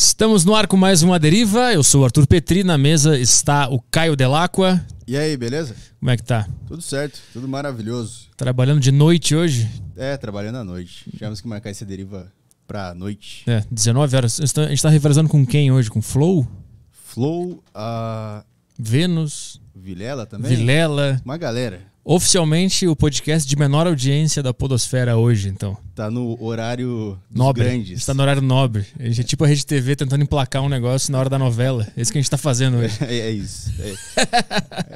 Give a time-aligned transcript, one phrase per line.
[0.00, 1.72] Estamos no ar com mais uma deriva.
[1.72, 4.80] Eu sou o Arthur Petri, na mesa está o Caio Delacqua.
[5.08, 5.74] E aí, beleza?
[5.98, 6.48] Como é que tá?
[6.68, 8.28] Tudo certo, tudo maravilhoso.
[8.36, 9.68] Trabalhando de noite hoje?
[9.96, 11.10] É, trabalhando à noite.
[11.10, 12.32] Tivemos que marcar essa deriva
[12.64, 13.42] pra noite.
[13.50, 14.40] É, 19 horas.
[14.40, 15.90] A gente tá revezando com quem hoje?
[15.90, 16.46] Com Flow?
[16.92, 18.44] Flow, a
[18.78, 19.60] Vênus?
[19.74, 20.54] Vilela também?
[20.54, 21.20] Vilela.
[21.24, 21.80] Uma galera.
[22.10, 25.76] Oficialmente o podcast de menor audiência da Podosfera hoje, então.
[25.94, 27.64] Tá no horário Nobre.
[27.64, 27.98] grandes.
[27.98, 28.86] Está no horário nobre.
[28.98, 31.86] A gente é tipo a Rede TV tentando emplacar um negócio na hora da novela.
[31.94, 32.96] É isso que a gente tá fazendo hoje.
[33.04, 33.70] É, é isso.
[33.78, 33.90] É.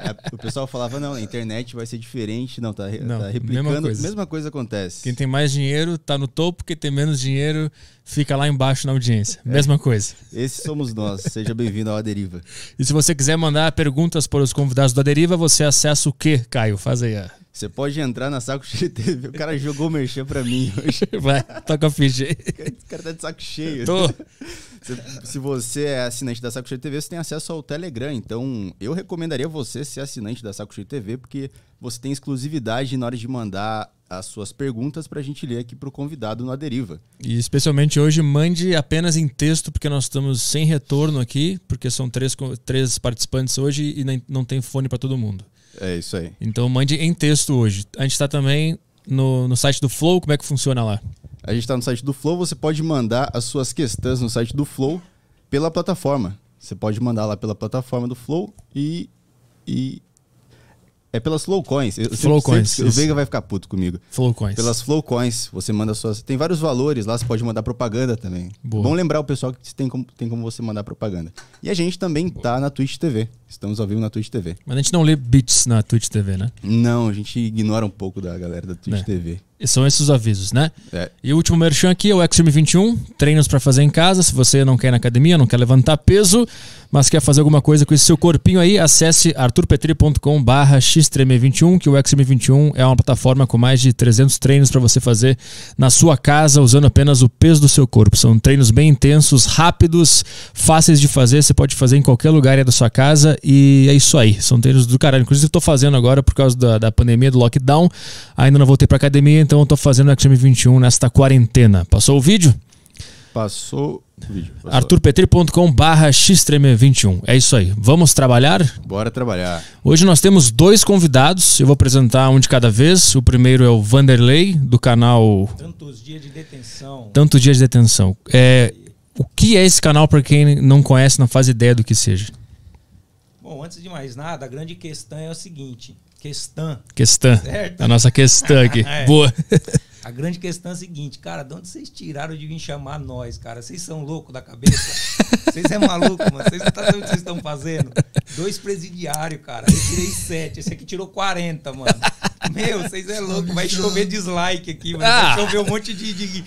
[0.09, 2.59] É, o pessoal falava, não, a internet vai ser diferente.
[2.59, 3.81] Não, tá, Não, tá mesma replicando.
[3.83, 4.01] coisa.
[4.01, 5.03] Mesma coisa acontece.
[5.03, 7.71] Quem tem mais dinheiro tá no topo, quem tem menos dinheiro
[8.03, 9.39] fica lá embaixo na audiência.
[9.45, 10.13] Mesma coisa.
[10.33, 11.21] Esses somos nós.
[11.21, 12.41] Seja bem-vindo ao A Deriva.
[12.77, 16.43] E se você quiser mandar perguntas para os convidados da Deriva, você acessa o quê,
[16.49, 16.77] Caio?
[16.77, 17.15] Faz aí.
[17.17, 17.42] ó.
[17.53, 19.27] Você pode entrar na Saco Cheio TV.
[19.27, 21.01] O cara jogou o merchan pra mim hoje.
[21.21, 22.31] Vai, toca a ficha aí.
[22.31, 23.85] O cara tá de saco cheio.
[23.85, 24.09] Tô.
[24.83, 28.11] Se, se você é assinante da Saco Cheio TV, você tem acesso ao Telegram.
[28.11, 33.05] Então, eu recomendaria você ser assinante da Saco Cheio TV, porque você tem exclusividade na
[33.05, 36.99] hora de mandar as suas perguntas pra gente ler aqui pro convidado no A Deriva.
[37.23, 42.09] E especialmente hoje, mande apenas em texto, porque nós estamos sem retorno aqui, porque são
[42.09, 45.45] três, três participantes hoje e não tem fone para todo mundo.
[45.79, 46.31] É isso aí.
[46.39, 47.85] Então mande em texto hoje.
[47.97, 51.01] A gente está também no, no site do Flow, como é que funciona lá?
[51.43, 54.55] A gente tá no site do Flow, você pode mandar as suas questões no site
[54.55, 55.01] do Flow
[55.49, 56.39] pela plataforma.
[56.57, 59.09] Você pode mandar lá pela plataforma do Flow e.
[59.67, 60.01] e
[61.13, 61.97] é pelas Flowcoins.
[61.99, 62.91] Eu Flowcoins, sempre- O.
[62.91, 63.99] Veiga vai ficar puto comigo.
[64.09, 64.55] Flow Coins.
[64.55, 66.23] Pelas Flowcoins, você manda suas.
[66.23, 68.49] Tem vários valores lá, você pode mandar propaganda também.
[68.63, 68.81] Boa.
[68.83, 71.31] Bom lembrar o pessoal que tem como, tem como você mandar propaganda.
[71.61, 73.29] E a gente também tá na Twitch TV.
[73.47, 74.55] Estamos ao vivo na Twitch TV.
[74.65, 76.49] Mas a gente não lê beats na Twitch TV, né?
[76.63, 79.03] Não, a gente ignora um pouco da galera da Twitch É.
[79.03, 79.39] TV.
[79.65, 80.71] São esses os avisos, né?
[80.91, 81.09] É.
[81.23, 84.21] E o último merchan aqui é o Extreme 21, treinos pra fazer em casa.
[84.21, 86.45] Se você não quer ir na academia, não quer levantar peso,
[86.91, 91.89] mas quer fazer alguma coisa com esse seu corpinho aí, acesse arturpetri.com barra xtreme21, que
[91.89, 95.37] o Extreme 21 é uma plataforma com mais de 300 treinos pra você fazer
[95.77, 98.15] na sua casa, usando apenas o peso do seu corpo.
[98.15, 100.23] São treinos bem intensos, rápidos,
[100.53, 103.93] fáceis de fazer, você pode fazer em qualquer lugar aí da sua casa e é
[103.93, 104.39] isso aí.
[104.41, 105.23] São treinos do caralho.
[105.23, 107.89] Inclusive, eu tô fazendo agora por causa da, da pandemia, do lockdown.
[108.37, 111.85] Ainda não voltei pra academia, então eu tô fazendo o Extreme 21 nesta quarentena.
[111.85, 112.53] Passou o vídeo?
[113.33, 114.53] Passou o vídeo.
[114.63, 117.21] Arturpetri.com barra xtreme21.
[117.25, 117.73] É isso aí.
[117.75, 118.61] Vamos trabalhar?
[118.85, 119.63] Bora trabalhar.
[119.83, 121.59] Hoje nós temos dois convidados.
[121.59, 123.15] Eu vou apresentar um de cada vez.
[123.15, 127.09] O primeiro é o Vanderlei, do canal Tantos dias de detenção.
[127.11, 128.15] Tanto Dia de Detenção.
[128.31, 128.71] É,
[129.17, 132.31] o que é esse canal para quem não conhece, não faz ideia do que seja?
[133.41, 136.79] Bom, antes de mais nada, a grande questão é o seguinte: questão.
[136.95, 137.37] Questão.
[137.37, 137.81] Certo.
[137.81, 138.83] A nossa questão aqui.
[138.93, 139.05] É.
[139.05, 139.33] Boa.
[140.03, 143.37] A grande questão é a seguinte, cara, de onde vocês tiraram de vir chamar nós,
[143.37, 143.61] cara?
[143.61, 145.23] Vocês são loucos da cabeça?
[145.53, 146.43] Vocês é maluco, mano?
[146.49, 147.91] Vocês não tá sabendo o que vocês estão fazendo?
[148.35, 149.67] Dois presidiários, cara.
[149.69, 150.59] Eu tirei sete.
[150.59, 151.93] Esse aqui tirou 40, mano.
[152.51, 153.53] Meu, vocês é louco.
[153.53, 155.05] Vai chover dislike aqui, mano.
[155.05, 155.35] Ah.
[155.35, 156.43] Vai chover um monte de, de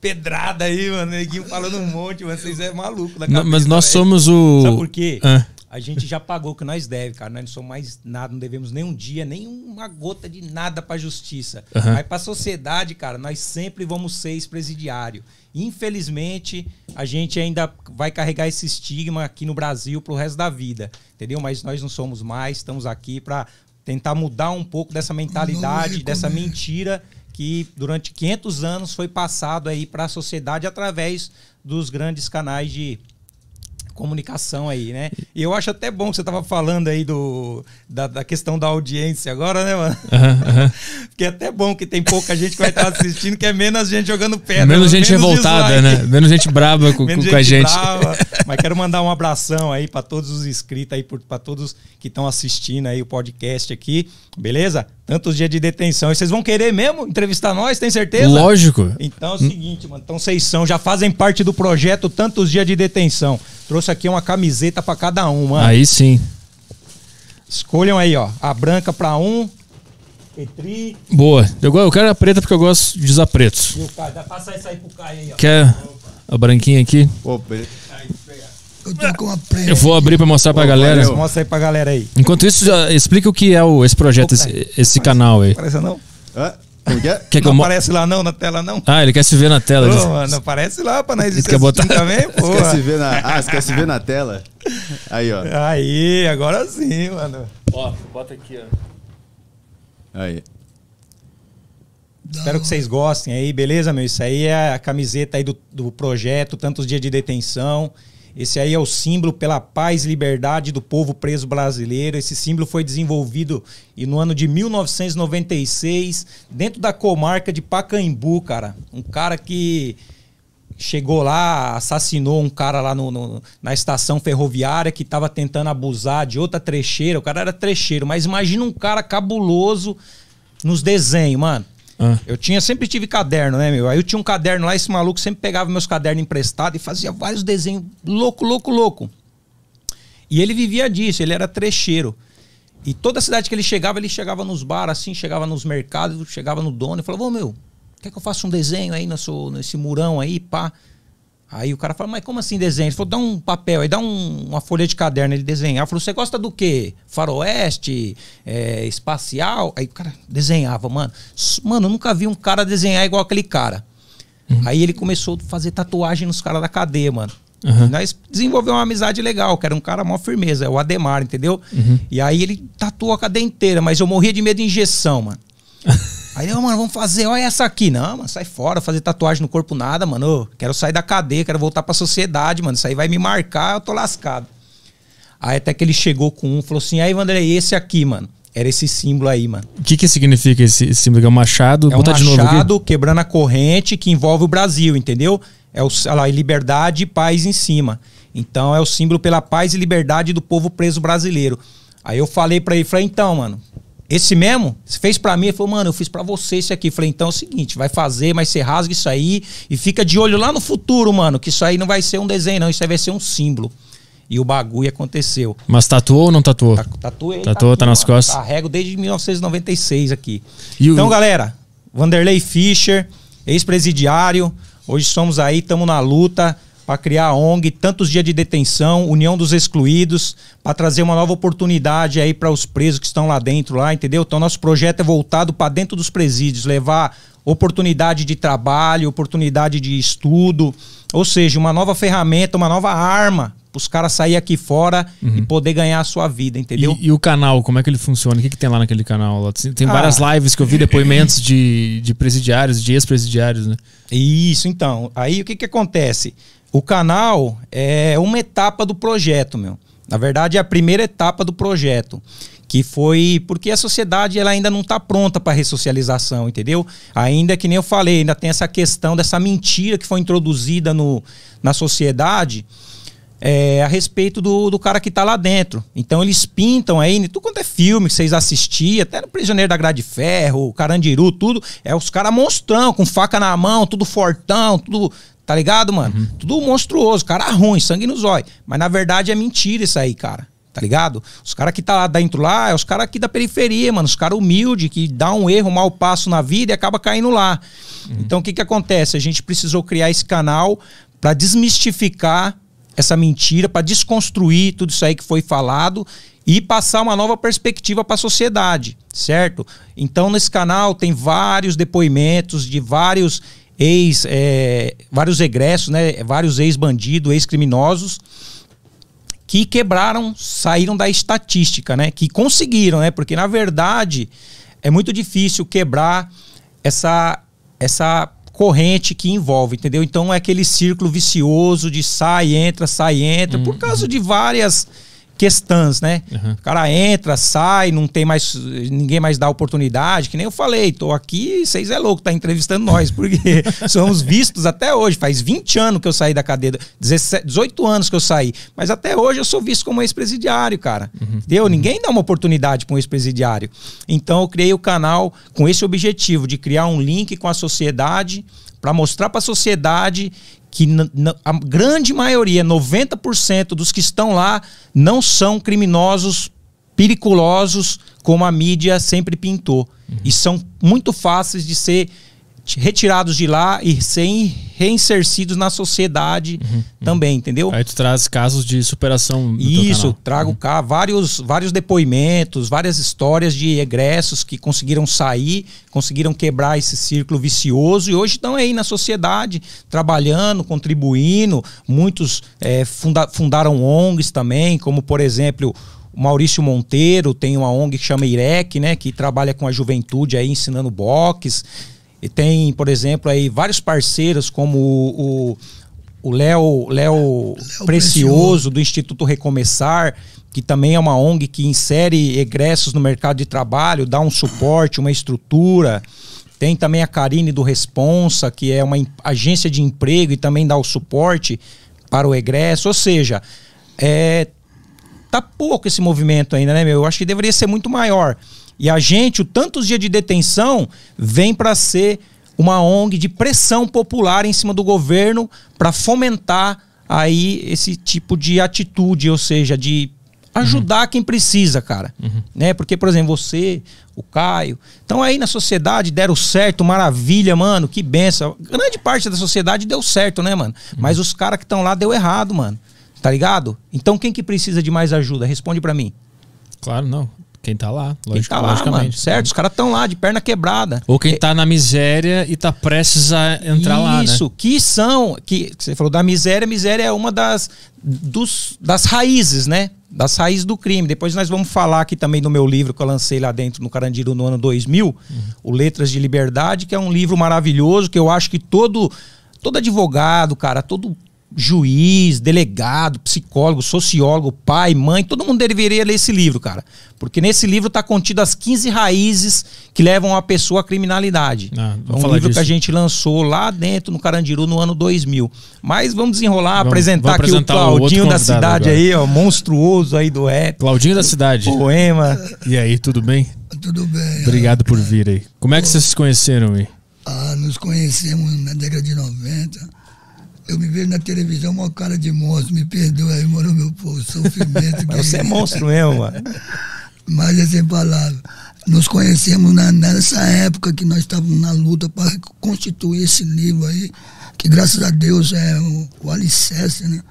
[0.00, 1.12] pedrada aí, mano.
[1.12, 2.36] Neguinho falando um monte, mano.
[2.36, 3.44] Vocês é maluco da cabeça.
[3.44, 3.92] mas nós velho.
[3.92, 4.62] somos o.
[4.62, 5.20] Sabe por quê?
[5.22, 7.30] Ah, A gente já pagou o que nós deve, cara.
[7.30, 10.80] Nós não somos mais nada, não devemos nem um dia, nem uma gota de nada
[10.80, 11.62] pra justiça.
[11.74, 11.94] Aham.
[11.94, 15.22] Mas pra sociedade, cara, nós sempre vamos ser ex-presidiário.
[15.54, 20.90] Infelizmente, a gente ainda vai carregar esse estigma aqui no Brasil pro resto da vida,
[21.14, 21.40] entendeu?
[21.40, 23.46] Mas nós não somos mais, estamos aqui pra
[23.84, 26.48] tentar mudar um pouco dessa mentalidade, dessa recomendo.
[26.48, 27.02] mentira
[27.32, 31.30] que durante 500 anos foi passado aí para a sociedade através
[31.64, 32.98] dos grandes canais de
[33.98, 35.10] comunicação aí, né?
[35.34, 38.68] E eu acho até bom que você tava falando aí do, da, da questão da
[38.68, 39.96] audiência agora, né, mano?
[40.12, 40.72] aham, aham.
[41.10, 43.88] Porque é até bom que tem pouca gente que vai estar assistindo, que é menos
[43.88, 44.66] gente jogando pedra.
[44.66, 46.02] Menos gente revoltada, dislike.
[46.02, 46.08] né?
[46.08, 47.72] Menos gente braba com, Menos com a gente.
[47.72, 48.16] brava.
[48.46, 52.24] Mas quero mandar um abração aí para todos os inscritos aí, para todos que estão
[52.24, 54.86] assistindo aí o podcast aqui, beleza?
[55.04, 56.12] Tantos dias de detenção.
[56.12, 58.28] E vocês vão querer mesmo entrevistar nós, tem certeza?
[58.28, 58.92] Lógico.
[59.00, 60.02] Então é o seguinte, mano.
[60.04, 63.40] Então vocês são, já fazem parte do projeto Tantos Dias de Detenção.
[63.68, 65.66] Trouxe aqui uma camiseta pra cada um, mano.
[65.66, 66.18] Aí sim.
[67.48, 68.28] Escolham aí, ó.
[68.40, 69.48] A branca pra um.
[70.34, 70.96] Petri.
[71.10, 71.48] Boa.
[71.60, 73.74] Eu, eu quero a preta porque eu gosto de usar preto.
[73.76, 74.14] E o Caio.
[74.14, 75.36] Dá- Passa essa aí pro Caio aí, ó.
[75.36, 75.74] Quer
[76.28, 77.08] a branquinha aqui?
[78.86, 79.70] Eu tô com a preta.
[79.70, 81.02] Eu vou abrir pra mostrar pra Pô, galera.
[81.02, 81.16] valeu.
[81.16, 82.08] Mostra aí pra galera aí.
[82.16, 85.52] Enquanto isso, já explica o que é o, esse projeto, esse, esse canal aí.
[85.52, 86.00] Aparece não?
[86.36, 86.54] Hã?
[87.00, 88.82] Quer que eu não mo- aparece lá não, na tela não?
[88.86, 89.88] Ah, ele quer se ver na tela.
[89.88, 92.50] Ô, mano, aparece lá pra nós Ele quer botar- também, pô.
[92.56, 93.18] Quer se ver na...
[93.20, 94.42] Ah, você quer se ver na tela?
[95.10, 95.42] Aí, ó.
[95.68, 97.46] Aí, agora sim, mano.
[97.72, 98.76] Ó, bota aqui, ó.
[100.20, 100.42] Aí.
[102.30, 104.04] Espero que vocês gostem aí, beleza, meu?
[104.04, 107.90] Isso aí é a camiseta aí do, do projeto, tantos dias de detenção.
[108.38, 112.16] Esse aí é o símbolo pela paz e liberdade do povo preso brasileiro.
[112.16, 113.64] Esse símbolo foi desenvolvido
[113.96, 118.76] no ano de 1996, dentro da comarca de Pacaembu, cara.
[118.92, 119.96] Um cara que
[120.76, 126.24] chegou lá, assassinou um cara lá no, no na estação ferroviária que estava tentando abusar
[126.24, 127.18] de outra trecheira.
[127.18, 129.96] O cara era trecheiro, mas imagina um cara cabuloso
[130.62, 131.64] nos desenhos, mano.
[131.98, 132.18] Ah.
[132.26, 133.88] Eu tinha, sempre tive caderno, né, meu?
[133.88, 137.10] Aí eu tinha um caderno lá, esse maluco sempre pegava meus cadernos emprestados e fazia
[137.10, 139.10] vários desenhos louco, louco, louco.
[140.30, 142.14] E ele vivia disso, ele era trecheiro.
[142.86, 146.62] E toda cidade que ele chegava, ele chegava nos bares, assim, chegava nos mercados, chegava
[146.62, 147.54] no dono e falava, ô meu,
[148.00, 150.72] quer que eu faça um desenho aí nesse, nesse murão aí, pá?
[151.50, 152.88] Aí o cara falou, mas como assim desenho?
[152.88, 155.86] Ele falou, dá um papel, aí dá um, uma folha de caderno, ele desenhava.
[155.86, 156.92] Falou, você gosta do quê?
[157.06, 158.14] Faroeste,
[158.44, 159.72] é, espacial?
[159.74, 161.10] Aí o cara desenhava, mano.
[161.64, 163.82] Mano, eu nunca vi um cara desenhar igual aquele cara.
[164.50, 164.60] Uhum.
[164.66, 167.32] Aí ele começou a fazer tatuagem nos caras da cadeia, mano.
[167.64, 167.88] Uhum.
[167.88, 171.60] Nós desenvolvemos uma amizade legal, que era um cara mó firmeza, é o Ademar, entendeu?
[171.72, 171.98] Uhum.
[172.10, 175.38] E aí ele tatuou a cadeia inteira, mas eu morria de medo de injeção, mano.
[176.38, 177.90] Aí, oh, mano, vamos fazer, olha essa aqui.
[177.90, 180.42] Não, mano, sai fora, fazer tatuagem no corpo nada, mano.
[180.42, 182.76] Oh, quero sair da cadeia, quero voltar pra sociedade, mano.
[182.76, 184.46] Isso aí vai me marcar, eu tô lascado.
[185.40, 188.28] Aí até que ele chegou com um, falou assim: aí, Vanderlei, esse aqui, mano.
[188.54, 189.64] Era esse símbolo aí, mano.
[189.80, 191.24] O que que significa esse símbolo?
[191.24, 191.92] É um machado?
[191.92, 195.40] É um machado quebrando a corrente que envolve o Brasil, entendeu?
[195.74, 197.98] É o, olha lá, liberdade e paz em cima.
[198.32, 201.58] Então é o símbolo pela paz e liberdade do povo preso brasileiro.
[202.04, 203.60] Aí eu falei para ele, falei, então, mano,
[204.08, 206.90] esse mesmo, você fez para mim, ele falou, mano, eu fiz para você esse aqui.
[206.90, 210.18] falei, então é o seguinte, vai fazer, mas você rasga isso aí e fica de
[210.18, 212.82] olho lá no futuro, mano, que isso aí não vai ser um desenho, não, isso
[212.82, 213.70] aí vai ser um símbolo.
[214.30, 215.56] E o bagulho aconteceu.
[215.66, 216.76] Mas tatuou ou não tatuou?
[216.76, 217.42] tatuei.
[217.42, 218.34] Tatuou, tá, tá nas costas.
[218.34, 220.42] Carrego desde 1996 aqui.
[220.80, 221.10] E então, o...
[221.10, 221.54] galera,
[221.92, 223.08] Vanderlei Fischer,
[223.46, 224.52] ex-presidiário,
[224.86, 226.56] hoje somos aí, estamos na luta
[226.88, 231.34] para criar a ONG, tantos dias de detenção, União dos Excluídos, para trazer uma nova
[231.34, 234.22] oportunidade aí para os presos que estão lá dentro, lá, entendeu?
[234.22, 237.14] Então nosso projeto é voltado para dentro dos presídios, levar
[237.44, 240.74] oportunidade de trabalho, oportunidade de estudo,
[241.12, 245.36] ou seja, uma nova ferramenta, uma nova arma para os caras sair aqui fora uhum.
[245.36, 246.96] e poder ganhar a sua vida, entendeu?
[246.98, 248.38] E, e, o canal, como é que ele funciona?
[248.38, 249.52] O que, que tem lá naquele canal?
[249.52, 249.92] Tem ah.
[249.92, 253.76] várias lives que eu vi, depoimentos de, de presidiários, de ex-presidiários, né?
[254.10, 255.12] Isso, então.
[255.14, 256.34] Aí o que, que acontece?
[256.70, 259.78] O canal é uma etapa do projeto, meu.
[260.08, 262.22] Na verdade, é a primeira etapa do projeto,
[262.66, 266.86] que foi porque a sociedade ela ainda não está pronta para ressocialização, entendeu?
[267.14, 271.22] Ainda que nem eu falei, ainda tem essa questão dessa mentira que foi introduzida no,
[271.62, 272.64] na sociedade
[273.40, 275.84] é, a respeito do, do cara que está lá dentro.
[275.94, 279.76] Então eles pintam aí, tudo quanto é filme que vocês assistiam, até no Prisioneiro da
[279.76, 284.78] Grade de Ferro, Carandiru, tudo, é os caras monstrão, com faca na mão, tudo fortão,
[284.78, 285.12] tudo
[285.48, 286.14] Tá ligado, mano?
[286.14, 286.26] Uhum.
[286.38, 288.44] Tudo monstruoso, cara ruim, sangue no zóio.
[288.66, 290.46] Mas na verdade é mentira isso aí, cara.
[290.74, 291.22] Tá ligado?
[291.42, 294.04] Os caras que tá lá dentro lá é os caras aqui da periferia, mano.
[294.04, 297.30] Os caras humildes que dá um erro, um mau passo na vida e acaba caindo
[297.30, 297.58] lá.
[298.10, 298.16] Uhum.
[298.20, 299.16] Então o que que acontece?
[299.16, 300.78] A gente precisou criar esse canal
[301.18, 302.54] para desmistificar
[302.94, 306.06] essa mentira, para desconstruir tudo isso aí que foi falado
[306.46, 309.66] e passar uma nova perspectiva para a sociedade, certo?
[309.96, 313.40] Então nesse canal tem vários depoimentos de vários
[313.78, 318.18] ex, é, vários egressos, né, vários ex-bandidos, ex-criminosos,
[319.46, 324.28] que quebraram, saíram da estatística, né, que conseguiram, né, porque na verdade
[324.82, 326.30] é muito difícil quebrar
[326.82, 327.42] essa,
[327.78, 330.02] essa corrente que envolve, entendeu?
[330.02, 333.78] Então é aquele círculo vicioso de sai, entra, sai, entra, por uhum.
[333.78, 334.86] causa de várias
[335.38, 336.22] questões, né?
[336.30, 336.52] Uhum.
[336.52, 338.54] O cara entra, sai, não tem mais.
[338.54, 340.28] ninguém mais dá oportunidade.
[340.28, 343.38] Que nem eu falei, tô aqui, vocês é louco, tá entrevistando nós, porque
[343.88, 345.16] somos vistos até hoje.
[345.16, 348.52] Faz 20 anos que eu saí da cadeia, 17, 18 anos que eu saí.
[348.76, 351.10] Mas até hoje eu sou visto como ex-presidiário, cara.
[351.20, 351.38] Uhum.
[351.38, 351.64] Entendeu?
[351.64, 351.70] Uhum.
[351.70, 353.70] Ninguém dá uma oportunidade para um ex-presidiário.
[354.08, 358.44] Então eu criei o canal com esse objetivo de criar um link com a sociedade
[358.80, 360.32] para mostrar para a sociedade
[360.70, 360.86] que
[361.44, 364.62] a grande maioria, 90% dos que estão lá,
[364.94, 366.50] não são criminosos
[366.94, 369.88] periculosos como a mídia sempre pintou.
[370.08, 370.16] Uhum.
[370.24, 372.08] E são muito fáceis de ser
[372.76, 376.84] retirados de lá e serem reinsercidos na sociedade uhum, uhum.
[377.04, 377.38] também, uhum.
[377.38, 377.70] entendeu?
[377.72, 379.56] Aí tu traz casos de superação.
[379.58, 380.56] Isso, trago uhum.
[380.56, 387.40] cá vários, vários depoimentos, várias histórias de egressos que conseguiram sair, conseguiram quebrar esse círculo
[387.40, 389.60] vicioso e hoje estão aí na sociedade,
[389.90, 391.60] trabalhando, contribuindo.
[391.86, 395.74] Muitos é, funda fundaram ONGs também, como por exemplo
[396.14, 400.48] Maurício Monteiro tem uma ONG que chama IREC, né, que trabalha com a juventude aí
[400.48, 401.64] ensinando boxe
[402.20, 405.58] E tem, por exemplo, aí vários parceiros como o
[406.22, 410.14] o Léo Léo Precioso, Precioso do Instituto Recomeçar,
[410.52, 415.00] que também é uma ONG que insere egressos no mercado de trabalho, dá um suporte,
[415.00, 416.02] uma estrutura.
[416.58, 420.76] Tem também a Karine do Responsa, que é uma agência de emprego e também dá
[420.76, 421.60] o suporte
[422.10, 422.88] para o egresso.
[422.88, 423.40] Ou seja,
[423.96, 424.48] é,
[425.30, 426.94] tá pouco esse movimento ainda, né, meu?
[426.94, 428.36] Eu acho que deveria ser muito maior.
[428.78, 432.20] E a gente, o tantos dias de detenção, vem para ser
[432.56, 438.60] uma ONG de pressão popular em cima do governo para fomentar aí esse tipo de
[438.60, 440.10] atitude, ou seja, de
[440.54, 441.08] ajudar uhum.
[441.08, 442.12] quem precisa, cara.
[442.20, 442.42] Uhum.
[442.54, 442.74] Né?
[442.74, 443.80] Porque, por exemplo, você,
[444.16, 448.56] o Caio, estão aí na sociedade, deram certo, maravilha, mano, que benção.
[448.60, 450.74] Grande parte da sociedade deu certo, né, mano?
[450.92, 450.98] Uhum.
[451.00, 452.78] Mas os caras que estão lá deu errado, mano.
[453.22, 453.76] Tá ligado?
[453.92, 455.46] Então quem que precisa de mais ajuda?
[455.46, 456.12] Responde para mim.
[456.80, 457.28] Claro, não.
[457.60, 459.46] Quem tá lá, quem tá lá, mano, certo?
[459.46, 461.02] Os caras estão lá de perna quebrada.
[461.06, 464.24] Ou quem tá na miséria e tá prestes a entrar Isso, lá, né?
[464.24, 467.68] Isso, que são, que você falou da miséria, miséria é uma das,
[468.02, 469.90] dos, das raízes, né?
[470.10, 471.06] Das raízes do crime.
[471.06, 473.90] Depois nós vamos falar aqui também do meu livro que eu lancei lá dentro no
[473.90, 475.14] Carandiru no ano 2000, uhum.
[475.62, 479.10] o Letras de Liberdade, que é um livro maravilhoso que eu acho que todo
[479.60, 481.16] todo advogado, cara, todo
[481.56, 486.84] juiz, delegado, psicólogo, sociólogo, pai, mãe, todo mundo deveria ler esse livro, cara.
[487.18, 489.64] Porque nesse livro está contido as 15 raízes
[489.94, 491.72] que levam a pessoa à criminalidade.
[491.76, 492.52] Ah, é um livro disso.
[492.52, 495.50] que a gente lançou lá dentro no Carandiru no ano 2000.
[495.82, 498.90] Mas vamos desenrolar, vamos, apresentar vamos aqui o Claudinho o da cidade agora.
[498.90, 500.78] aí, ó, monstruoso aí do rap.
[500.78, 501.64] Claudinho da cidade.
[501.64, 502.38] Poema.
[502.66, 503.48] E aí, tudo bem?
[503.80, 504.42] Tudo bem.
[504.42, 505.42] Obrigado por vir aí.
[505.58, 506.86] Como é que vocês se conheceram aí?
[507.26, 509.97] Ah, nos conhecemos na década de 90
[510.68, 514.22] eu me vejo na televisão uma cara de monstro, me perdoa aí, mano, meu povo,
[514.22, 515.06] sofrimento.
[515.06, 516.36] Mas você é monstro mesmo, mano.
[517.26, 518.38] Mas é sem palavras.
[518.86, 524.10] Nos conhecemos na, nessa época que nós estávamos na luta para constituir esse livro aí,
[524.56, 527.22] que graças a Deus é o, o alicerce, né?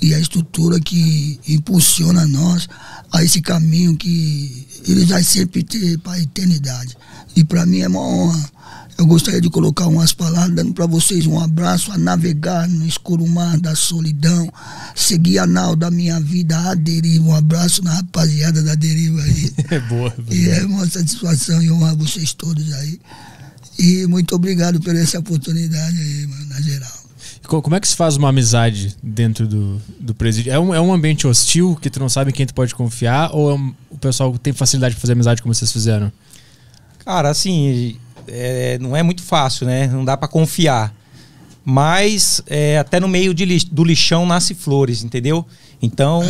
[0.00, 2.68] E a estrutura que impulsiona nós
[3.12, 6.96] a esse caminho que ele vai sempre ter para a eternidade.
[7.36, 8.50] E para mim é uma honra
[8.96, 13.26] eu gostaria de colocar umas palavras dando para vocês um abraço a navegar no escuro
[13.26, 14.52] mar da solidão,
[14.94, 17.24] seguir a nau da minha vida a deriva.
[17.24, 19.52] Um abraço na rapaziada da deriva aí.
[19.70, 20.14] É boa.
[20.30, 23.00] É e é uma satisfação e honra vocês todos aí.
[23.78, 27.04] E muito obrigado por essa oportunidade aí, mano, na geral.
[27.46, 30.52] Como é que se faz uma amizade dentro do, do presídio?
[30.52, 33.30] É um, é um ambiente hostil que tu não sabe quem tu pode confiar?
[33.34, 36.12] Ou é um, o pessoal tem facilidade de fazer amizade como vocês fizeram?
[37.04, 37.98] Cara, assim,
[38.28, 39.86] é, não é muito fácil, né?
[39.86, 40.94] Não dá para confiar.
[41.64, 45.46] Mas é, até no meio do lixão nasce flores, entendeu?
[45.80, 46.22] Então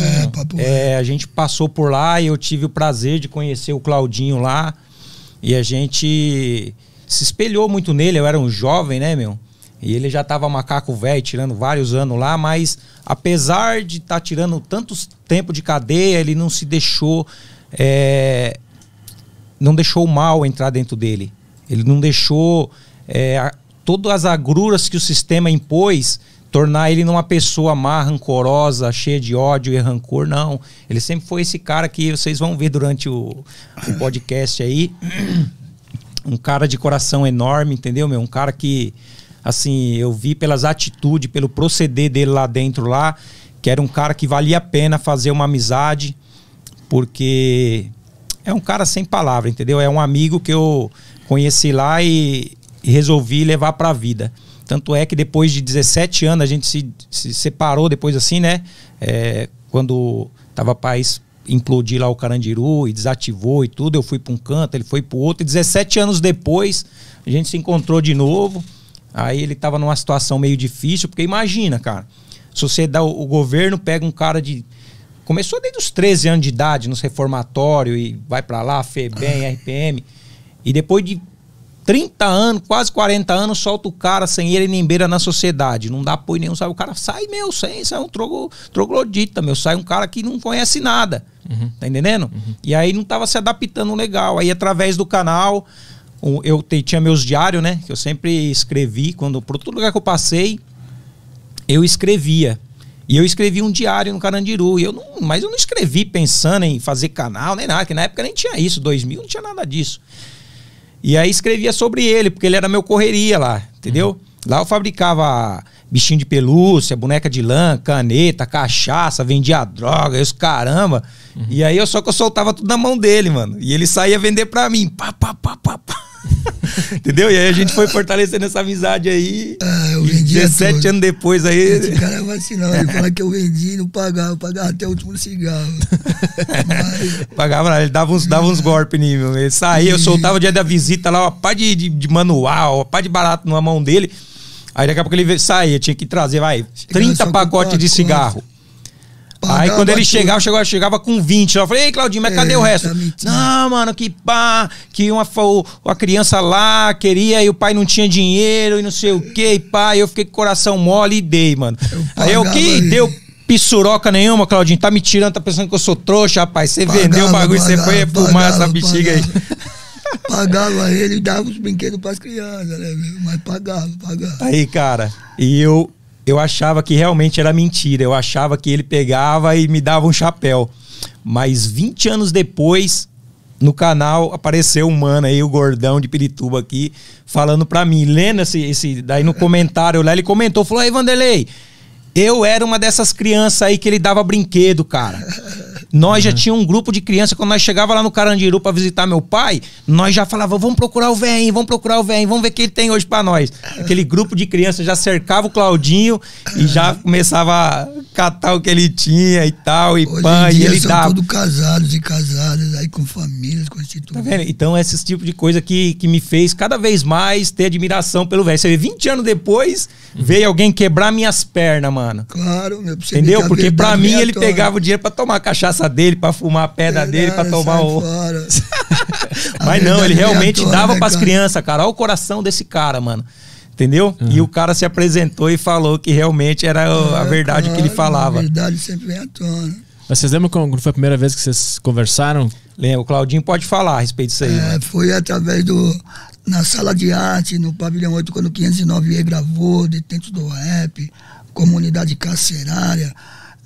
[0.57, 3.79] é, é, a gente passou por lá e eu tive o prazer de conhecer o
[3.79, 4.73] Claudinho lá.
[5.41, 6.73] E a gente
[7.05, 8.17] se espelhou muito nele.
[8.17, 9.37] Eu era um jovem, né, meu?
[9.81, 14.19] E ele já tava macaco velho, tirando vários anos lá, mas apesar de estar tá
[14.19, 17.27] tirando tantos tempo de cadeia, ele não se deixou.
[17.77, 18.57] É,
[19.59, 21.31] não deixou o mal entrar dentro dele.
[21.69, 22.71] Ele não deixou
[23.07, 23.51] é,
[23.83, 26.19] todas as agruras que o sistema impôs
[26.55, 30.57] tornar ele numa pessoa má, rancorosa, cheia de ódio e rancor, não.
[30.89, 33.43] Ele sempre foi esse cara que vocês vão ver durante o,
[33.87, 34.91] o podcast aí.
[36.27, 38.19] Um cara de coração enorme, entendeu, meu?
[38.19, 38.95] Um cara que,
[39.43, 43.15] assim, eu vi pelas atitudes, pelo proceder dele lá dentro lá,
[43.61, 46.17] que era um cara que valia a pena fazer uma amizade,
[46.89, 47.91] porque
[48.43, 49.79] é um cara sem palavra, entendeu?
[49.79, 50.89] É um amigo que eu
[51.27, 52.51] conheci lá e,
[52.83, 54.31] e resolvi levar para a vida.
[54.65, 58.63] Tanto é que depois de 17 anos a gente se, se separou depois assim, né?
[58.99, 64.33] É, quando tava país implodir lá o Carandiru e desativou e tudo, eu fui para
[64.33, 65.43] um canto, ele foi para outro.
[65.43, 66.85] E 17 anos depois
[67.25, 68.63] a gente se encontrou de novo.
[69.13, 72.07] Aí ele tava numa situação meio difícil, porque imagina, cara,
[72.53, 74.65] sociedade, o, o governo pega um cara de
[75.23, 80.03] começou desde os 13 anos de idade nos reformatório e vai para lá, FEBEM, RPM.
[80.65, 81.21] E depois de
[81.85, 85.91] 30 anos, quase 40 anos, solta o cara sem ele nem beira na sociedade.
[85.91, 86.71] Não dá apoio nenhum, sabe?
[86.71, 89.55] O cara sai, meu, sem, sai um trogo, troglodita, meu.
[89.55, 91.23] Sai um cara que não conhece nada.
[91.47, 91.69] Uhum.
[91.79, 92.23] Tá entendendo?
[92.23, 92.55] Uhum.
[92.63, 94.39] E aí não tava se adaptando legal.
[94.39, 95.67] Aí através do canal,
[96.43, 97.79] eu tinha meus diários, né?
[97.85, 99.13] Que eu sempre escrevi.
[99.13, 100.59] Quando, por todo lugar que eu passei,
[101.67, 102.59] eu escrevia.
[103.07, 104.79] E eu escrevi um diário no Carandiru.
[104.79, 108.01] E eu não, mas eu não escrevi pensando em fazer canal, nem nada, que na
[108.01, 108.81] época nem tinha isso.
[108.81, 110.01] 2000 não tinha nada disso.
[111.07, 114.09] E aí escrevia sobre ele, porque ele era meu correria lá, entendeu?
[114.09, 114.17] Uhum.
[114.47, 121.03] Lá eu fabricava bichinho de pelúcia, boneca de lã, caneta, cachaça, vendia droga, os caramba.
[121.35, 121.45] Uhum.
[121.47, 123.55] E aí eu só que eu soltava tudo na mão dele, mano.
[123.59, 124.87] E ele saía vender pra mim.
[124.87, 125.95] Pá, pá, pá, pá, pá.
[126.93, 127.31] Entendeu?
[127.31, 129.57] E aí a gente foi fortalecendo essa amizade aí.
[129.61, 130.85] Ah, eu vendia 17 tudo.
[130.87, 131.57] anos depois aí.
[131.57, 132.73] Esse cara é vacilão.
[132.73, 134.31] Ele fala que eu vendi e não pagava.
[134.31, 135.73] Eu pagava até o último cigarro.
[136.67, 139.37] Mas, Pagava, ele dava uns, dava uns golpes meu.
[139.37, 142.77] Ele saía, eu soltava o dia da visita lá, uma pá de, de, de manual,
[142.77, 144.11] uma pá de barato na mão dele.
[144.73, 148.03] Aí daqui a pouco ele saía, tinha que trazer, vai, 30 só com pacotes de
[148.03, 148.43] pacote.
[149.47, 150.11] Aí pagava quando ele tudo.
[150.11, 151.55] chegava, chegava, chegava com 20.
[151.57, 152.87] Eu falei, ei, Claudinho, mas cadê É, o resto?
[152.89, 153.31] tá mentindo.
[153.31, 155.27] Não, mano, que pá, que uma,
[155.83, 159.53] uma criança lá queria e o pai não tinha dinheiro e não sei o que,
[159.53, 159.95] e pá.
[159.95, 161.77] Eu fiquei com o coração mole e dei, mano.
[162.15, 163.13] Aí eu, pagava que deu
[163.47, 166.71] pissuroca nenhuma, Claudinho, tá me tirando, tá pensando que eu sou trouxa, rapaz.
[166.71, 169.23] Você vendeu o Pagava, bagulho, você foi pagava, fumar essa pagava, bexiga aí.
[170.27, 173.19] Pagava ele e dava os brinquedos pras crianças, né, meu?
[173.21, 174.37] Mas pagava, pagava.
[174.45, 175.89] Aí, cara, e eu
[176.25, 178.03] eu achava que realmente era mentira.
[178.03, 180.69] Eu achava que ele pegava e me dava um chapéu.
[181.23, 183.07] Mas 20 anos depois,
[183.59, 186.91] no canal, apareceu um mano aí, o gordão de Pirituba aqui,
[187.25, 191.47] falando pra mim, lendo esse, esse daí no comentário lá, ele comentou, falou, aí Vanderlei,
[192.15, 195.19] eu era uma dessas crianças aí que ele dava brinquedo, cara.
[195.91, 199.05] Nós já tinha um grupo de crianças, quando nós chegava lá no Carandiru pra visitar
[199.07, 202.49] meu pai, nós já falava, vamos procurar o velho, vamos procurar o velho, vamos ver
[202.49, 203.51] o que ele tem hoje pra nós.
[203.79, 206.19] Aquele grupo de crianças já cercava o Claudinho
[206.57, 210.63] e já começava a catar o que ele tinha e tal, e Hoje pã, e
[210.63, 211.07] ele são dava.
[211.13, 214.23] todos casados e casadas, aí com famílias Tá constituídas.
[214.25, 214.49] vendo?
[214.49, 218.43] Então, esses tipos de coisa que, que me fez cada vez mais ter admiração pelo
[218.43, 218.57] velho.
[218.57, 222.25] Você vê, 20 anos depois, veio alguém quebrar minhas pernas, mano.
[222.27, 223.47] Claro, meu, você Entendeu?
[223.47, 224.45] Porque pra verdade mim ele tona.
[224.45, 227.63] pegava o dinheiro pra tomar a cachaça dele, pra fumar a pedra dele, pra Verdade,
[227.65, 228.01] tomar o.
[229.65, 231.25] Mas não, verdade ele à realmente tona, dava né, pras cara?
[231.25, 231.83] crianças, cara.
[231.83, 233.23] Olha o coração desse cara, mano.
[233.73, 234.15] Entendeu?
[234.29, 237.75] E o cara se apresentou e falou que realmente era o- a É, verdade que
[237.75, 238.39] ele claro, falava.
[238.39, 239.75] A verdade sempre vem à tona.
[240.07, 242.49] Mas vocês lembram quando foi a primeira vez que vocês conversaram?
[242.77, 243.01] Lembra?
[243.01, 244.57] O Claudinho pode falar a respeito disso aí.
[244.57, 245.93] É, foi através do.
[246.47, 251.11] Na sala de arte, no Pavilhão 8, quando o 509 gravou, Detentos do Rap,
[251.53, 253.13] Comunidade Carcerária,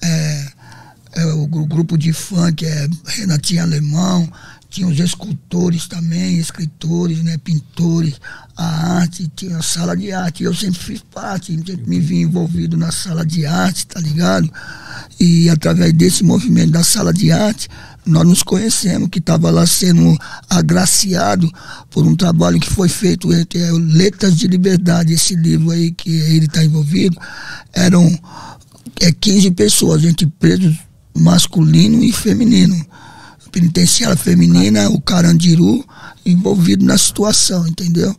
[0.02, 0.48] é,
[1.14, 4.32] é, o, gru- grupo de funk, é, Renatinho Alemão,
[4.70, 8.16] tinha os escultores também, escritores, né, pintores,
[8.56, 10.44] a arte, tinha a sala de arte.
[10.44, 14.50] Eu sempre fiz parte, sempre me vi envolvido na sala de arte, tá ligado?
[15.20, 17.68] E através desse movimento da sala de arte,
[18.10, 20.18] nós nos conhecemos, que estava lá sendo
[20.50, 21.52] agraciado
[21.90, 26.46] por um trabalho que foi feito entre Letras de Liberdade, esse livro aí que ele
[26.46, 27.18] está envolvido,
[27.74, 28.18] eram
[29.00, 30.78] é, 15 pessoas, entre presos
[31.18, 32.86] masculino e feminino.
[33.52, 35.84] Penitenciária feminina, o Carandiru,
[36.26, 38.16] envolvido na situação, entendeu?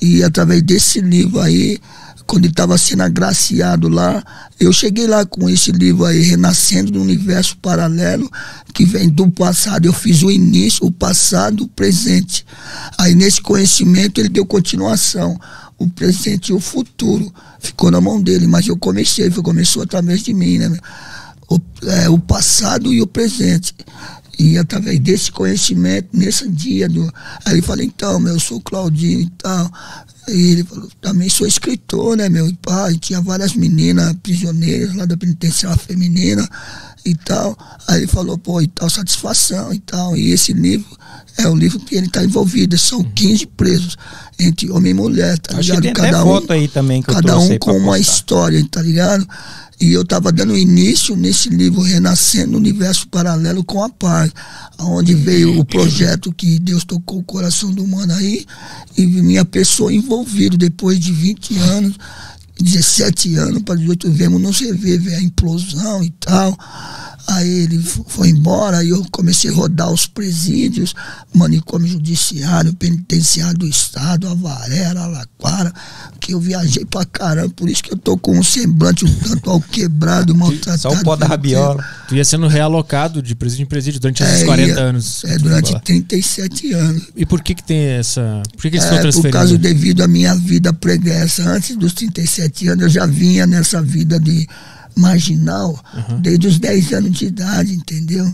[0.00, 1.78] E através desse livro aí,
[2.26, 4.24] quando ele estava sendo agraciado lá,
[4.58, 8.30] eu cheguei lá com esse livro aí, Renascendo do Universo Paralelo,
[8.72, 9.86] que vem do passado.
[9.86, 12.44] Eu fiz o início, o passado, o presente.
[12.96, 15.38] Aí nesse conhecimento ele deu continuação.
[15.78, 20.32] O presente e o futuro ficou na mão dele, mas eu comecei, começou através de
[20.32, 20.78] mim, né?
[21.48, 23.74] O, é, o passado e o presente.
[24.38, 27.02] E através desse conhecimento, nesse dia, do,
[27.44, 29.70] aí ele falou, então, meu, eu sou Claudinho e tal.
[30.28, 32.48] E ele falou, também sou escritor, né, meu?
[32.48, 32.58] E
[32.98, 36.48] tinha várias meninas prisioneiras lá da penitenciária feminina
[37.04, 37.56] e tal.
[37.86, 40.16] Aí ele falou, pô, e tal, satisfação e tal.
[40.16, 40.96] E esse livro
[41.36, 42.76] é o livro que ele está envolvido.
[42.78, 43.96] São 15 presos,
[44.38, 46.00] entre homem e mulher, tá Acho ligado?
[46.00, 49.26] até foto aí também que Cada um com uma história, tá ligado?
[49.80, 54.30] E eu estava dando início nesse livro Renascendo no Universo Paralelo com a Paz,
[54.78, 58.46] onde veio o projeto que Deus tocou o coração do humano aí,
[58.96, 61.96] e minha pessoa envolvida depois de 20 anos,
[62.60, 66.56] 17 anos para 18, vemos não se vê, ver a implosão e tal.
[67.26, 70.94] Aí ele foi embora, aí eu comecei a rodar os presídios,
[71.34, 75.72] manicômio judiciário, penitenciário do estado, Avaré, Araraquara,
[76.20, 79.48] que eu viajei pra caramba, por isso que eu tô com um semblante um tanto
[79.48, 80.82] ao quebrado, maltratado.
[80.82, 81.82] Só o pó da rabiola.
[82.08, 85.24] Tu ia sendo realocado de presídio em presídio durante esses É, 40 ia- anos.
[85.24, 85.80] É, durante ficou lá.
[85.80, 87.02] 37 anos.
[87.16, 88.42] E por que que tem essa...
[88.52, 89.32] Por que que eles É, estão por transferindo?
[89.38, 91.42] causa devido à minha vida pregressa.
[91.48, 94.46] Antes dos 37 anos, eu já vinha nessa vida de
[94.96, 95.78] marginal
[96.20, 98.32] desde os 10 anos de idade, entendeu?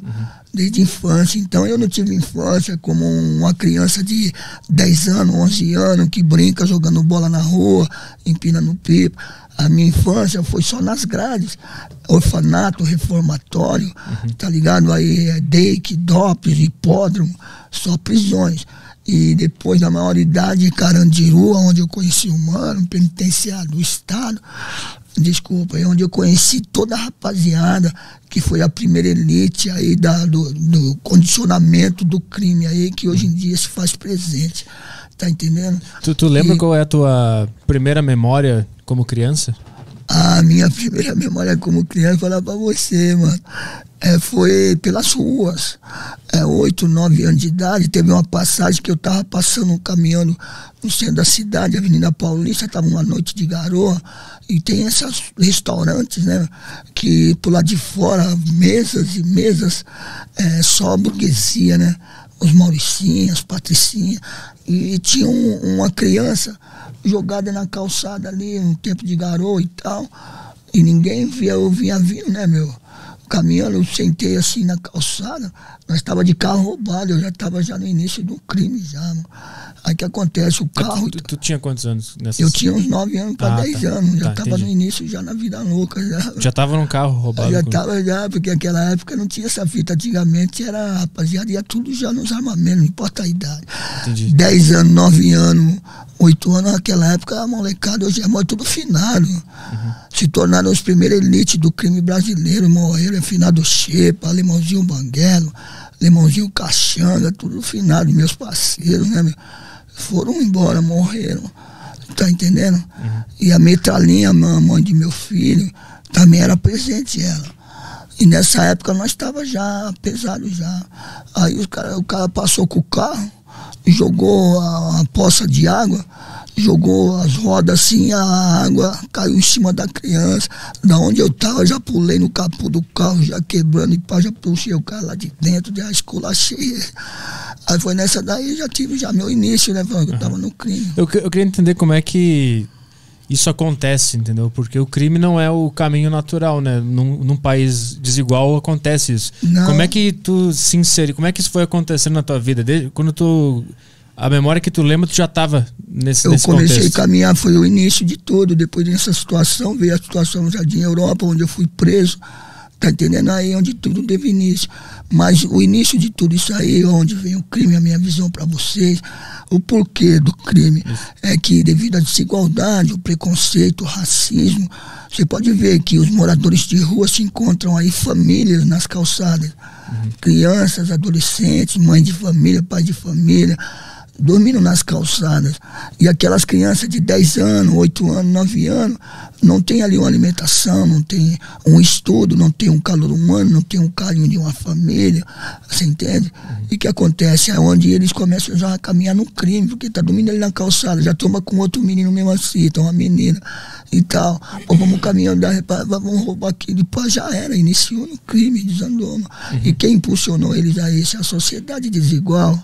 [0.53, 1.39] Desde a infância.
[1.39, 4.33] Então eu não tive infância como uma criança de
[4.69, 7.89] 10 anos, 11 anos, que brinca jogando bola na rua,
[8.27, 9.17] empinando pipa.
[9.57, 11.59] A minha infância foi só nas grades.
[12.09, 13.93] Orfanato, reformatório,
[14.37, 14.93] tá ligado?
[14.93, 17.35] Aí é DEIC, DOPS, hipódromo,
[17.71, 18.67] só prisões.
[19.07, 24.41] E depois da maioridade, Carandiru, onde eu conheci o mano, penitenciário do estado,
[25.17, 27.93] desculpa, é onde eu conheci toda a rapaziada,
[28.29, 33.27] que foi a primeira elite aí da, do, do condicionamento do crime aí, que hoje
[33.27, 34.67] em dia se faz presente.
[35.19, 35.81] tá entendendo?
[36.03, 39.55] Tu, tu lembra E- qual é a tua primeira memória como criança?
[40.13, 43.41] A minha primeira memória como criança, falar pra você, mano,
[44.01, 45.79] é, foi pelas ruas.
[46.33, 50.37] É, oito, nove anos de idade, teve uma passagem que eu tava passando, caminhando
[50.83, 54.03] no centro da cidade, Avenida Paulista, tava uma noite de garoa,
[54.49, 56.49] e tem esses restaurantes, né,
[56.93, 59.85] que por lá de fora, mesas e mesas,
[60.35, 61.95] é, só burguesia, né,
[62.41, 64.21] os Mauricinhas, as Patricinhas,
[64.67, 66.59] e tinha um- uma criança
[67.05, 70.07] jogada na calçada ali, um tempo de garoa e tal,
[70.73, 72.73] e ninguém via, eu vinha vindo, né, meu?
[73.31, 75.53] Caminhando, eu sentei assim na calçada,
[75.89, 79.25] nós estava de carro roubado, eu já estava já no início do crime já, mano.
[79.85, 81.09] Aí que acontece, o carro.
[81.09, 82.17] Tu, tu tinha quantos anos?
[82.21, 82.43] Nessa...
[82.43, 83.89] Eu tinha uns 9 anos para Ah, 10 tá.
[83.89, 84.65] anos, já Tá, estava entendi.
[84.65, 86.03] no início, já na vida louca.
[86.07, 87.51] Já, Já tava num carro roubado.
[87.53, 89.95] já estava já, porque naquela época não tinha essa fita.
[89.95, 93.63] Antigamente era, rapaziada, ia tudo já nos armamentos, não importa a idade.
[94.03, 94.35] Entendi.
[94.35, 95.79] 10 anos, 9 anos,
[96.19, 99.29] 8 anos, naquela época a molecada hoje é mó tudo finado.
[100.13, 105.53] Se tornaram os primeiros elites do crime brasileiro, morreram, é finado Xepa, Limãozinho Banguelo,
[106.01, 109.35] Limãozinho Caxanga, tudo finado, meus parceiros, né, meu?
[109.95, 111.43] Foram embora, morreram.
[112.17, 112.83] Tá entendendo?
[113.39, 115.71] E a metralinha, a mãe de meu filho,
[116.13, 117.61] também era presente ela.
[118.19, 120.85] E nessa época nós estava já pesado já.
[121.35, 123.31] Aí os cara, o cara passou com o carro,
[123.87, 126.05] jogou a, a poça de água,
[126.61, 128.23] jogou as rodas assim, a
[128.65, 130.49] água caiu em cima da criança.
[130.85, 134.31] Da onde eu estava, já pulei no capô do carro, já quebrando e pá, já
[134.33, 136.79] puxei o cara lá de dentro, já esculachei.
[137.67, 139.85] Aí foi nessa daí, já tive já meu início, né?
[139.85, 140.93] que Eu tava no crime.
[140.97, 142.69] Eu, eu queria entender como é que
[143.31, 144.51] isso acontece, entendeu?
[144.51, 146.81] Porque o crime não é o caminho natural, né?
[146.81, 149.33] Num, num país desigual acontece isso.
[149.41, 149.67] Não.
[149.67, 151.13] Como é que tu se insere?
[151.13, 152.65] Como é que isso foi acontecendo na tua vida?
[152.65, 153.65] Desde, quando tu.
[154.21, 156.99] A memória que tu lembra, tu já tava nesse, Eu nesse comecei contexto.
[156.99, 158.55] a caminhar, foi o início de tudo.
[158.55, 162.19] Depois dessa situação, veio a situação no Jardim Europa, onde eu fui preso.
[162.79, 163.31] Tá entendendo?
[163.31, 164.69] Aí onde tudo teve início.
[165.11, 168.45] Mas o início de tudo isso aí, onde vem o crime, a minha visão para
[168.45, 169.01] vocês,
[169.51, 170.85] o porquê do crime,
[171.23, 174.71] é que devido à desigualdade, o preconceito, o racismo,
[175.11, 179.51] você pode ver que os moradores de rua se encontram aí famílias nas calçadas.
[180.21, 183.57] Crianças, adolescentes, mães de família, pais de família,
[184.21, 185.59] dormindo nas calçadas.
[185.99, 188.99] E aquelas crianças de 10 anos, 8 anos, 9 anos,
[189.43, 193.63] não tem ali uma alimentação, não tem um estudo, não tem um calor humano, não
[193.63, 195.25] tem um carinho de uma família,
[195.69, 196.31] você entende?
[196.71, 197.51] E o que acontece?
[197.51, 201.01] É onde eles começam já a caminhar no crime, porque tá dormindo ali na calçada,
[201.01, 203.41] já toma com outro menino mesmo assim, então uma menina
[203.91, 204.41] e tal.
[204.69, 205.47] Ou vamos caminhando,
[205.87, 209.19] vamos roubar aqui, depois já era, iniciou no crime, desandou.
[209.19, 209.31] mano.
[209.65, 211.17] E quem impulsionou eles a isso?
[211.17, 212.63] A sociedade desigual.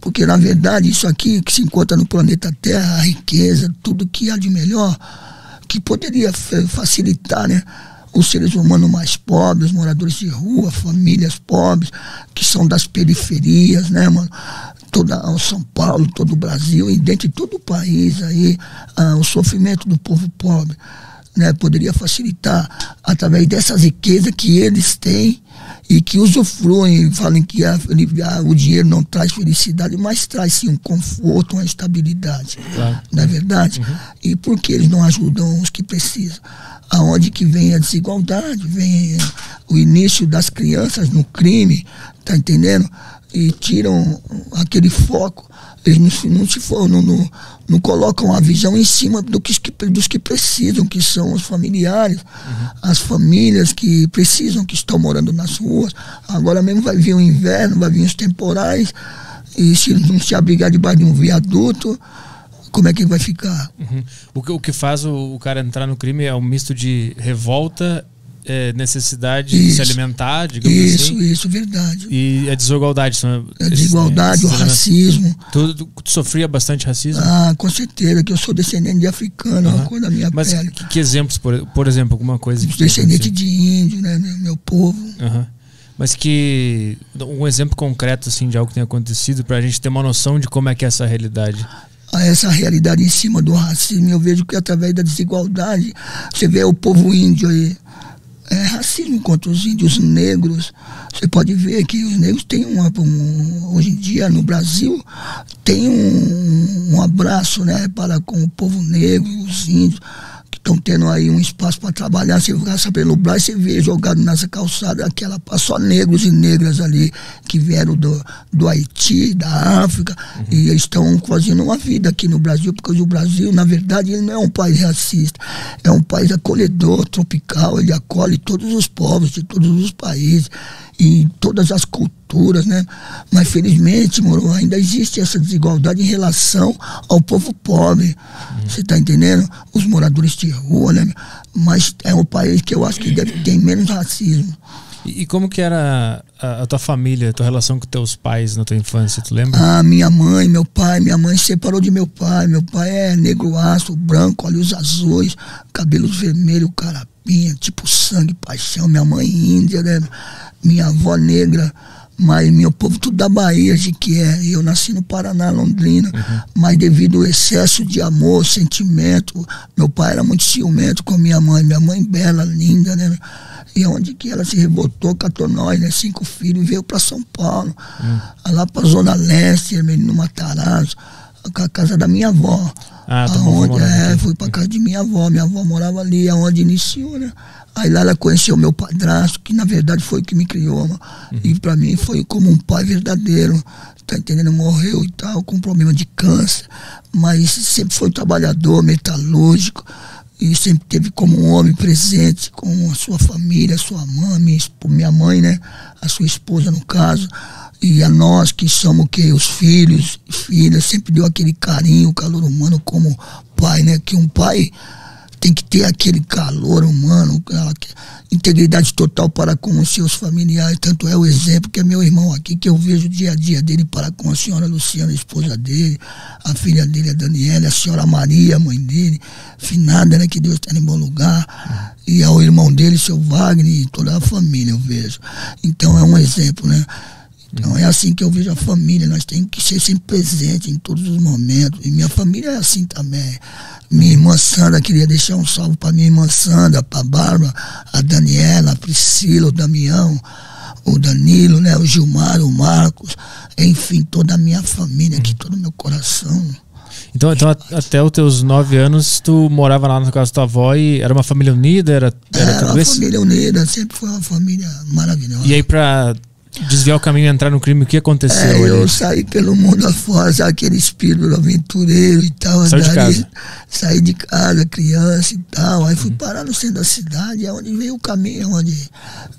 [0.00, 4.30] Porque, na verdade, isso aqui que se encontra no planeta Terra, a riqueza, tudo que
[4.30, 4.96] há de melhor,
[5.68, 7.62] que poderia fa- facilitar né,
[8.12, 11.90] os seres humanos mais pobres, moradores de rua, famílias pobres,
[12.34, 14.30] que são das periferias, né, mano?
[14.90, 18.56] Toda o São Paulo, todo o Brasil, e dentro de todo o país aí,
[18.96, 20.76] ah, o sofrimento do povo pobre.
[21.36, 25.42] Né, poderia facilitar através dessas riquezas que eles têm
[25.88, 30.68] e que usufruem, falam que a- a- o dinheiro não traz felicidade, mas traz sim
[30.68, 32.58] um conforto, uma estabilidade.
[32.74, 32.98] Claro.
[33.12, 33.80] Não é verdade?
[34.22, 36.38] E por que eles não ajudam os que precisam?
[36.90, 39.16] Aonde que vem a desigualdade, vem
[39.68, 41.84] o início das crianças no crime,
[42.24, 42.88] tá entendendo?
[43.34, 44.20] E tiram
[44.52, 45.48] aquele foco.
[45.86, 47.30] Eles não se, não se for, não, não,
[47.68, 49.54] não colocam a visão em cima do que,
[49.88, 52.18] dos que precisam, que são os familiares,
[52.82, 55.92] as famílias que precisam, que estão morando nas ruas.
[56.26, 58.92] Agora mesmo vai vir o inverno, vai vir os temporais,
[59.56, 61.98] e se não se abrigar debaixo de um viaduto,
[62.72, 63.70] como é que vai ficar?
[63.78, 64.02] Uhum.
[64.34, 67.14] O, que, o que faz o, o cara entrar no crime é um misto de
[67.16, 68.04] revolta,
[68.46, 69.82] é, necessidade de se Isso.
[69.82, 71.18] alimentar, digamos Isso, assim.
[71.18, 72.06] isso, verdade.
[72.10, 73.16] E a desigualdade.
[73.16, 73.30] São
[73.60, 75.36] A esses- desigualdade, esses o racismo.
[75.52, 77.22] Tu, tu, tu sofria bastante racismo?
[77.24, 80.52] Ah, com certeza, que eu sou descendente de africano, é uma coisa da minha Mas
[80.52, 80.70] pele.
[80.70, 84.56] que, que exemplos, por, por exemplo, alguma coisa que Descendente de índio, né, meu, meu
[84.56, 84.96] povo.
[85.20, 85.46] Aham.
[85.98, 86.98] Mas que.
[87.18, 90.46] Um exemplo concreto assim, de algo que tenha acontecido pra gente ter uma noção de
[90.46, 91.66] como é que é essa realidade.
[92.12, 94.08] a essa realidade em cima do racismo.
[94.10, 95.92] Eu vejo que através da desigualdade,
[96.34, 97.74] você vê o povo índio aí,
[98.50, 100.72] é racismo contra os índios negros.
[101.12, 105.02] Você pode ver que os negros têm uma, um, hoje em dia no Brasil,
[105.64, 110.00] tem um, um abraço né, para com o povo negro, os índios,
[110.50, 112.40] que estão tendo aí um espaço para trabalhar.
[112.40, 117.12] Você passa pelo Brás, você vê jogado nessa calçada aquela só negros e negras ali
[117.48, 120.44] que vieram do, do Haiti, da África, uhum.
[120.50, 124.34] e estão fazendo uma vida aqui no Brasil, porque o Brasil, na verdade, ele não
[124.34, 125.40] é um país racista,
[125.82, 130.50] é um país acolhedor, tropical, ele acolhe todos os povos de todos os países
[130.98, 132.84] e todas as culturas, né?
[133.30, 136.74] Mas felizmente, moro, ainda existe essa desigualdade em relação
[137.08, 138.16] ao povo pobre.
[138.66, 139.48] Você está entendendo?
[139.72, 141.06] Os moradores de rua, né?
[141.54, 144.56] Mas é um país que eu acho que deve ter menos racismo.
[145.06, 148.64] E, como que era a, a, tua família, a tua relação com teus pais na
[148.64, 149.78] tua infância, tu lembra?
[149.78, 152.48] Ah, minha mãe, meu pai, minha mãe separou de meu pai.
[152.48, 155.36] Meu pai é negro aço, branco, olhos azuis,
[155.72, 156.70] cabelos vermelhos,
[157.26, 158.88] carapinha, tipo sangue, paixão.
[158.88, 160.00] Minha mãe índia, né?
[160.64, 161.72] minha avó negra,
[162.18, 164.44] mas meu povo tudo da Bahia, de que é.
[164.44, 166.40] Eu nasci no Paraná, Londrina, uhum.
[166.54, 171.62] mas devido ao excesso de amor, sentimento, meu pai era muito ciumento com minha mãe,
[171.62, 173.16] minha mãe bela, linda, né?
[173.74, 175.90] E onde que ela se revoltou, catou nós, né?
[175.90, 178.54] Cinco filhos, veio para São Paulo, uhum.
[178.54, 180.96] lá para Zona Leste, no Matarazzo,
[181.54, 182.72] a casa da minha avó.
[183.08, 186.28] Ah, tá aonde, bom, é, fui para casa de minha avó, minha avó morava ali,
[186.28, 187.32] aonde iniciou, né?
[187.76, 190.86] Aí lá ela conheceu meu padrasto, que na verdade foi o que me criou.
[190.86, 191.40] Uhum.
[191.44, 193.62] E para mim foi como um pai verdadeiro.
[194.06, 194.52] Tá entendendo?
[194.52, 196.66] Morreu e tal, com problema de câncer.
[197.12, 199.84] Mas sempre foi trabalhador, metalúrgico.
[200.40, 205.12] E sempre teve como um homem presente com a sua família, sua mãe, minha, minha
[205.12, 205.58] mãe, né?
[206.00, 207.28] A sua esposa, no caso.
[207.80, 212.80] E a nós que somos que os filhos, filhas, sempre deu aquele carinho, calor humano
[212.84, 213.16] como
[213.54, 213.98] pai, né?
[214.04, 214.70] Que um pai
[215.38, 217.42] tem que ter aquele calor humano,
[218.32, 220.78] integridade total para com os seus familiares.
[220.80, 223.34] Tanto é o exemplo que é meu irmão aqui, que eu vejo o dia a
[223.34, 225.98] dia dele para com a senhora Luciana, a esposa dele,
[226.44, 229.20] a filha dele, a Daniela, a senhora Maria, a mãe dele,
[229.58, 230.26] finada, né?
[230.26, 231.94] Que Deus está em bom lugar.
[232.06, 235.20] E ao irmão dele, seu Wagner, e toda a família, eu vejo.
[235.62, 236.84] Então é um exemplo, né?
[237.58, 240.76] Então é assim que eu vejo a família, nós temos que ser sempre presentes em
[240.76, 241.80] todos os momentos.
[241.84, 243.38] E minha família é assim também.
[243.90, 247.54] Minha irmã Sandra, queria deixar um salve para minha irmã Sandra, para a Bárbara,
[247.92, 250.20] a Daniela, a Priscila, o Damião,
[250.84, 253.16] o Danilo, né, o Gilmar, o Marcos,
[253.56, 256.44] enfim, toda a minha família aqui, todo o meu coração.
[257.14, 260.74] Então, então até os teus nove anos, tu morava lá na casa da tua avó
[260.74, 261.92] e era uma família unida?
[261.92, 265.46] Era, era, era uma família unida, sempre foi uma família maravilhosa.
[265.46, 266.14] E aí, para
[266.64, 268.66] desviar o caminho e entrar no crime, o que aconteceu?
[268.66, 272.66] É, eu saí pelo mundo afora, sabe, aquele espírito aventureiro e tal.
[272.66, 273.28] Saiu de casa?
[273.68, 275.84] Saí de casa, criança e tal.
[275.84, 276.16] Aí fui uhum.
[276.16, 278.90] parar no centro da cidade, é onde veio o caminho, onde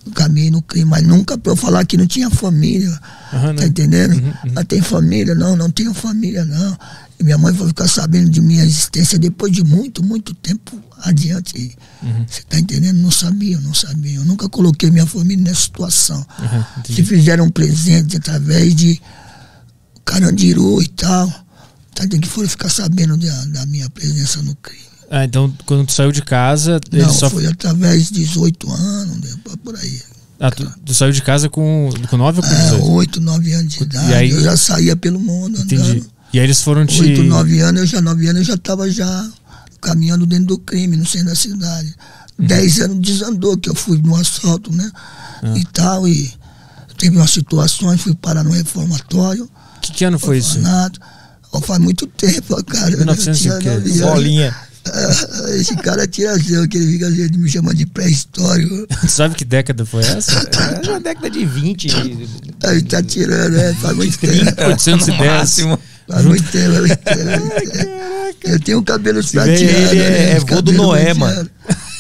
[0.06, 0.86] o caminho no crime.
[0.86, 2.89] Mas nunca pra eu falar que não tinha família.
[3.34, 4.13] Uhum, tá entendendo?
[4.13, 4.53] Uhum, uhum.
[4.56, 5.36] Ah, tem família?
[5.36, 6.77] Não, não tenho família, não.
[7.19, 11.75] E minha mãe foi ficar sabendo de minha existência depois de muito, muito tempo adiante.
[12.03, 12.25] Uhum.
[12.27, 12.97] Você está entendendo?
[12.97, 14.17] Não sabia, não sabia.
[14.17, 16.23] Eu nunca coloquei minha família nessa situação.
[16.39, 19.01] Uhum, Se fizeram um presente através de
[20.06, 21.27] Carandiru e tal,
[21.93, 24.86] tá, tem que foram ficar sabendo da, da, minha presença no crime.
[25.10, 26.80] Ah, então quando tu saiu de casa.
[26.91, 27.30] Não, só...
[27.30, 29.30] foi através de 18 anos, né,
[29.63, 30.01] por aí.
[30.39, 32.75] Ah, tu, tu, saiu de casa com, com 9 ou com 18?
[32.75, 34.13] É, 8, 9 anos de idade.
[34.13, 34.30] Aí...
[34.30, 35.60] Eu já saía pelo mundo.
[35.60, 35.82] Entendi.
[35.82, 36.16] Andando.
[36.38, 37.02] E aí eles foram te.
[37.02, 39.30] 8, 9 anos, eu já 9 anos eu já estava já
[39.82, 41.95] caminhando dentro do crime, no centro da cidade.
[42.38, 42.45] Uhum.
[42.45, 44.88] Dez anos desandou, que eu fui no assalto, né?
[45.41, 45.58] Uhum.
[45.58, 46.32] E tal, e
[46.95, 49.50] teve umas situações, fui parar no reformatório.
[49.82, 50.60] Que, que ano foi isso?
[51.52, 52.95] Oh, faz muito tempo, cara.
[52.95, 54.56] 1900 Bolinha.
[55.60, 58.86] Esse cara tira razão, que ele fica me chamando de pré-histórico.
[59.10, 60.47] Sabe que década foi essa?
[60.86, 61.88] É uma década de 20.
[62.63, 63.73] Aí tá tirando, né?
[63.73, 64.69] Faz muito 30, tempo.
[64.69, 65.96] 810.
[66.23, 66.73] Muito tempo.
[68.43, 69.49] Eu tenho cabelo prateado.
[69.49, 70.31] Ele é, né?
[70.31, 71.49] é vô do Noé, mano.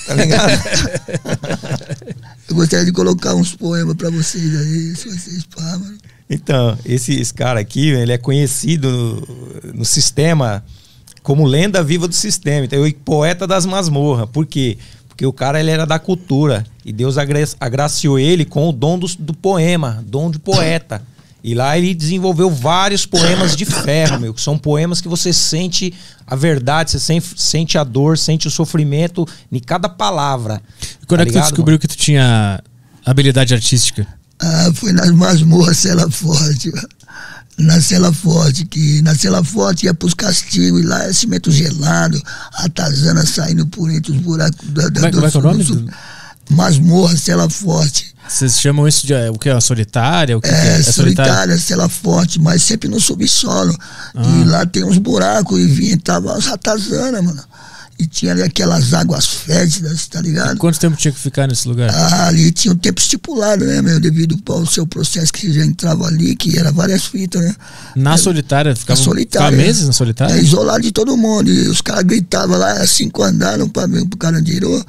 [0.05, 0.51] Tá ligado?
[2.47, 5.97] Eu gostaria de colocar uns poemas pra vocês aí, se vocês pá, mano.
[6.29, 8.89] Então, esse, esse, cara aqui, ele é conhecido
[9.63, 10.63] no, no, sistema
[11.23, 12.65] como lenda viva do sistema.
[12.65, 14.29] Então, o poeta das masmorras.
[14.29, 14.77] Por quê?
[15.07, 18.99] Porque o cara ele era da cultura e Deus agra agraciou ele com o dom
[18.99, 21.01] do, do poema, dom de poeta.
[21.43, 25.93] E lá ele desenvolveu vários poemas de ferro, meu, que são poemas que você sente
[26.25, 30.61] a verdade, você sente a dor, sente o sofrimento em cada palavra.
[31.01, 31.79] E quando tá é que ligado, tu descobriu mano?
[31.79, 32.61] que tu tinha
[33.05, 34.05] habilidade artística?
[34.39, 36.71] Ah, foi nas masmorras Cela Forte.
[37.57, 42.21] Na Cela Forte, que na Cela Forte ia pros castigos, e lá é cimento gelado,
[42.53, 45.37] a tazana saindo por entre os buracos da, da, como é, do, como é que
[45.37, 45.63] é o nome?
[45.63, 45.93] Do,
[46.49, 48.13] masmorra Cela Forte.
[48.27, 49.49] Vocês chamam isso de é, o que?
[49.49, 50.37] A solitária?
[50.37, 50.79] O que é, que é?
[50.79, 53.75] é solitária, cela forte, mas sempre no subsolo.
[54.15, 54.21] Ah.
[54.23, 57.43] E lá tem uns buracos e vinha, tava as ratazanas, mano.
[57.99, 60.57] e tinha ali aquelas águas fétidas, tá ligado?
[60.57, 61.89] Quanto tempo tinha que ficar nesse lugar?
[61.89, 63.99] Ah, ali tinha um tempo estipulado, né, meu?
[63.99, 67.55] Devido ao seu processo que você já entrava ali, que era várias fitas, né?
[67.95, 68.75] Na solitária?
[68.75, 69.47] Ficava, na solitária.
[69.47, 70.35] Ficava meses na solitária?
[70.35, 71.51] É, isolado de todo mundo.
[71.51, 74.85] E os caras gritavam lá, cinco andaram pra pro Carandiru.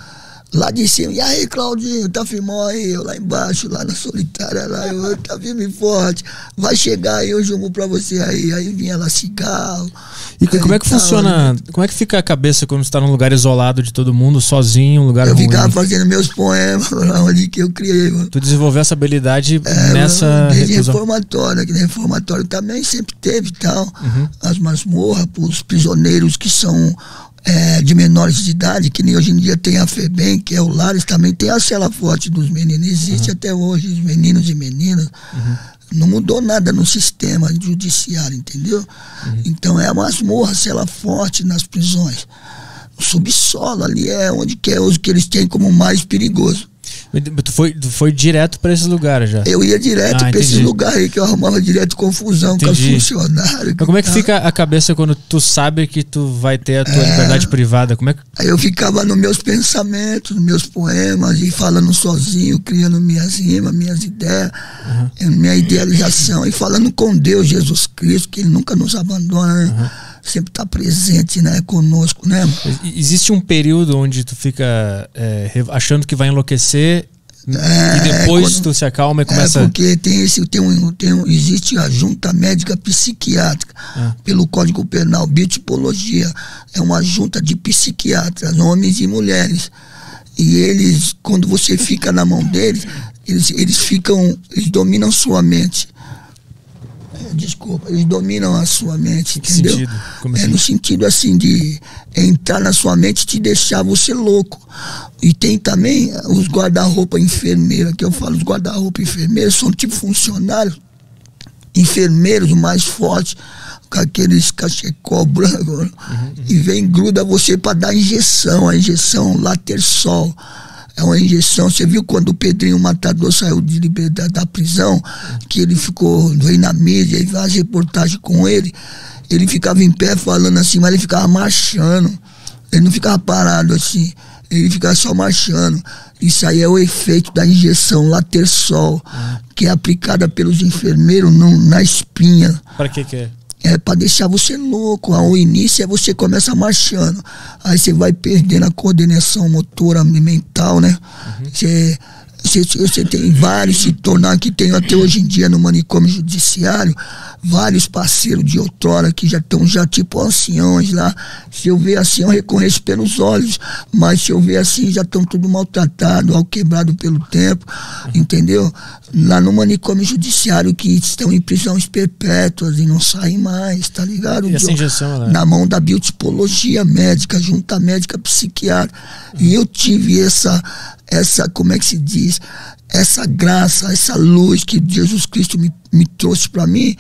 [0.55, 2.93] Lá de cima, e aí, Claudinho, tá firmão aí?
[2.93, 6.25] Eu lá embaixo, lá na solitária, lá, eu, tá firme e forte.
[6.57, 8.51] Vai chegar aí, eu jogo pra você aí.
[8.55, 9.91] Aí vinha lá cigarro.
[10.41, 11.53] E como é que tal, funciona?
[11.53, 11.59] né?
[11.71, 14.41] Como é que fica a cabeça quando você tá num lugar isolado de todo mundo,
[14.41, 15.45] sozinho, um lugar Eu ruim?
[15.45, 18.31] ficava fazendo meus poemas lá ali que eu criei, mano.
[18.31, 20.95] Tu desenvolveu essa habilidade É, nessa desde reclusão.
[20.95, 23.85] reformatório, que reformatório também sempre teve tal.
[23.85, 24.29] Uhum.
[24.43, 26.97] As masmorras, os prisioneiros que são
[27.45, 30.61] é, de menores de idade, que nem hoje em dia tem a FEBEM, que é
[30.61, 32.87] o Lares, também tem a cela forte dos meninos.
[32.87, 33.33] Existe Uhum.
[33.37, 35.09] até hoje, os meninos e meninas.
[35.91, 38.79] Não mudou nada no sistema judiciário, entendeu?
[39.27, 39.43] Uhum.
[39.47, 42.27] Então é a masmorra, cela forte nas prisões.
[42.99, 46.69] O subsolo ali é onde que é os que eles têm como mais perigoso.
[47.43, 49.43] Tu foi, tu foi direto pra esse lugar já.
[49.47, 50.65] Eu ia direto Ah, pra esse entendi.
[50.67, 52.95] lugar aí que eu arrumava direto confusão com os Entendi.
[53.01, 53.75] funcionários.
[53.79, 54.17] Mas como é que tal.
[54.17, 57.11] fica a cabeça quando tu sabe que tu vai ter a tua É.
[57.11, 57.97] liberdade privada?
[57.97, 62.59] Como é que Aí eu ficava nos meus pensamentos, nos meus poemas, e falando sozinho,
[62.61, 64.51] criando minhas rimas, minhas ideias,
[65.19, 69.91] eh, minha idealização, e falando com Deus, Jesus Cristo, que Ele nunca nos abandona, né?
[70.29, 72.47] Sempre está presente né, conosco, né?
[72.95, 74.65] Existe um período onde tu fica
[75.15, 77.09] é, achando que vai enlouquecer
[77.49, 79.61] É, e depois quando- tu se acalma e É começa.
[79.61, 84.15] porque tem esse, tem um, tem um, existe a junta médica psiquiátrica Ah.
[84.23, 86.31] pelo Código Penal, biotipologia.
[86.75, 89.71] É uma junta de psiquiatras, homens e mulheres.
[90.37, 92.87] E eles, quando você fica na mão deles,
[93.27, 95.89] eles, eles ficam, eles dominam sua mente.
[97.35, 99.73] Desculpa, eles dominam a sua mente, entendeu?
[99.73, 99.93] sentido?
[100.37, 100.47] É assim?
[100.47, 101.81] no sentido assim de
[102.17, 104.61] entrar na sua mente e te deixar você louco.
[105.23, 110.81] E tem também os guarda-roupa enfermeira, que eu falo, os guarda-roupa enfermeiros são tipo funcionários,
[111.75, 113.37] enfermeiros mais fortes,
[113.91, 115.91] com aqueles cachecol branco, né?
[116.49, 120.35] e vem gruda você para dar injeção, a injeção Latersol.
[120.99, 121.71] É uma injeção.
[121.71, 125.01] Você viu quando o Pedrinho Matador saiu de liberdade da prisão,
[125.49, 128.73] que ele ficou, veio na mídia e faz reportagem com ele.
[129.31, 132.13] Ele ficava em pé falando assim, mas ele ficava marchando.
[132.73, 134.13] Ele não ficava parado assim.
[134.51, 135.81] Ele ficava só marchando.
[136.21, 139.01] Isso aí é o efeito da injeção Latersol,
[139.55, 143.31] que é aplicada pelos enfermeiros no- na espinha Pra que que é?
[143.63, 145.13] É para deixar você louco.
[145.13, 147.23] Ao início é você começa marchando,
[147.63, 150.97] aí você vai perdendo a coordenação motora mental, né?
[151.53, 151.99] Você, você,
[152.57, 156.95] você tem vários se tornar que tem até hoje em dia no manicômio judiciário,
[157.43, 161.15] vários parceiros de outrora que já estão já tipo anciões lá.
[161.51, 163.59] Se eu ver assim, eu reconheço pelos olhos,
[163.93, 167.65] mas se eu ver assim, já estão tudo maltratado, ao quebrado pelo tempo,
[168.15, 168.73] entendeu?
[169.15, 174.49] Lá no manicômio judiciário que estão em prisões perpétuas e não saem mais, tá ligado?
[174.49, 174.75] E essa Diogo?
[174.83, 178.95] injeção, ela- Na mão da biotipologia médica, junta médica psiquiatra.
[179.39, 180.63] E eu tive essa,
[181.11, 182.41] essa, como é que se diz?
[182.89, 186.97] Essa graça, essa luz que Jesus Cristo me, me trouxe para mim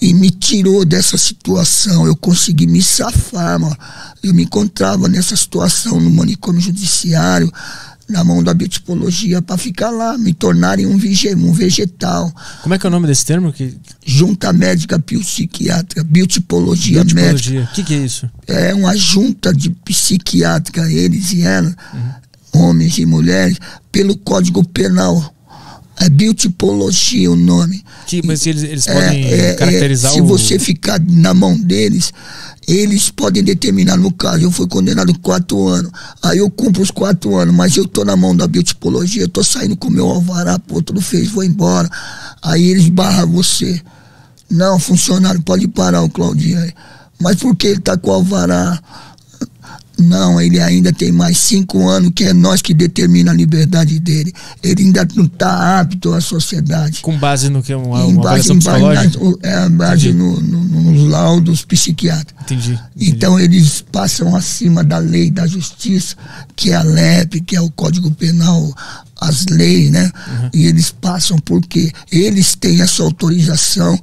[0.00, 2.06] e me tirou dessa situação.
[2.06, 3.76] Eu consegui me safar, mano.
[4.22, 7.52] Eu me encontrava nessa situação no manicômio judiciário,
[8.08, 12.32] na mão da biotipologia, para ficar lá, me tornarem um, um vegetal.
[12.62, 13.52] Como é que é o nome desse termo?
[13.52, 17.68] Que, Junta médica psiquiátrica, biotipologia, médica biotipologia.
[17.70, 18.30] O que, que é isso?
[18.46, 21.76] é uma junta de psiquiátrica, eles e ela,
[22.52, 23.58] homens e mulheres,
[23.90, 25.34] pelo Código Penal.
[26.00, 27.84] É biotipologia o nome.
[28.06, 30.26] Que, mas eles, eles É, podem é, é, caracterizar se o.
[30.26, 32.12] você ficar na mão deles,
[32.68, 35.90] eles podem determinar, no caso, eu fui condenado quatro anos,
[36.22, 39.42] aí eu cumpro os quatro anos, mas eu tô na mão da biotipologia, eu tô
[39.42, 41.90] saindo com o meu alvará, pô, tudo fez, vou embora.
[42.42, 43.80] Aí eles barram você.
[44.48, 46.72] Não, funcionário, pode parar o Claudinho aí.
[47.20, 48.80] Mas por que ele tá com o alvará?
[49.98, 54.32] Não, ele ainda tem mais cinco anos, que é nós que determina a liberdade dele.
[54.62, 57.00] Ele ainda não está apto à sociedade.
[57.00, 57.74] Com base no que?
[57.74, 62.42] Uma, Em uma base, em base, na, é base no, no- nos laudos psiquiátricos.
[62.44, 62.72] Entendi.
[62.96, 63.10] entendi.
[63.10, 66.14] Então eles passam acima da lei da justiça,
[66.54, 68.72] que é a LEP, que é o Código Penal,
[69.20, 70.10] as leis, né?
[70.28, 70.50] Uhum.
[70.54, 73.98] E eles passam porque eles têm essa autorização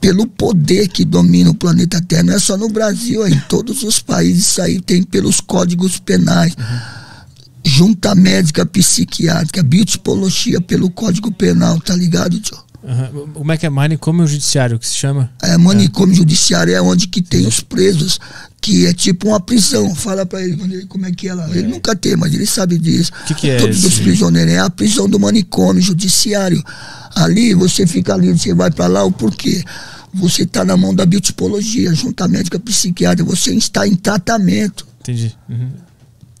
[0.00, 2.22] pelo poder que domina o planeta Terra.
[2.22, 5.98] Não é só no Brasil, é em todos os países isso aí tem pelos códigos
[5.98, 6.54] penais.
[7.64, 12.56] Junta médica psiquiátrica, biotipologia pelo Código Penal, tá ligado, tio?
[12.90, 13.28] Aham.
[13.34, 15.30] Como é que é manicômio judiciário que se chama?
[15.40, 18.18] É, manicômio judiciário é onde que tem os presos,
[18.60, 19.94] que é tipo uma prisão.
[19.94, 21.48] Fala pra ele como é que é lá.
[21.50, 23.12] Ele nunca tem, mas ele sabe disso.
[23.26, 23.86] Que que é Todos esse?
[23.86, 24.52] os prisioneiros.
[24.52, 26.62] É a prisão do manicômio judiciário.
[27.14, 29.62] Ali, você fica ali, você vai pra lá, o porquê?
[30.12, 33.24] Você tá na mão da biotipologia, juntamente com a psiquiatra.
[33.24, 35.34] Você está em tratamento Entendi.
[35.48, 35.70] Uhum.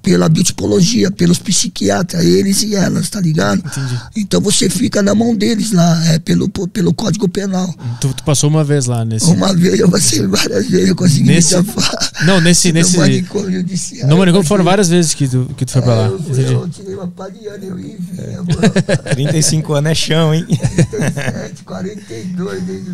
[0.02, 3.58] Pela biotipologia, pelos psiquiatras, eles e elas, tá ligado?
[3.58, 4.00] Entendi.
[4.16, 7.72] Então você fica na mão deles lá, é pelo, pelo Código Penal.
[8.00, 9.26] Tu, tu passou uma vez lá nesse.
[9.26, 12.10] Uma vez eu passei várias vezes, eu consegui Nesse- me safar.
[12.24, 14.08] Não, nesse- nesse- No manicômio judiciário.
[14.08, 16.04] No manicômio foram várias vezes que tu, que tu foi pra lá.
[16.04, 19.94] É, Eu, fui, eu tirei uma pá de ano, eu ia, vinha, 35 anos é
[19.94, 20.46] chão, hein?
[20.46, 22.90] 37, 42, desde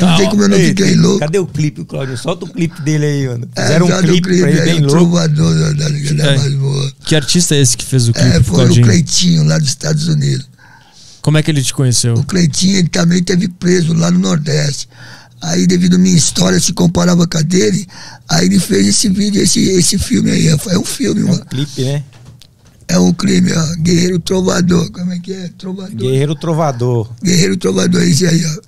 [0.00, 1.18] Não sei como eu não Ei, fiquei louco.
[1.20, 2.16] Cadê o clipe, Claudio?
[2.16, 3.48] Solta o clipe dele aí, mano.
[3.56, 4.90] É, Fizeram já um do clipe pra ele bem louco.
[4.90, 6.38] Trovador da, da É.
[6.38, 6.92] mais boa.
[7.04, 8.82] Que artista é esse que fez o clipe É, foi o?
[8.82, 10.48] Cleitinho, lá dos Estados Unidos.
[11.22, 12.14] Como é que ele te conheceu?
[12.14, 14.88] O Cleitinho, ele também teve preso lá no Nordeste.
[15.42, 17.86] Aí, devido à minha história, se comparava com a dele,
[18.28, 20.48] aí ele fez esse vídeo, esse, esse filme aí.
[20.48, 21.44] É um filme, É um mano.
[21.46, 22.02] clipe, né?
[22.88, 23.76] É um crime, ó.
[23.82, 24.90] Guerreiro Trovador.
[24.90, 25.48] Como é que é?
[25.56, 25.94] Trovador.
[25.96, 27.10] Guerreiro Trovador.
[27.22, 28.60] Guerreiro Trovador, esse aí, ó.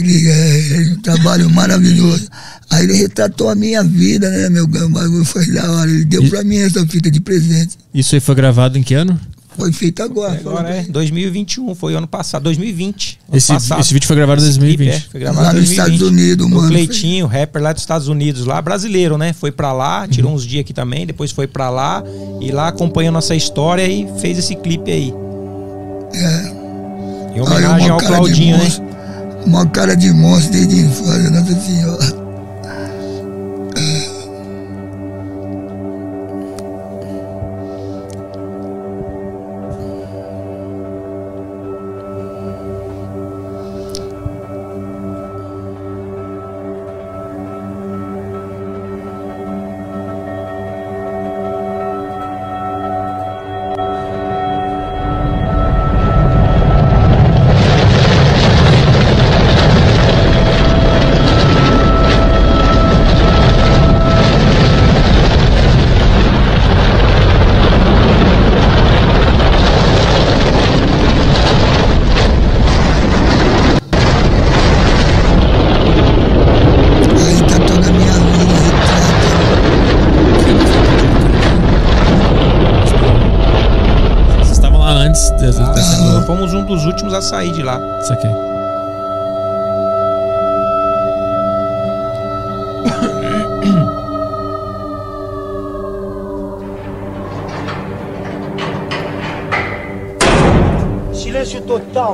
[0.00, 2.28] Liga, é, é um trabalho maravilhoso.
[2.70, 4.64] Aí ele retratou a minha vida, né, meu?
[4.64, 5.90] O bagulho foi da hora.
[5.90, 7.76] Ele deu E- pra mim essa fita de presente.
[7.94, 9.18] Isso aí foi gravado em que ano?
[9.56, 10.38] Foi feito agora.
[10.40, 10.88] fala Agora é ele.
[10.92, 13.18] 2021, foi ano passado, 2020.
[13.26, 13.80] ano Esse, passado.
[13.80, 15.06] esse vídeo foi gravado em Esse clipe, 2020.
[15.06, 15.78] é, foi gravado Lá nos 2020.
[15.96, 16.68] Estados Unidos, O mano.
[16.68, 19.32] Cleitinho, rapper lá dos Estados Unidos, lá brasileiro, né?
[19.32, 22.04] Foi pra lá, tirou uns dias aqui também, depois foi pra lá
[22.42, 25.14] e lá acompanhou nossa história e fez esse clipe aí.
[26.14, 27.36] É.
[27.36, 28.68] Em homenagem uma ao Claudinho, né?
[29.46, 32.15] Uma cara de monstro desde a infância, Nossa Senhora.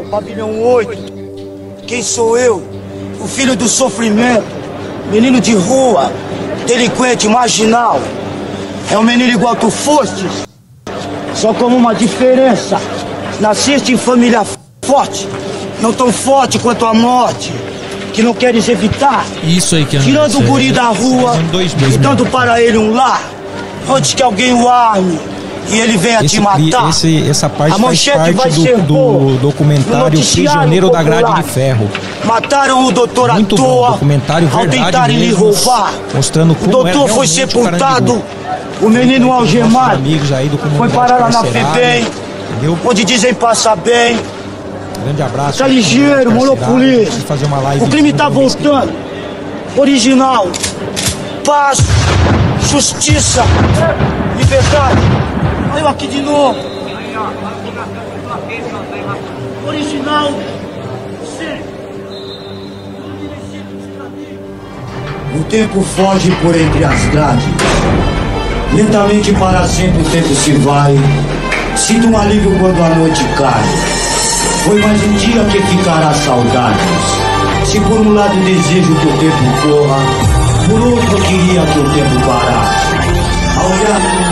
[0.03, 1.13] Total, pavilhão 8.
[1.87, 2.63] Quem sou eu?
[3.21, 4.45] O filho do sofrimento,
[5.11, 6.13] menino de rua,
[6.67, 8.01] delinquente, marginal.
[8.91, 10.27] É um menino igual tu foste,
[11.35, 12.81] só como uma diferença.
[13.41, 14.45] Nasceste em família
[14.83, 15.29] forte,
[15.81, 17.53] não tão forte quanto a morte,
[18.13, 19.25] que não queres evitar.
[19.45, 22.93] Isso aí que é Tirando o guri da rua 2000, e dando para ele um
[22.93, 23.23] lar,
[23.89, 25.19] antes que alguém o arme
[25.69, 26.89] e ele venha Esse, te matar.
[26.91, 31.23] esse- essa parte A faz manchete parte vai do, do documentário Prisioneiro da popular.
[31.23, 31.91] Grade de Ferro.
[32.25, 35.93] Mataram o doutor à Muito bom, toa documentário ao tentarem lhe roubar.
[36.15, 38.23] mostrando O como doutor era foi o sepultado,
[38.81, 42.07] o menino algemado amigos aí do foi parar lá na FEBEM,
[42.85, 44.19] onde dizem passa bem.
[45.05, 45.59] Grande abraço.
[45.59, 48.93] Tá ligeiro, live O crime tá voltando.
[49.77, 50.49] Original.
[51.45, 51.79] Paz.
[52.71, 53.43] Justiça.
[54.39, 55.01] Liberdade.
[55.73, 56.59] Olha eu aqui de novo.
[59.67, 60.29] Original.
[65.35, 67.45] O tempo foge por entre as grades.
[68.75, 70.95] Lentamente para sempre o tempo se vai.
[71.75, 73.65] Sinto um alívio quando a noite cai.
[74.65, 76.83] Foi mais um dia que ficará saudades.
[77.65, 79.99] Se por um lado desejo que o tempo corra,
[80.69, 82.93] por outro queria que o tempo parasse.
[83.57, 84.32] A olhar.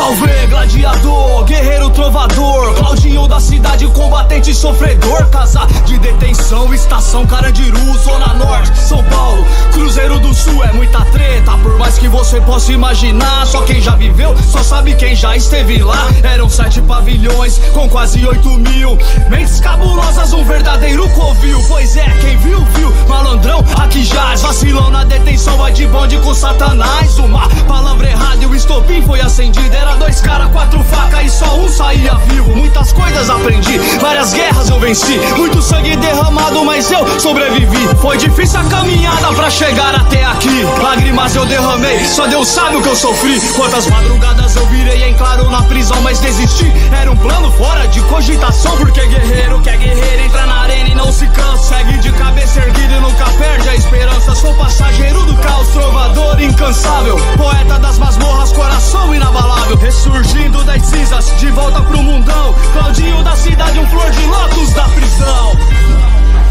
[0.00, 8.32] Salve, gladiador, guerreiro trovador Claudinho da cidade, combatente sofredor Casa de detenção, estação Carandiru Zona
[8.32, 13.46] Norte, São Paulo Cruzeiro do Sul é muita treta Por mais que você possa imaginar
[13.46, 18.26] Só quem já viveu, só sabe quem já esteve lá Eram sete pavilhões, com quase
[18.26, 18.96] oito mil
[19.28, 25.04] Mentes cabulosas, um verdadeiro covil Pois é, quem viu, viu Malandrão, aqui jaz Vacilão na
[25.04, 29.89] detenção, vai de bonde com satanás Uma palavra errada e o estopim foi acendido Era
[29.96, 34.78] dois cara, quatro facas e só um saía vivo Muitas coisas aprendi várias guerras eu
[34.78, 35.18] venci.
[35.36, 37.88] Muito sangue derramado, mas eu sobrevivi.
[38.00, 40.64] Foi difícil a caminhada pra chegar até aqui.
[40.82, 43.40] Lágrimas eu derramei, só Deus sabe o que eu sofri.
[43.56, 46.72] Quantas madrugadas eu virei em claro na prisão, mas desisti.
[46.92, 50.94] Era um plano fora de cogitação, porque guerreiro que é guerreiro entra na arena e
[50.94, 51.70] não se cansa.
[51.70, 54.34] Segue de cabeça erguida e nunca perde a esperança.
[54.34, 57.16] Sou passageiro do caos, trovador incansável.
[57.36, 59.78] Poeta das masmorras, coração inabalável.
[59.80, 62.54] Ressurgindo das cinzas, de volta pro mundão.
[62.72, 65.52] Claudinho da cidade, um flor de lótus da prisão.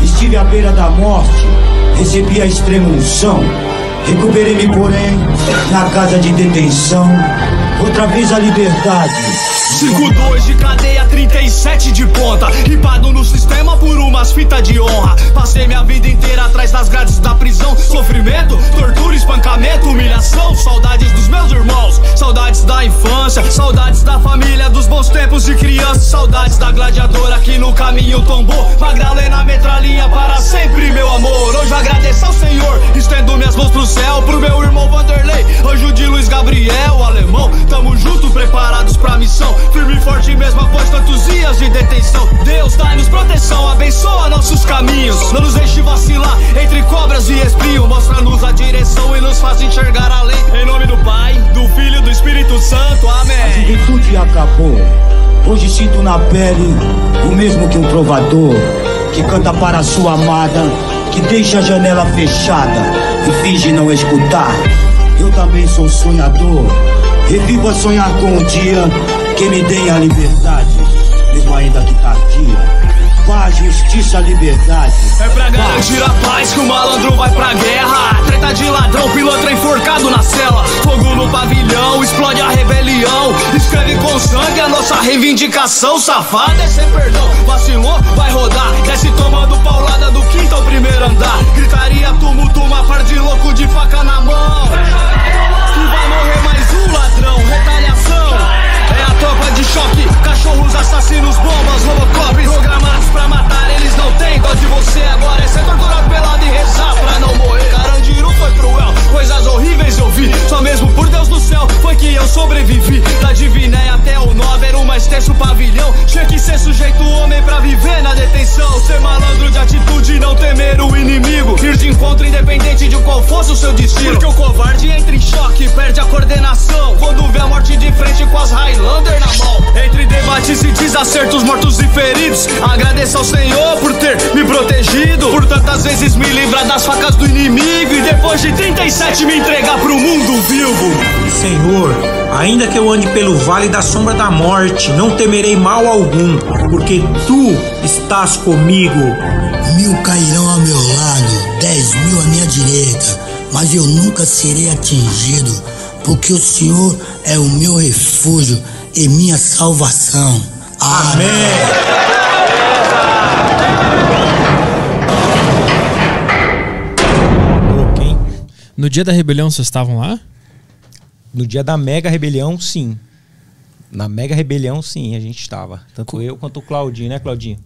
[0.02, 1.48] Estive à beira da morte,
[1.98, 3.40] recebi a extrema unção.
[4.06, 5.18] Recuperei-me, porém,
[5.72, 7.08] na casa de detenção.
[7.82, 9.14] Outra vez a liberdade.
[9.80, 12.48] 5-2 de cadeia, 37 de ponta.
[12.48, 15.16] Ripado no sistema por umas fitas de honra.
[15.34, 17.78] Passei minha vida inteira atrás das grades da prisão.
[17.78, 20.54] Sofrimento, tortura, espancamento, humilhação.
[20.56, 23.50] Saudades dos meus irmãos, saudades da infância.
[23.50, 26.00] Saudades da família, dos bons tempos de criança.
[26.02, 28.70] Saudades da gladiadora que no caminho tombou.
[28.80, 31.56] Magdalena, metralhinha para sempre, meu amor.
[31.56, 34.22] Hoje agradeço ao Senhor, estendo minhas mãos pro céu.
[34.24, 37.50] Pro meu irmão Vanderlei, anjo de Luiz Gabriel, alemão.
[37.70, 39.54] Tamo junto, preparados pra missão.
[39.72, 42.28] Firme e forte mesmo após tantos dias de detenção.
[42.44, 45.32] Deus dá-nos proteção, abençoa nossos caminhos.
[45.32, 47.88] Não nos deixe vacilar entre cobras e espinho.
[47.88, 50.38] Mostra-nos a direção e nos faz enxergar além.
[50.60, 53.08] Em nome do Pai, do Filho e do Espírito Santo.
[53.08, 53.68] A Amém.
[53.68, 54.76] juventude acabou.
[55.46, 56.76] Hoje sinto na pele
[57.24, 58.56] o mesmo que um trovador
[59.14, 60.64] que canta para sua amada,
[61.12, 62.94] que deixa a janela fechada
[63.28, 64.54] e finge não escutar.
[65.20, 66.66] Eu também sou sonhador.
[67.30, 68.90] Revivo a sonhar com o dia
[69.38, 70.76] que me dê a liberdade,
[71.32, 72.89] mesmo ainda que tardia.
[73.30, 74.92] Paz, justiça, liberdade.
[75.20, 78.24] É pra garantir a paz que o malandro vai pra guerra.
[78.26, 80.64] Treta de ladrão, pilantra enforcado na cela.
[80.64, 83.36] Fogo no pavilhão, explode a rebelião.
[83.56, 86.00] Escreve com sangue a nossa reivindicação.
[86.00, 88.72] Safado é sem perdão, vacilou, vai rodar.
[88.84, 91.44] Desce tomando paulada do quinto ao primeiro andar.
[91.54, 94.70] Gritaria, tumulto, uma par de louco de faca na mão.
[95.74, 98.29] Que vai morrer mais um ladrão, retaliação.
[99.20, 104.66] Tropa de choque, cachorros assassinos, bombas, robocop Programados pra matar, eles não têm dó de
[104.68, 105.02] você.
[105.02, 107.70] Agora é ser torturado pelado e rezar pra não morrer.
[107.70, 110.32] Carandiru foi cruel, coisas horríveis eu vi.
[110.48, 113.02] Só mesmo por Deus do céu foi que eu sobrevivi.
[113.22, 115.94] Da Diviné até o 9 era o mais extenso pavilhão.
[116.08, 118.80] Tinha que ser sujeito homem pra viver na detenção.
[118.86, 121.56] Ser malandro de atitude não temer o inimigo.
[121.64, 124.12] Ir de encontro independente de qual fosse o seu destino.
[124.12, 126.96] Porque o covarde entra em choque, perde a coordenação.
[126.98, 128.99] Quando vê a morte de frente com as mão
[130.40, 132.48] Entre debates e desacertos, mortos e feridos.
[132.62, 135.28] Agradeço ao Senhor por ter me protegido.
[135.28, 137.94] Por tantas vezes me livrar das facas do inimigo.
[137.94, 140.92] E depois de 37 me entregar pro mundo vivo.
[141.42, 141.94] Senhor,
[142.38, 146.38] ainda que eu ande pelo vale da sombra da morte, não temerei mal algum,
[146.70, 147.52] porque tu
[147.84, 149.00] estás comigo.
[149.76, 153.20] Mil cairão ao meu lado, dez mil à minha direita,
[153.52, 155.52] mas eu nunca serei atingido,
[156.04, 158.62] porque o Senhor é o meu refúgio
[158.96, 160.42] e minha salvação.
[160.80, 161.28] Amém.
[168.02, 168.18] Hein?
[168.76, 170.20] No dia da rebelião vocês estavam lá?
[171.34, 172.98] No dia da mega rebelião, sim.
[173.92, 175.82] Na mega rebelião, sim, a gente estava.
[175.96, 177.58] Tanto eu quanto o Claudinho, né, Claudinho?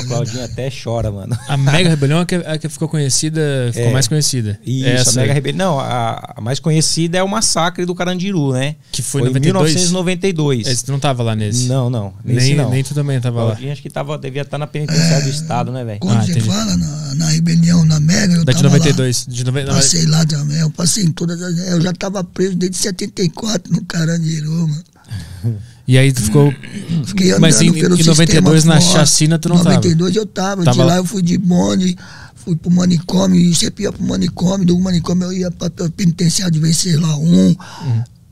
[0.00, 1.38] O Claudinho até chora, mano.
[1.46, 3.40] A Mega Rebelião é a que, a que ficou conhecida,
[3.72, 3.92] ficou É.
[3.92, 4.58] mais conhecida.
[4.66, 5.72] Isso, Essa a mega rebelião.
[5.74, 8.74] Não, a, a mais conhecida é o massacre do Carandiru, né?
[8.90, 9.74] que foi, Foi em em 92.
[9.74, 10.66] 1992.
[10.66, 11.68] Esse tu não tava lá nesse.
[11.68, 12.12] Não, não.
[12.24, 12.68] Nesse nem, não.
[12.70, 13.46] nem tu também tava lá.
[13.50, 16.00] Claudinho acho que tava, devia estar na penitenciária do estado, né, velho?
[16.00, 16.46] Quando Ah, você entendi.
[16.48, 19.26] fala na, na rebelião, na Mega, eu Da de tava 92.
[19.28, 19.62] De nove...
[19.64, 19.74] lá.
[19.74, 21.56] Passei lá também, eu passei em todas as...
[21.68, 24.84] Eu já tava preso desde 74 no Carandiru, mano.
[25.90, 26.54] E aí tu ficou.
[27.04, 30.62] Fiquei andando Mas em, em 92 sistema na chacina tu não 92 eu tava.
[30.62, 30.96] Tava de lá.
[30.98, 31.98] eu fui de bonde,
[32.36, 36.54] fui pro manicômio, e sempre ia pro manicômio, do manicômio eu ia pra, pra penitenciário
[36.54, 37.56] de Venceslau 1, Uhum.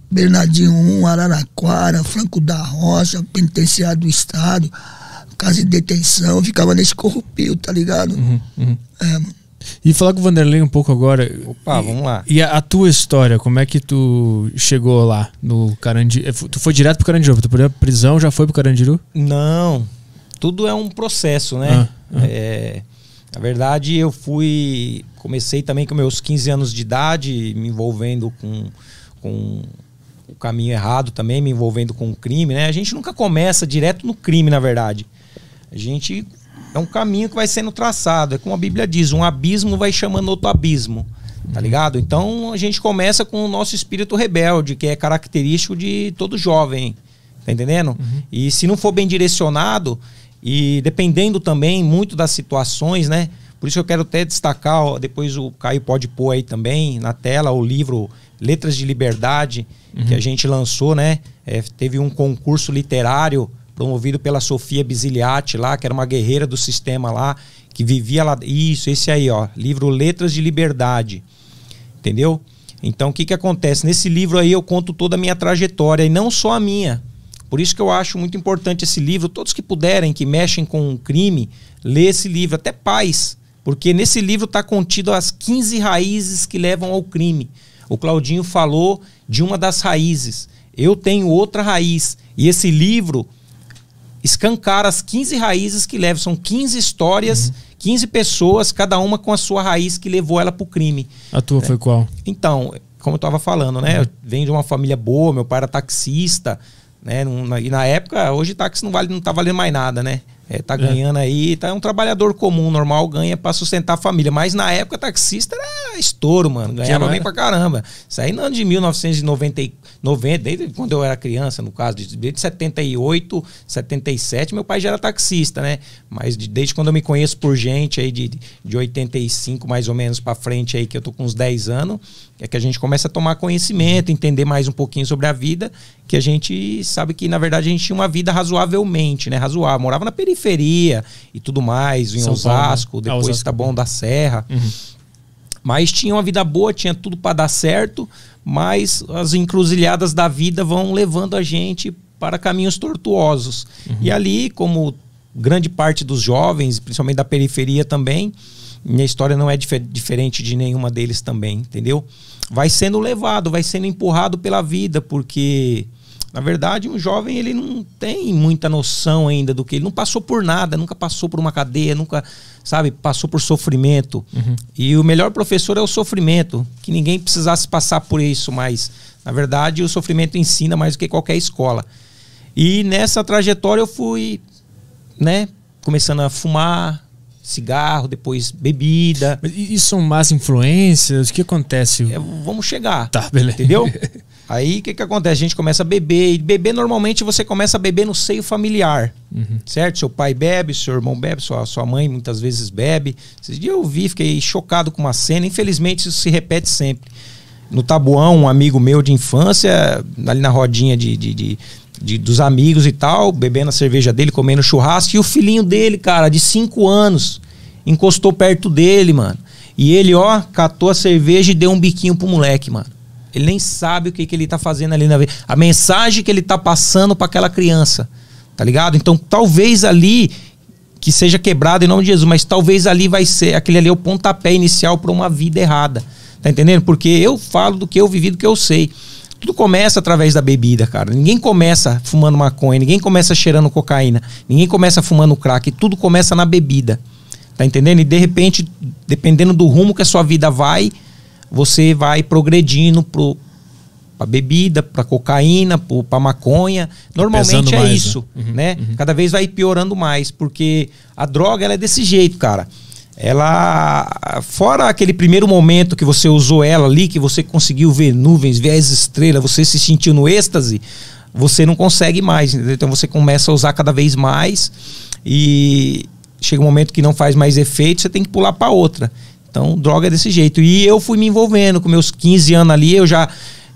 [0.09, 4.71] Bernardinho 1, Araraquara, Franco da Rocha, penitenciário do Estado,
[5.37, 8.15] casa de detenção, eu ficava nesse corrupio, tá ligado?
[8.15, 8.79] Uhum, uhum.
[9.01, 9.38] É, mano.
[9.85, 11.31] E falar com o Vanderlei um pouco agora.
[11.47, 12.25] Opa, vamos lá.
[12.27, 16.33] E a, a tua história, como é que tu chegou lá no Carandiru?
[16.49, 17.41] Tu foi direto pro Carandiru?
[17.41, 19.01] Tu foi pra prisão, já foi pro Carandiru?
[19.15, 19.87] Não,
[20.39, 21.69] tudo é um processo, né?
[21.71, 22.27] Ah, ah.
[22.27, 22.83] É,
[23.35, 25.05] na verdade, eu fui.
[25.17, 28.67] Comecei também com meus 15 anos de idade, me envolvendo com,
[29.21, 29.63] com
[30.29, 32.67] o caminho errado também, me envolvendo com o crime, né?
[32.67, 35.07] A gente nunca começa direto no crime, na verdade.
[35.71, 36.27] A gente.
[36.75, 38.35] É um caminho que vai sendo traçado.
[38.35, 41.07] É como a Bíblia diz: um abismo vai chamando outro abismo.
[41.53, 41.99] Tá ligado?
[41.99, 46.95] Então a gente começa com o nosso espírito rebelde, que é característico de todo jovem.
[47.45, 47.97] Tá entendendo?
[48.31, 49.99] E se não for bem direcionado,
[50.43, 53.29] E dependendo também muito das situações, né?
[53.61, 57.13] Por isso eu quero até destacar, ó, depois o Caio pode pôr aí também na
[57.13, 58.09] tela o livro
[58.41, 59.67] Letras de Liberdade,
[59.97, 60.07] uhum.
[60.07, 61.19] que a gente lançou, né?
[61.45, 66.57] É, teve um concurso literário promovido pela Sofia Bisiliati lá, que era uma guerreira do
[66.57, 67.37] sistema lá,
[67.73, 68.37] que vivia lá.
[68.43, 69.47] Isso, esse aí, ó.
[69.57, 71.23] Livro Letras de Liberdade.
[72.01, 72.41] Entendeu?
[72.83, 73.87] Então, o que, que acontece?
[73.87, 77.01] Nesse livro aí eu conto toda a minha trajetória, e não só a minha.
[77.49, 79.29] Por isso que eu acho muito importante esse livro.
[79.29, 81.49] Todos que puderem, que mexem com crime,
[81.85, 83.39] lê esse livro, até pais.
[83.63, 87.49] Porque nesse livro está contido as 15 raízes que levam ao crime.
[87.89, 90.49] O Claudinho falou de uma das raízes.
[90.77, 92.19] Eu tenho outra raiz.
[92.37, 93.25] E esse livro
[94.23, 96.21] escancara as 15 raízes que levam.
[96.21, 97.55] São 15 histórias, uhum.
[97.79, 101.09] 15 pessoas, cada uma com a sua raiz que levou ela para o crime.
[101.33, 101.67] A tua né?
[101.67, 102.09] foi qual?
[102.27, 103.97] Então, como eu estava falando, né?
[103.97, 104.03] Uhum.
[104.03, 106.59] Eu venho de uma família boa, meu pai era taxista.
[107.03, 107.25] Né?
[107.63, 110.21] E na época, hoje táxi não, vale, não tá valendo mais nada, né?
[110.51, 110.79] É, tá é.
[110.79, 114.33] ganhando aí, tá é um trabalhador comum, normal, ganha para sustentar a família.
[114.33, 116.75] Mas na época, taxista era estouro, mano.
[116.75, 117.85] Ganhava bem pra caramba.
[118.09, 119.73] Isso aí no ano de 1990,
[120.03, 124.99] 90, desde quando eu era criança, no caso, desde 78, 77, meu pai já era
[124.99, 125.79] taxista, né?
[126.09, 128.31] Mas desde quando eu me conheço por gente aí de,
[128.65, 132.01] de 85 mais ou menos para frente aí, que eu tô com uns 10 anos,
[132.41, 135.73] é que a gente começa a tomar conhecimento, entender mais um pouquinho sobre a vida,
[136.07, 139.37] que a gente sabe que, na verdade, a gente tinha uma vida razoavelmente, né?
[139.37, 139.81] Razoável.
[139.81, 143.11] Morava na periferia e tudo mais, em São Osasco, Paulo, né?
[143.11, 143.45] depois ah, Osasco.
[143.45, 144.47] tá bom da Serra.
[144.49, 144.71] Uhum.
[145.65, 148.09] Mas tinha uma vida boa, tinha tudo para dar certo,
[148.45, 153.67] mas as encruzilhadas da vida vão levando a gente para caminhos tortuosos.
[153.89, 153.97] Uhum.
[154.01, 154.95] E ali, como
[155.35, 158.33] grande parte dos jovens, principalmente da periferia também,
[158.89, 162.05] minha história não é dif diferente de nenhuma deles também, entendeu?
[162.51, 165.87] Vai sendo levado, vai sendo empurrado pela vida, porque
[166.33, 170.21] na verdade, um jovem ele não tem muita noção ainda do que ele não passou
[170.21, 172.23] por nada, nunca passou por uma cadeia, nunca,
[172.63, 174.25] sabe, passou por sofrimento.
[174.33, 174.55] Uhum.
[174.77, 178.91] E o melhor professor é o sofrimento, que ninguém precisasse passar por isso, mas
[179.25, 181.85] na verdade o sofrimento ensina mais do que qualquer escola.
[182.55, 184.39] E nessa trajetória eu fui,
[185.19, 185.49] né,
[185.83, 187.08] começando a fumar,
[187.49, 189.39] cigarro, depois bebida.
[189.43, 191.31] Mas isso são más influências?
[191.31, 192.13] O que acontece?
[192.13, 193.09] É, vamos chegar.
[193.09, 193.55] Tá, beleza.
[193.55, 193.91] Entendeu?
[194.47, 195.33] Aí o que, que acontece?
[195.33, 196.35] A gente começa a beber.
[196.35, 199.15] E beber, normalmente, você começa a beber no seio familiar.
[199.35, 199.59] Uhum.
[199.65, 199.99] Certo?
[199.99, 203.17] Seu pai bebe, seu irmão bebe, sua, sua mãe muitas vezes bebe.
[203.43, 205.47] Esses dias eu vi, fiquei chocado com uma cena.
[205.47, 207.11] Infelizmente, isso se repete sempre.
[207.71, 211.59] No Tabuão, um amigo meu de infância, ali na rodinha de, de, de
[212.01, 215.99] de, dos amigos e tal, bebendo a cerveja dele, comendo churrasco, e o filhinho dele,
[215.99, 217.41] cara, de 5 anos,
[217.87, 219.39] encostou perto dele, mano.
[219.77, 222.87] E ele, ó, catou a cerveja e deu um biquinho pro moleque, mano.
[223.35, 225.33] Ele nem sabe o que, que ele tá fazendo ali na vida.
[225.47, 228.09] A mensagem que ele tá passando para aquela criança.
[228.57, 228.97] Tá ligado?
[228.97, 230.33] Então, talvez ali
[231.01, 233.93] que seja quebrado em nome de Jesus, mas talvez ali vai ser aquele ali é
[233.93, 236.03] o pontapé inicial para uma vida errada.
[236.43, 236.83] Tá entendendo?
[236.83, 238.91] Porque eu falo do que eu vivi, do que eu sei.
[239.41, 241.15] Tudo começa através da bebida, cara.
[241.15, 246.45] Ninguém começa fumando maconha, ninguém começa cheirando cocaína, ninguém começa fumando crack, tudo começa na
[246.45, 246.99] bebida.
[247.57, 248.01] Tá entendendo?
[248.01, 248.69] E de repente,
[249.07, 250.91] dependendo do rumo que a sua vida vai,
[251.51, 253.37] você vai progredindo pro
[254.19, 256.91] para bebida, para cocaína, para maconha.
[257.15, 258.43] Normalmente é mais, isso, né?
[258.43, 258.77] Uhum, né?
[258.81, 258.97] Uhum.
[258.97, 262.67] Cada vez vai piorando mais, porque a droga ela é desse jeito, cara.
[263.21, 268.61] Ela, fora aquele primeiro momento que você usou ela ali, que você conseguiu ver nuvens,
[268.61, 270.81] ver as estrelas, você se sentiu no êxtase,
[271.35, 272.55] você não consegue mais.
[272.55, 272.75] Entendeu?
[272.75, 274.71] Então você começa a usar cada vez mais
[275.27, 276.07] e
[276.41, 279.11] chega um momento que não faz mais efeito, você tem que pular para outra.
[279.51, 280.61] Então, droga é desse jeito.
[280.61, 283.29] E eu fui me envolvendo com meus 15 anos ali, eu já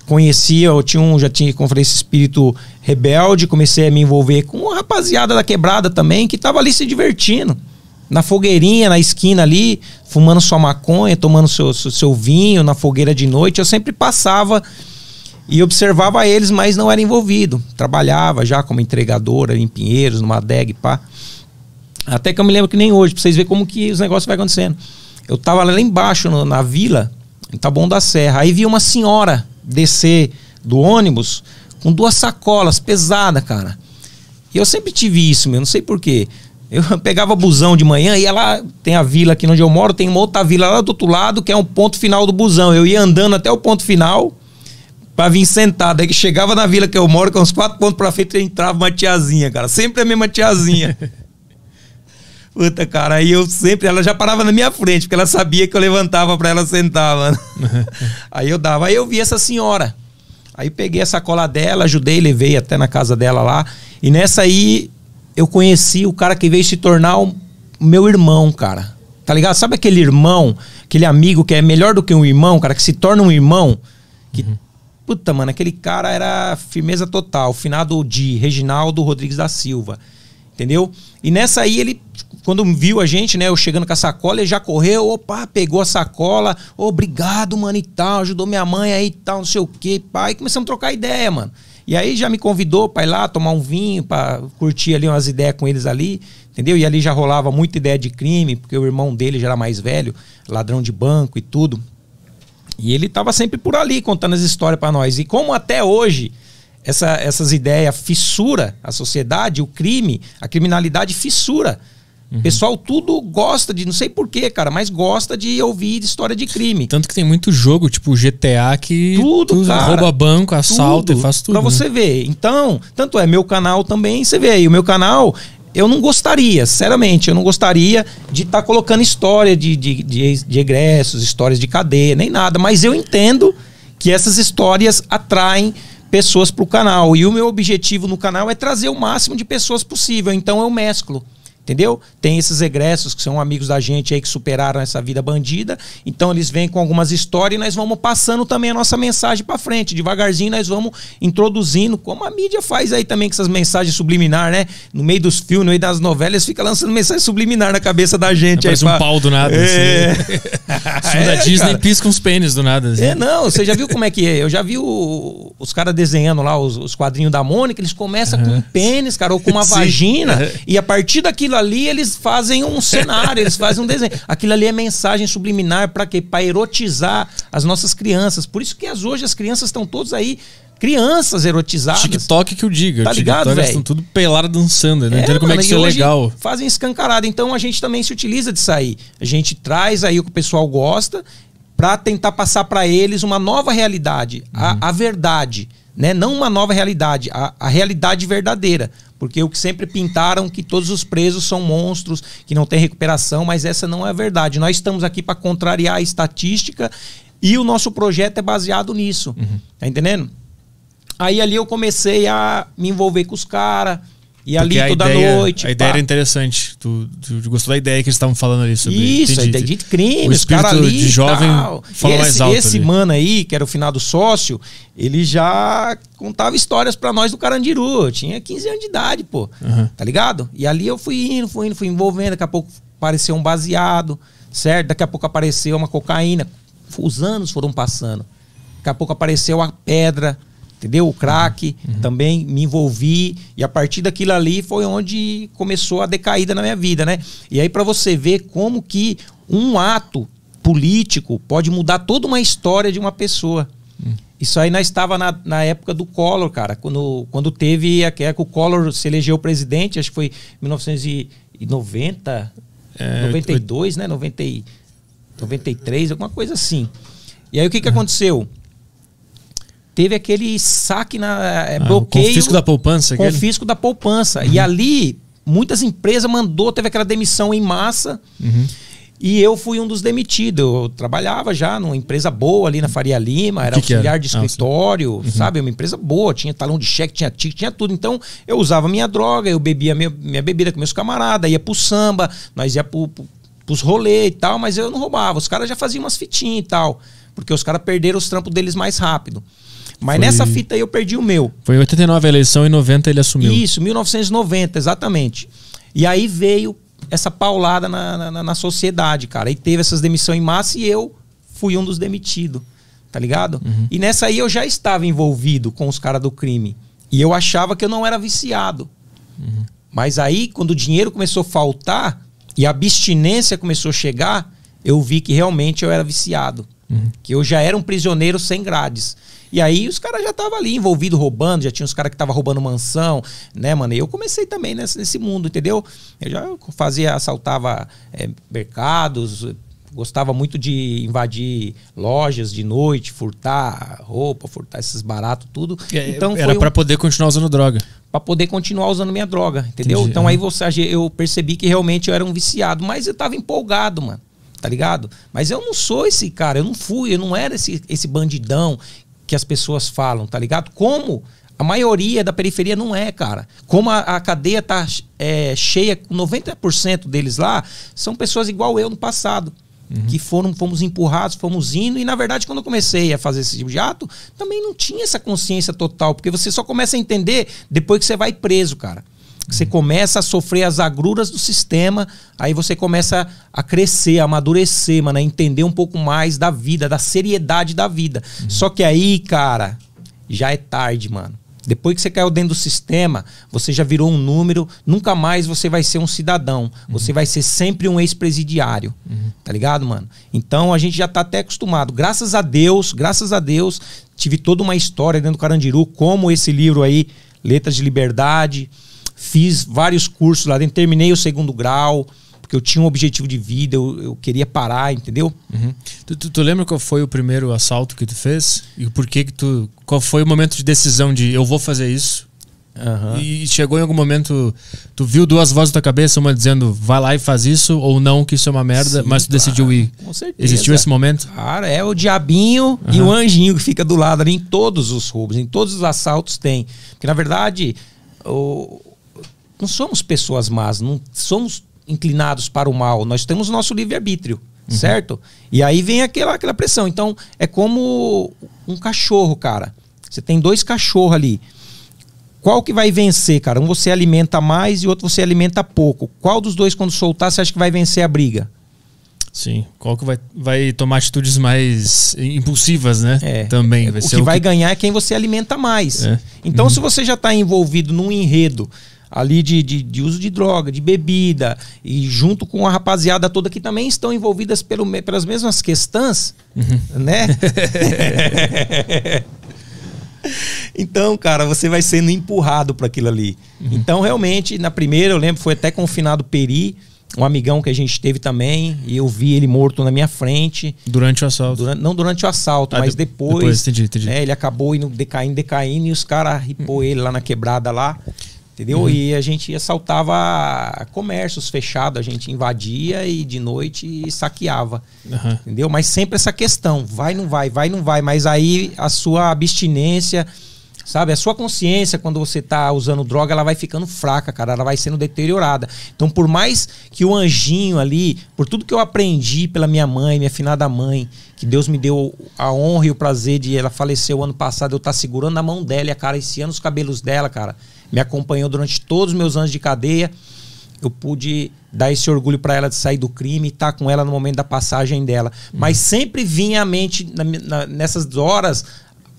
[0.07, 4.43] conhecia, eu tinha um, já tinha, como falei, esse espírito rebelde, comecei a me envolver
[4.43, 7.57] com uma rapaziada da quebrada também, que tava ali se divertindo.
[8.12, 13.14] Na fogueirinha, na esquina ali, fumando sua maconha, tomando seu, seu, seu vinho na fogueira
[13.14, 14.62] de noite, eu sempre passava
[15.48, 17.62] e observava eles, mas não era envolvido.
[17.74, 21.00] Trabalhava já como entregadora em Pinheiros, numa DEG, pá.
[22.04, 24.26] Até que eu me lembro que nem hoje, pra vocês verem como que os negócios
[24.26, 24.76] vai acontecendo.
[25.26, 27.10] Eu tava lá embaixo no, na vila,
[27.50, 28.40] em Taboão da Serra.
[28.40, 30.32] Aí vi uma senhora descer
[30.62, 31.42] do ônibus
[31.82, 33.78] com duas sacolas pesadas, cara.
[34.52, 36.28] E eu sempre tive isso, meu, não sei porquê.
[36.72, 40.08] Eu pegava busão de manhã e ela tem a vila aqui onde eu moro, tem
[40.08, 42.74] uma outra vila lá do outro lado, que é um ponto final do busão.
[42.74, 44.34] Eu ia andando até o ponto final
[45.14, 46.00] para vir sentado.
[46.00, 48.78] Aí que chegava na vila que eu moro, com uns quatro pontos pra frente, entrava
[48.78, 49.68] uma tiazinha, cara.
[49.68, 50.96] Sempre a mesma tiazinha.
[52.54, 53.86] Puta, cara, aí eu sempre.
[53.86, 57.16] Ela já parava na minha frente, porque ela sabia que eu levantava pra ela sentar,
[57.16, 57.38] mano.
[58.30, 58.86] aí eu dava.
[58.86, 59.94] Aí eu vi essa senhora.
[60.54, 63.66] Aí peguei a sacola dela, ajudei, levei até na casa dela lá.
[64.02, 64.90] E nessa aí,
[65.37, 67.35] eu conheci o cara que veio se tornar o
[67.80, 68.97] meu irmão, cara.
[69.24, 69.55] Tá ligado?
[69.55, 72.93] Sabe aquele irmão, aquele amigo que é melhor do que um irmão, cara, que se
[72.93, 73.78] torna um irmão?
[74.33, 74.45] Que,
[75.07, 77.53] Puta, mano, aquele cara era firmeza total.
[77.53, 79.99] Finado de Reginaldo Rodrigues da Silva.
[80.55, 80.93] Entendeu?
[81.22, 82.01] E nessa aí ele,
[82.45, 85.80] quando viu a gente, né, eu chegando com a sacola, ele já correu, opa, pegou
[85.80, 89.66] a sacola, obrigado, mano, e tal, ajudou minha mãe aí e tal, não sei o
[89.66, 90.35] que, pai.
[90.35, 91.51] Começamos a trocar ideia, mano.
[91.87, 95.26] E aí já me convidou pra ir lá tomar um vinho, pra curtir ali umas
[95.26, 96.20] ideias com eles ali,
[96.51, 96.76] entendeu?
[96.76, 99.80] E ali já rolava muita ideia de crime, porque o irmão dele já era mais
[99.80, 100.14] velho,
[100.49, 101.80] ladrão de banco e tudo.
[102.78, 105.18] E ele tava sempre por ali contando as histórias pra nós.
[105.18, 106.33] E como até hoje
[106.85, 111.78] essa, essas ideias fissura a sociedade, o crime, a criminalidade fissura.
[112.35, 116.47] O pessoal tudo gosta de, não sei porquê, cara, mas gosta de ouvir história de
[116.47, 116.87] crime.
[116.87, 119.85] Tanto que tem muito jogo, tipo GTA, que Tudo, tu cara.
[119.85, 121.55] rouba banco, assalta Tudo, e faz tudo.
[121.55, 121.70] Pra né?
[121.70, 122.24] você ver.
[122.24, 125.35] Então, tanto é, meu canal também, você vê aí, o meu canal,
[125.74, 130.59] eu não gostaria, sinceramente, eu não gostaria de estar colocando história de, de, de, de
[130.59, 133.55] egressos, histórias de cadeia, nem nada, mas eu entendo
[133.99, 135.74] que essas histórias atraem
[136.11, 137.16] pessoas pro canal.
[137.16, 140.33] E o meu objetivo no canal é trazer o máximo de pessoas possível.
[140.33, 141.24] Então eu mesclo.
[141.64, 142.00] Entendeu?
[142.20, 145.78] Tem esses egressos que são amigos da gente aí que superaram essa vida bandida.
[146.04, 149.56] Então eles vêm com algumas histórias e nós vamos passando também a nossa mensagem para
[149.56, 149.94] frente.
[149.94, 150.90] Devagarzinho nós vamos
[151.20, 154.66] introduzindo, como a mídia faz aí também com essas mensagens subliminar, né?
[154.92, 158.34] No meio dos filmes, no meio das novelas, fica lançando mensagem subliminar na cabeça da
[158.34, 158.64] gente.
[158.64, 159.54] Parece aí um pra- pau do nada.
[159.54, 160.10] É.
[160.68, 161.10] Assim.
[161.10, 161.78] Filmes da É, Disney cara.
[161.78, 162.90] piscam os pênis do nada.
[162.92, 163.04] Assim.
[163.04, 164.38] É, não, você já viu como é que é?
[164.42, 168.42] Eu já vi o- os caras desenhando lá os, os quadrinhos da Mônica, eles começam
[168.42, 169.70] com um pênis, cara, ou com uma Sim.
[169.76, 170.48] vagina, Uhum.
[170.66, 174.12] e a partir daquilo ali eles fazem um cenário, eles fazem um desenho.
[174.26, 176.20] Aquilo ali é mensagem subliminar pra quê?
[176.20, 178.46] Pra erotizar as nossas crianças.
[178.46, 180.38] Por isso que as, hoje as crianças estão todas aí,
[180.78, 182.03] crianças erotizadas.
[182.03, 183.05] TikTok que eu diga.
[183.05, 183.66] Tá O ligado, velho?
[183.66, 185.09] estão tudo pelado dançando.
[185.09, 186.32] Não entendo como é que isso é legal.
[186.38, 187.26] Fazem escancarado.
[187.26, 188.96] Então a gente também se utiliza disso aí.
[189.20, 191.24] A gente traz aí o que o pessoal gosta
[191.76, 194.61] pra tentar passar pra eles uma nova realidade, Uhum.
[194.61, 196.14] a, a verdade, né?
[196.14, 198.90] Não uma nova realidade, a, a realidade verdadeira.
[199.22, 203.44] Porque o que sempre pintaram que todos os presos são monstros, que não tem recuperação,
[203.44, 204.58] mas essa não é a verdade.
[204.58, 206.90] Nós estamos aqui para contrariar a estatística
[207.40, 209.32] e o nosso projeto é baseado nisso.
[209.38, 209.60] Uhum.
[209.78, 210.28] Tá entendendo?
[211.16, 214.00] Aí ali eu comecei a me envolver com os caras.
[214.45, 215.66] E ali a toda ideia- noite.
[215.66, 215.97] A ideia pá.
[215.97, 216.76] era interessante.
[216.78, 218.99] Tu, tu gostou da ideia que eles estavam falando ali sobre.
[218.99, 219.49] Isso, a Entendi.
[219.51, 220.90] ideia de crime, O espírito ali.
[220.90, 221.84] de jovem tal.
[221.93, 222.84] fala mais alto Esse ali.
[222.86, 224.61] mano aí, que era o finado sócio,
[224.97, 228.05] ele já contava histórias pra nós do Carandiru.
[228.07, 229.49] Eu tinha 15 anos de idade, pô.
[229.97, 230.51] Tá ligado?
[230.55, 232.30] E ali eu fui indo, fui indo, fui envolvendo.
[232.30, 232.68] Daqui a pouco
[232.99, 234.18] apareceu um baseado,
[234.51, 234.88] certo?
[234.88, 236.49] Daqui a pouco apareceu uma cocaína.
[236.99, 238.26] Os anos foram passando.
[238.78, 240.36] Daqui a pouco apareceu a pedra,
[240.83, 241.09] entendeu?
[241.09, 246.57] O crack, também me envolvi e a partir daquilo ali foi onde começou a decaída
[246.57, 247.20] na minha vida, né?
[247.49, 249.16] E aí pra você ver como que
[249.49, 250.28] um ato
[250.61, 253.68] político pode mudar toda uma história de uma pessoa.
[254.41, 258.24] Isso aí nós estava na, na época do Collor, cara, quando, quando teve a que
[258.37, 260.30] o Collor se elegeu presidente, acho que foi em
[260.62, 262.53] 1990,
[262.99, 264.09] É, 92, né?
[264.09, 264.64] 90, e-
[265.41, 266.89] 93, alguma coisa assim.
[267.53, 268.49] E aí o que, que aconteceu?
[269.95, 272.26] Teve aquele saque na é, Ah, o bloqueio.
[272.26, 273.32] confisco da poupança, aquele?
[273.32, 274.45] Confisco da poupança.
[274.45, 278.20] E ali, muitas empresas mandou, teve aquela demissão em massa.
[278.40, 278.66] Uhum.
[279.24, 280.64] E eu fui um dos demitidos.
[280.64, 284.18] Eu trabalhava já numa empresa boa ali na Faria Lima, era Que que auxiliar era?
[284.18, 285.61] de Ah, escritório, sabe?
[285.61, 287.93] Uma empresa boa, tinha talão de cheque, tinha ticket, tinha tudo.
[287.95, 288.18] Então,
[288.49, 292.28] eu usava minha droga, eu bebia minha, minha bebida com meus camaradas, ia pro samba,
[292.57, 293.24] nós ia pro, pro,
[293.64, 295.38] pros rolês e tal, mas eu não roubava.
[295.38, 296.99] Os caras já faziam umas fitinhas e tal,
[297.32, 299.40] porque os caras perderam os trampos deles mais rápido.
[300.03, 301.53] Mas Foi- nessa fita aí eu perdi o meu.
[301.64, 303.53] Foi em 89 a eleição e em 90 ele assumiu.
[303.53, 305.48] Isso, 1990, exatamente.
[305.94, 306.76] E aí veio
[307.11, 309.50] essa paulada na, na, na sociedade, cara.
[309.50, 311.14] E teve essas demissões em massa e eu
[311.55, 312.62] fui um dos demitidos,
[313.11, 313.61] tá ligado?
[313.90, 316.76] E nessa aí eu já estava envolvido com os caras do crime.
[317.11, 318.88] E eu achava que eu não era viciado.
[319.90, 322.24] Mas aí, quando o dinheiro começou a faltar
[322.57, 324.50] e a abstinência começou a chegar,
[324.84, 326.66] eu vi que realmente eu era viciado.
[327.22, 329.16] Que eu já era um prisioneiro sem grades.
[329.53, 332.34] E aí os caras já estavam ali envolvidos roubando, já tinha os caras que estavam
[332.34, 333.22] roubando mansão,
[333.55, 333.92] né, mano?
[333.92, 335.84] E eu comecei também nesse, nesse mundo, entendeu?
[336.20, 339.46] Eu já fazia, assaltava é, mercados,
[339.94, 345.78] gostava muito de invadir lojas de noite, furtar roupa, furtar esses baratos, tudo.
[346.16, 347.78] Então era um- pra poder continuar usando droga.
[348.11, 349.98] Pra poder continuar usando minha droga, entendeu?
[349.98, 353.36] Entendi, Então aí você, eu percebi que realmente eu era um viciado, mas eu tava
[353.36, 354.20] empolgado, mano.
[354.61, 355.11] Tá ligado?
[355.32, 358.78] Mas eu não sou esse cara, eu não fui, eu não era esse, esse bandidão
[359.33, 360.70] que as pessoas falam, tá ligado?
[360.74, 361.24] Como
[361.59, 363.49] A maioria da periferia não é, cara.
[363.66, 364.87] Como a, a cadeia tá
[365.18, 367.64] é, cheia, 90% deles lá
[367.95, 369.51] são pessoas igual eu no passado.
[369.91, 370.05] Uhum.
[370.07, 373.57] Que foram, fomos empurrados, fomos indo, e na verdade, quando eu comecei a fazer esse
[373.57, 374.07] tipo de ato,
[374.37, 378.18] também não tinha essa consciência total, porque você só começa a entender depois que você
[378.18, 379.03] vai preso, cara.
[379.49, 382.07] Você começa a sofrer as agruras do sistema,
[382.38, 386.88] aí você começa a crescer, a amadurecer, mano, a entender um pouco mais da vida,
[386.88, 388.22] da seriedade da vida.
[388.40, 388.51] Uhum.
[388.51, 389.76] Só que aí, cara,
[390.28, 391.38] já é tarde, mano.
[391.66, 395.68] Depois que você caiu dentro do sistema, você já virou um número, nunca mais você
[395.68, 396.64] vai ser um cidadão.
[396.64, 396.70] Uhum.
[396.90, 398.93] Você vai ser sempre um ex-presidiário.
[399.09, 399.30] Uhum.
[399.45, 400.09] Tá ligado, mano?
[400.32, 401.93] Então a gente já tá até acostumado.
[401.93, 403.80] Graças a Deus, graças a Deus,
[404.16, 407.07] tive toda uma história dentro do Carandiru, como esse livro aí,
[407.45, 408.68] Letras de Liberdade.
[409.22, 412.04] Fiz vários cursos lá dentro, terminei o segundo grau
[412.40, 415.32] porque eu tinha um objetivo de vida, eu, eu queria parar, entendeu?
[415.50, 415.72] Uhum.
[416.04, 418.64] Tu, tu, tu, lembra qual foi o primeiro assalto que tu fez?
[418.76, 419.70] E por que que tu...
[419.86, 422.28] Qual foi o momento de decisão de eu vou fazer isso?
[422.76, 423.18] Uhum.
[423.18, 424.54] E chegou em algum momento,
[424.96, 428.00] tu viu duas vozes na tua cabeça, uma dizendo vai lá e faz isso, ou
[428.00, 429.90] não, que isso é uma merda, Sim, mas tu claro, decidiu ir.
[430.04, 430.44] Com certeza.
[430.44, 431.28] Existiu esse momento?
[431.28, 432.92] Cara, é o diabinho uhum.
[432.92, 435.84] e o anjinho que fica do lado ali em todos os roubos, em todos os
[435.84, 436.66] assaltos tem.
[436.90, 437.76] Porque na verdade,
[438.26, 438.91] o,
[439.62, 443.04] não somos pessoas más, não somos inclinados para o mal.
[443.04, 444.76] Nós temos o nosso livre-arbítrio, uhum.
[444.76, 445.20] certo?
[445.52, 446.88] E aí vem aquela, aquela pressão.
[446.88, 448.32] Então, é como
[448.66, 449.72] um cachorro, cara.
[450.10, 451.40] Você tem dois cachorros ali.
[452.40, 453.60] Qual que vai vencer, cara?
[453.60, 456.10] Um você alimenta mais e outro você alimenta pouco.
[456.20, 458.50] Qual dos dois, quando soltar, você acha que vai vencer a briga?
[459.32, 459.64] Sim.
[459.78, 463.20] Qual que vai, vai tomar atitudes mais impulsivas, né?
[463.22, 463.44] É.
[463.44, 463.90] Também.
[463.90, 464.44] Vai o que o vai que...
[464.44, 466.04] ganhar é quem você alimenta mais.
[466.04, 466.20] É.
[466.44, 466.70] Então, uhum.
[466.70, 468.68] se você já está envolvido num enredo
[469.12, 473.50] ali de, de, de, uso de droga, de bebida, e junto com a rapaziada toda
[473.50, 476.98] que também estão envolvidas pelo, pelas mesmas questões, uhum.
[476.98, 477.26] né?
[480.76, 483.36] então, cara, você vai sendo empurrado para aquilo ali.
[483.60, 483.68] Uhum.
[483.72, 486.74] Então, realmente, na primeira, eu lembro, foi até confinado Peri,
[487.18, 490.74] um amigão que a gente teve também, e eu vi ele morto na minha frente.
[490.86, 491.58] Durante o assalto?
[491.58, 493.34] Durante, não durante o assalto, ah, mas de, depois.
[493.34, 494.06] depois entendi, entendi.
[494.06, 496.82] Né, ele acabou indo decaindo, decaindo, e os caras ripou uhum.
[496.82, 497.98] ele lá na quebrada lá.
[498.55, 498.80] Entendeu?
[498.80, 498.88] Uhum.
[498.88, 504.82] E a gente assaltava comércios fechados, a gente invadia e de noite saqueava.
[505.07, 505.32] Uhum.
[505.32, 505.70] Entendeu?
[505.70, 508.03] Mas sempre essa questão: vai, não vai, vai, não vai.
[508.03, 510.26] Mas aí a sua abstinência,
[510.84, 511.12] sabe?
[511.12, 514.53] A sua consciência, quando você tá usando droga, ela vai ficando fraca, cara.
[514.53, 515.66] Ela vai sendo deteriorada.
[515.96, 520.18] Então, por mais que o anjinho ali, por tudo que eu aprendi pela minha mãe,
[520.18, 524.22] minha finada mãe, que Deus me deu a honra e o prazer de ela faleceu
[524.22, 527.57] ano passado, eu estar tá segurando a mão dela e acariciando os cabelos dela, cara
[527.93, 530.11] me acompanhou durante todos os meus anos de cadeia.
[530.80, 533.90] Eu pude dar esse orgulho para ela de sair do crime e estar tá com
[533.90, 535.30] ela no momento da passagem dela.
[535.53, 538.64] Mas sempre vinha à mente, na, na, nessas horas,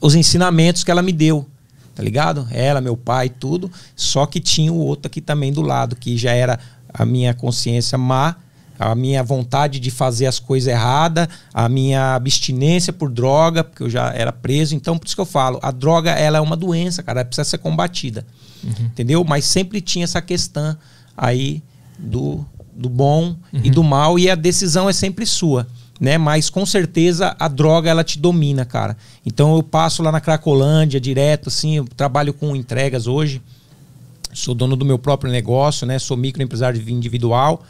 [0.01, 1.47] os ensinamentos que ela me deu.
[1.95, 2.47] Tá ligado?
[2.51, 3.71] Ela, meu pai, tudo.
[3.95, 6.59] Só que tinha o outro aqui também do lado, que já era
[6.91, 8.35] a minha consciência má,
[8.77, 13.89] a minha vontade de fazer as coisas erradas, a minha abstinência por droga, porque eu
[13.89, 14.75] já era preso.
[14.75, 17.45] Então, por isso que eu falo, a droga ela é uma doença, cara, ela precisa
[17.45, 18.25] ser combatida.
[18.63, 18.85] Uhum.
[18.85, 19.23] Entendeu?
[19.23, 20.75] Mas sempre tinha essa questão
[21.15, 21.61] aí
[21.97, 22.45] do,
[22.75, 23.61] do bom uhum.
[23.63, 25.67] e do mal, e a decisão é sempre sua.
[25.99, 26.17] Né?
[26.17, 28.97] Mas com certeza a droga ela te domina, cara.
[29.25, 33.41] Então eu passo lá na Cracolândia direto, assim, eu trabalho com entregas hoje.
[34.33, 35.99] Sou dono do meu próprio negócio, né?
[35.99, 37.63] Sou microempresário individual.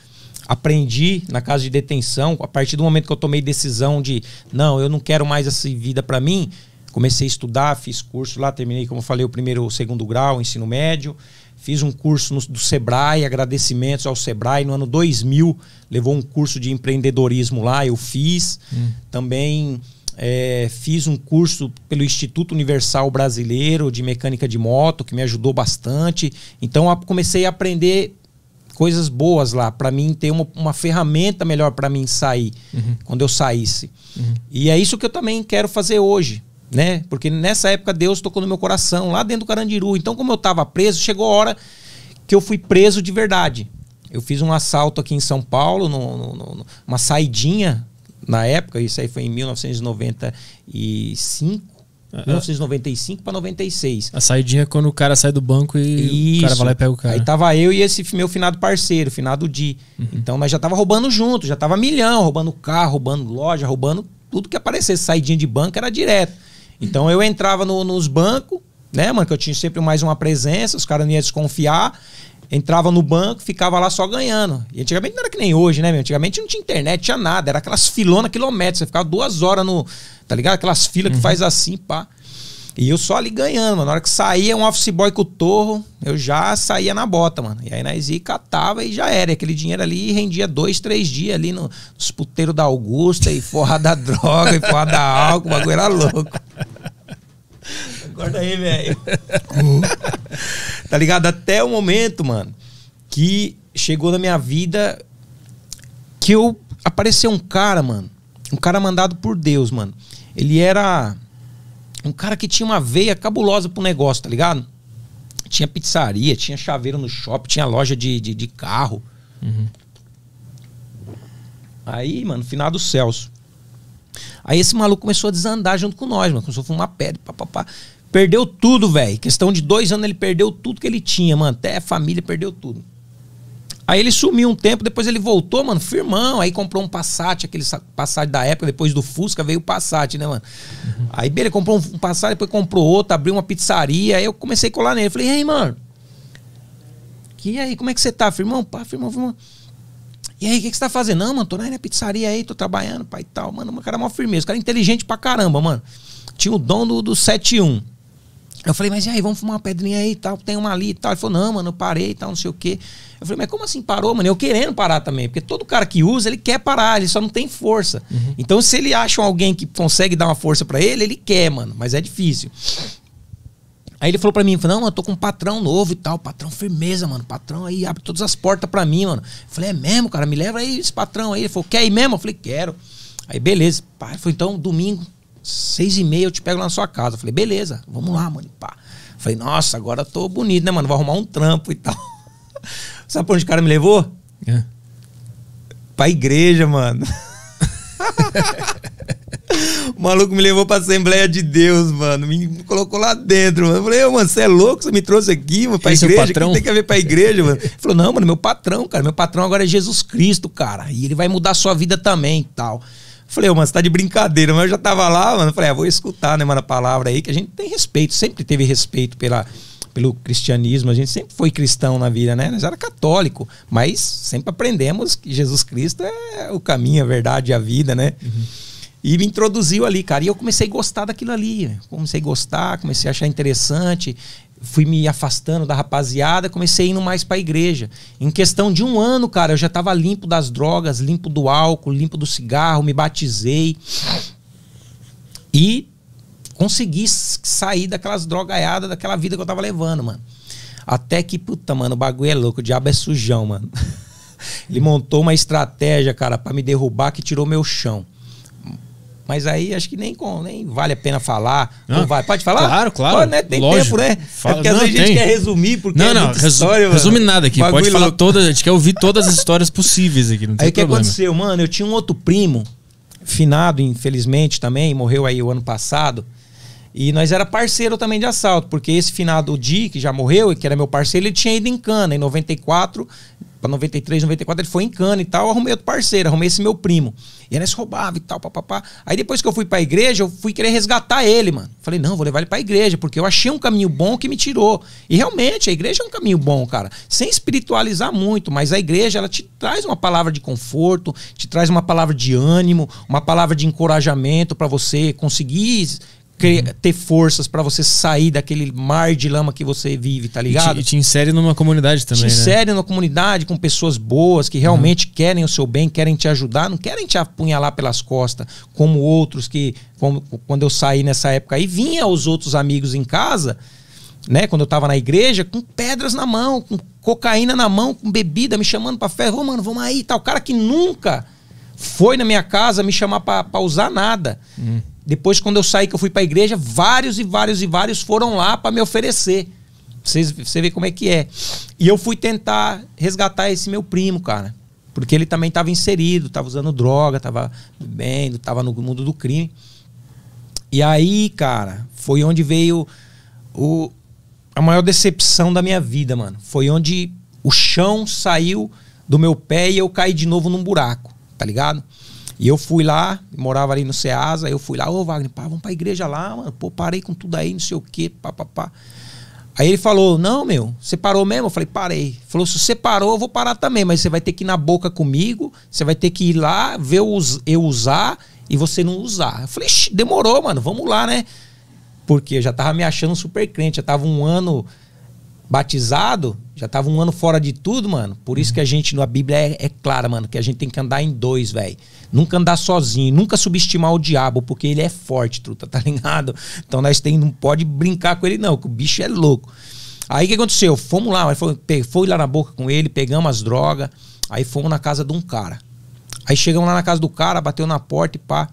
[0.47, 4.21] Aprendi na casa de detenção, a partir do momento que eu tomei decisão de,
[4.51, 6.49] não, eu não quero mais essa vida para mim,
[6.93, 10.39] Comecei a estudar, fiz curso lá, terminei, como eu falei, o primeiro, o segundo grau,
[10.39, 11.17] ensino médio.
[11.57, 14.63] Fiz um curso no, do Sebrae, agradecimentos ao Sebrae.
[14.63, 15.57] No ano 2000,
[15.89, 18.59] levou um curso de empreendedorismo lá, eu fiz.
[18.71, 18.91] Hum.
[19.09, 19.81] Também
[20.15, 25.51] é, fiz um curso pelo Instituto Universal Brasileiro de Mecânica de Moto, que me ajudou
[25.51, 26.31] bastante.
[26.61, 28.15] Então, comecei a aprender
[28.75, 32.95] coisas boas lá, para mim ter uma, uma ferramenta melhor para mim sair, uhum.
[33.03, 33.89] quando eu saísse.
[34.17, 34.33] Uhum.
[34.51, 36.43] E é isso que eu também quero fazer hoje
[36.73, 37.03] né?
[37.09, 39.95] Porque nessa época Deus tocou no meu coração, lá dentro do Carandiru.
[39.95, 41.55] Então, como eu estava preso, chegou a hora
[42.25, 43.69] que eu fui preso de verdade.
[44.09, 47.85] Eu fiz um assalto aqui em São Paulo, no, no, no, uma saidinha
[48.27, 51.72] na época, isso aí foi em 1995.
[52.13, 54.11] 1995 para 96.
[54.13, 56.39] A saidinha é quando o cara sai do banco e Isso.
[56.39, 57.15] o cara vai lá e pega o cara.
[57.15, 59.77] Aí tava eu e esse meu finado parceiro, finado Di.
[59.97, 60.07] Uhum.
[60.13, 64.47] Então nós já tava roubando junto, já tava milhão, roubando carro, roubando loja, roubando tudo
[64.47, 65.03] que aparecesse.
[65.03, 66.33] Saidinha de banco era direto.
[66.79, 68.59] Então eu entrava no, nos bancos,
[68.91, 71.99] né, mano, que eu tinha sempre mais uma presença, os caras não iam desconfiar.
[72.55, 74.63] Entrava no banco, ficava lá só ganhando.
[74.71, 76.01] E antigamente não era que nem hoje, né, meu?
[76.01, 77.49] Antigamente não tinha internet, tinha nada.
[77.49, 78.77] Era aquelas filonas quilométricos.
[78.77, 79.83] Você ficava duas horas no.
[80.27, 80.53] Tá ligado?
[80.53, 81.17] Aquelas filas uhum.
[81.17, 82.07] que faz assim, pá.
[82.77, 83.85] E eu só ali ganhando, mano.
[83.85, 87.41] Na hora que saía um office boy com o torro, eu já saía na bota,
[87.41, 87.59] mano.
[87.63, 89.31] E aí nós ia catava e já era.
[89.31, 93.41] E aquele dinheiro ali rendia dois, três dias ali no, nos puteiros da Augusta e
[93.41, 95.47] forra da droga e forra da álcool.
[95.47, 96.39] O bagulho era louco.
[98.13, 98.97] Acorda aí, velho.
[100.89, 101.25] tá ligado?
[101.25, 102.53] Até o momento, mano,
[103.09, 105.03] que chegou na minha vida
[106.19, 108.09] que eu apareceu um cara, mano.
[108.51, 109.93] Um cara mandado por Deus, mano.
[110.35, 111.15] Ele era
[112.03, 114.65] um cara que tinha uma veia cabulosa pro negócio, tá ligado?
[115.49, 119.01] Tinha pizzaria, tinha chaveiro no shopping, tinha loja de, de, de carro.
[119.41, 119.67] Uhum.
[121.85, 123.31] Aí, mano, final do Celso.
[124.43, 126.41] Aí esse maluco começou a desandar junto com nós, mano.
[126.41, 127.65] Começou a fumar pedra, papapá.
[128.13, 129.17] Perdeu tudo, velho.
[129.17, 131.57] Questão de dois anos ele perdeu tudo que ele tinha, mano.
[131.57, 132.85] Até a família perdeu tudo.
[133.87, 136.39] Aí ele sumiu um tempo, depois ele voltou, mano, firmão.
[136.39, 140.27] Aí comprou um Passat, aquele Passat da época, depois do Fusca veio o Passat, né,
[140.27, 140.43] mano?
[140.85, 141.07] Uhum.
[141.11, 144.17] Aí beleza, comprou um Passat, depois comprou outro, abriu uma pizzaria.
[144.17, 145.09] Aí eu comecei a colar nele.
[145.09, 145.75] Falei, e aí, mano?
[147.43, 148.63] E aí, como é que você tá, firmão?
[148.63, 149.35] Pá, firmão, firmão.
[150.39, 151.17] E aí, o que, que você tá fazendo?
[151.17, 153.51] Não, mano, tô na pizzaria aí, tô trabalhando, pai e tal.
[153.51, 155.81] Mano, o cara é mó firmeza, o cara é inteligente pra caramba, mano.
[156.37, 157.81] Tinha o dom do, do 71.
[158.65, 160.89] Eu falei, mas e aí, vamos fumar uma pedrinha aí e tal, tem uma ali
[160.89, 161.11] e tal.
[161.11, 162.79] Ele falou, não, mano, eu parei e tal, não sei o quê.
[163.19, 164.27] Eu falei, mas como assim parou, mano?
[164.27, 167.29] Eu querendo parar também, porque todo cara que usa, ele quer parar, ele só não
[167.29, 168.01] tem força.
[168.09, 168.35] Uhum.
[168.37, 171.75] Então, se ele acha alguém que consegue dar uma força para ele, ele quer, mano,
[171.77, 172.49] mas é difícil.
[173.99, 176.51] Aí ele falou pra mim, não, eu tô com um patrão novo e tal, patrão
[176.51, 179.21] firmeza, mano, patrão aí abre todas as portas pra mim, mano.
[179.21, 181.43] Eu falei, é mesmo, cara, me leva aí esse patrão aí.
[181.43, 182.15] Ele falou, quer ir mesmo?
[182.15, 182.75] Eu falei, quero.
[183.29, 183.81] Aí, beleza.
[183.97, 185.05] Pai, falou, então, domingo,
[185.43, 187.15] seis e meia eu te pego lá na sua casa.
[187.15, 188.75] Eu falei, beleza, vamos lá, mano, pá.
[189.17, 190.87] Falei, nossa, agora tô bonito, né, mano?
[190.87, 191.95] Vou arrumar um trampo e tal.
[193.07, 194.11] Sabe pra onde o cara me levou?
[194.47, 194.63] É.
[195.95, 197.05] Pra igreja, mano.
[199.95, 202.25] o maluco me levou pra Assembleia de Deus, mano.
[202.25, 203.77] Me colocou lá dentro, mano.
[203.77, 204.83] Eu falei, mano, você é louco?
[204.83, 206.21] Você me trouxe aqui, mano, pra Esse igreja?
[206.21, 206.47] É o?
[206.47, 207.57] Que tem que ver pra igreja, mano?
[207.61, 209.03] Ele falou, não, mano, meu patrão, cara.
[209.03, 210.91] Meu patrão agora é Jesus Cristo, cara.
[210.91, 212.81] E ele vai mudar a sua vida também e tal.
[213.33, 215.51] Falei, oh, mano, você tá de brincadeira, mas eu já tava lá, mano.
[215.51, 218.43] Falei, ah, vou escutar, né, mano, a palavra aí, que a gente tem respeito, sempre
[218.43, 219.43] teve respeito pela,
[219.91, 220.91] pelo cristianismo.
[220.91, 222.51] A gente sempre foi cristão na vida, né?
[222.51, 227.53] Nós era católico, mas sempre aprendemos que Jesus Cristo é o caminho, a verdade e
[227.55, 228.13] a vida, né?
[228.21, 228.43] Uhum.
[229.03, 230.23] E me introduziu ali, cara.
[230.23, 231.75] E eu comecei a gostar daquilo ali.
[231.89, 234.15] Comecei a gostar, comecei a achar interessante
[234.63, 237.89] fui me afastando da rapaziada, comecei indo mais pra igreja.
[238.19, 241.91] Em questão de um ano, cara, eu já tava limpo das drogas, limpo do álcool,
[241.91, 243.77] limpo do cigarro, me batizei.
[245.53, 245.89] E
[246.55, 250.21] consegui sair daquelas drogaiadas, daquela vida que eu tava levando, mano.
[250.87, 253.69] Até que, puta, mano, o bagulho é louco, o diabo é sujão, mano.
[254.69, 258.05] Ele montou uma estratégia, cara, para me derrubar que tirou meu chão.
[259.25, 261.73] Mas aí acho que nem, nem vale a pena falar.
[261.87, 262.23] Não, vai.
[262.23, 262.67] Pode falar?
[262.67, 263.29] Claro, claro.
[263.29, 263.41] Né?
[263.41, 263.97] Tem lógico.
[263.97, 264.17] tempo, né?
[264.29, 264.53] Fala.
[264.53, 267.19] É porque às vezes a gente quer resumir, porque não, é não, resu história, resume
[267.19, 267.25] mano.
[267.25, 267.59] nada aqui.
[267.59, 270.45] Pode falar todas, a gente quer ouvir todas as histórias possíveis aqui.
[270.45, 271.63] Não tem aí o que aconteceu, mano?
[271.63, 272.63] Eu tinha um outro primo,
[273.23, 276.25] finado, infelizmente, também, morreu aí o ano passado.
[276.93, 280.67] E nós era parceiro também de assalto, porque esse finado Di, que já morreu, que
[280.67, 282.13] era meu parceiro, ele tinha ido em cana.
[282.13, 283.07] Em 94,
[283.59, 285.45] para 93, 94, ele foi em cana e tal.
[285.45, 287.13] Eu arrumei outro parceiro, arrumei esse meu primo.
[287.53, 288.81] E nós roubava e tal, papapá.
[289.05, 291.69] Aí depois que eu fui pra igreja, eu fui querer resgatar ele, mano.
[291.83, 294.35] Falei, não, vou levar ele pra igreja, porque eu achei um caminho bom que me
[294.35, 294.81] tirou.
[295.07, 296.89] E realmente, a igreja é um caminho bom, cara.
[297.07, 301.69] Sem espiritualizar muito, mas a igreja, ela te traz uma palavra de conforto, te traz
[301.69, 305.87] uma palavra de ânimo, uma palavra de encorajamento para você conseguir
[306.81, 310.79] ter forças para você sair daquele mar de lama que você vive, tá ligado?
[310.79, 312.33] E te, te insere numa comunidade também, te né?
[312.33, 315.13] insere numa comunidade com pessoas boas que realmente uhum.
[315.15, 319.47] querem o seu bem, querem te ajudar, não querem te apunhalar pelas costas, como outros
[319.47, 323.57] que, como, quando eu saí nessa época aí, vinha os outros amigos em casa,
[324.27, 328.11] né, quando eu tava na igreja, com pedras na mão, com cocaína na mão, com
[328.11, 330.17] bebida, me chamando pra festa, ô oh, mano, vamos aí, tal.
[330.17, 331.25] O cara que nunca
[331.75, 334.39] foi na minha casa me chamar pra, pra usar nada.
[334.57, 334.81] Uhum.
[335.05, 338.01] Depois, quando eu saí, que eu fui para a igreja, vários e vários e vários
[338.01, 339.49] foram lá para me oferecer.
[340.03, 341.27] Você vê como é que é.
[341.79, 344.53] E eu fui tentar resgatar esse meu primo, cara.
[344.93, 349.51] Porque ele também estava inserido, estava usando droga, estava bebendo, estava no mundo do crime.
[350.71, 352.87] E aí, cara, foi onde veio
[353.53, 353.91] o,
[354.55, 356.37] a maior decepção da minha vida, mano.
[356.41, 357.11] Foi onde
[357.43, 358.71] o chão saiu
[359.07, 361.83] do meu pé e eu caí de novo num buraco, tá ligado?
[362.39, 365.61] E eu fui lá, morava ali no Ceasa, eu fui lá, ô Wagner, pá, vamos
[365.61, 366.51] pra igreja lá, mano.
[366.51, 368.71] Pô, parei com tudo aí, não sei o quê, pá, pá, pá.
[369.55, 371.45] Aí ele falou, não, meu, você parou mesmo?
[371.45, 372.07] Eu falei, parei.
[372.07, 374.47] Ele falou, se você parou, eu vou parar também, mas você vai ter que ir
[374.47, 377.01] na boca comigo, você vai ter que ir lá, ver
[377.45, 378.17] eu usar
[378.49, 379.43] e você não usar.
[379.43, 381.25] Eu falei, demorou, mano, vamos lá, né?
[382.07, 384.65] Porque eu já tava me achando super crente, já tava um ano
[385.47, 388.15] batizado, já tava um ano fora de tudo, mano.
[388.23, 390.69] Por isso que a gente, na Bíblia, é, é clara, mano, que a gente tem
[390.69, 391.75] que andar em dois, velho.
[392.11, 396.35] Nunca andar sozinho, nunca subestimar o diabo, porque ele é forte, truta, tá ligado?
[396.65, 399.51] Então nós tem, não pode brincar com ele, não, que o bicho é louco.
[400.07, 400.77] Aí o que aconteceu?
[400.77, 401.57] Fomos lá, foi,
[401.89, 403.89] foi lá na boca com ele, pegamos as drogas,
[404.29, 405.59] aí fomos na casa de um cara.
[406.25, 408.47] Aí chegamos lá na casa do cara, bateu na porta e pá.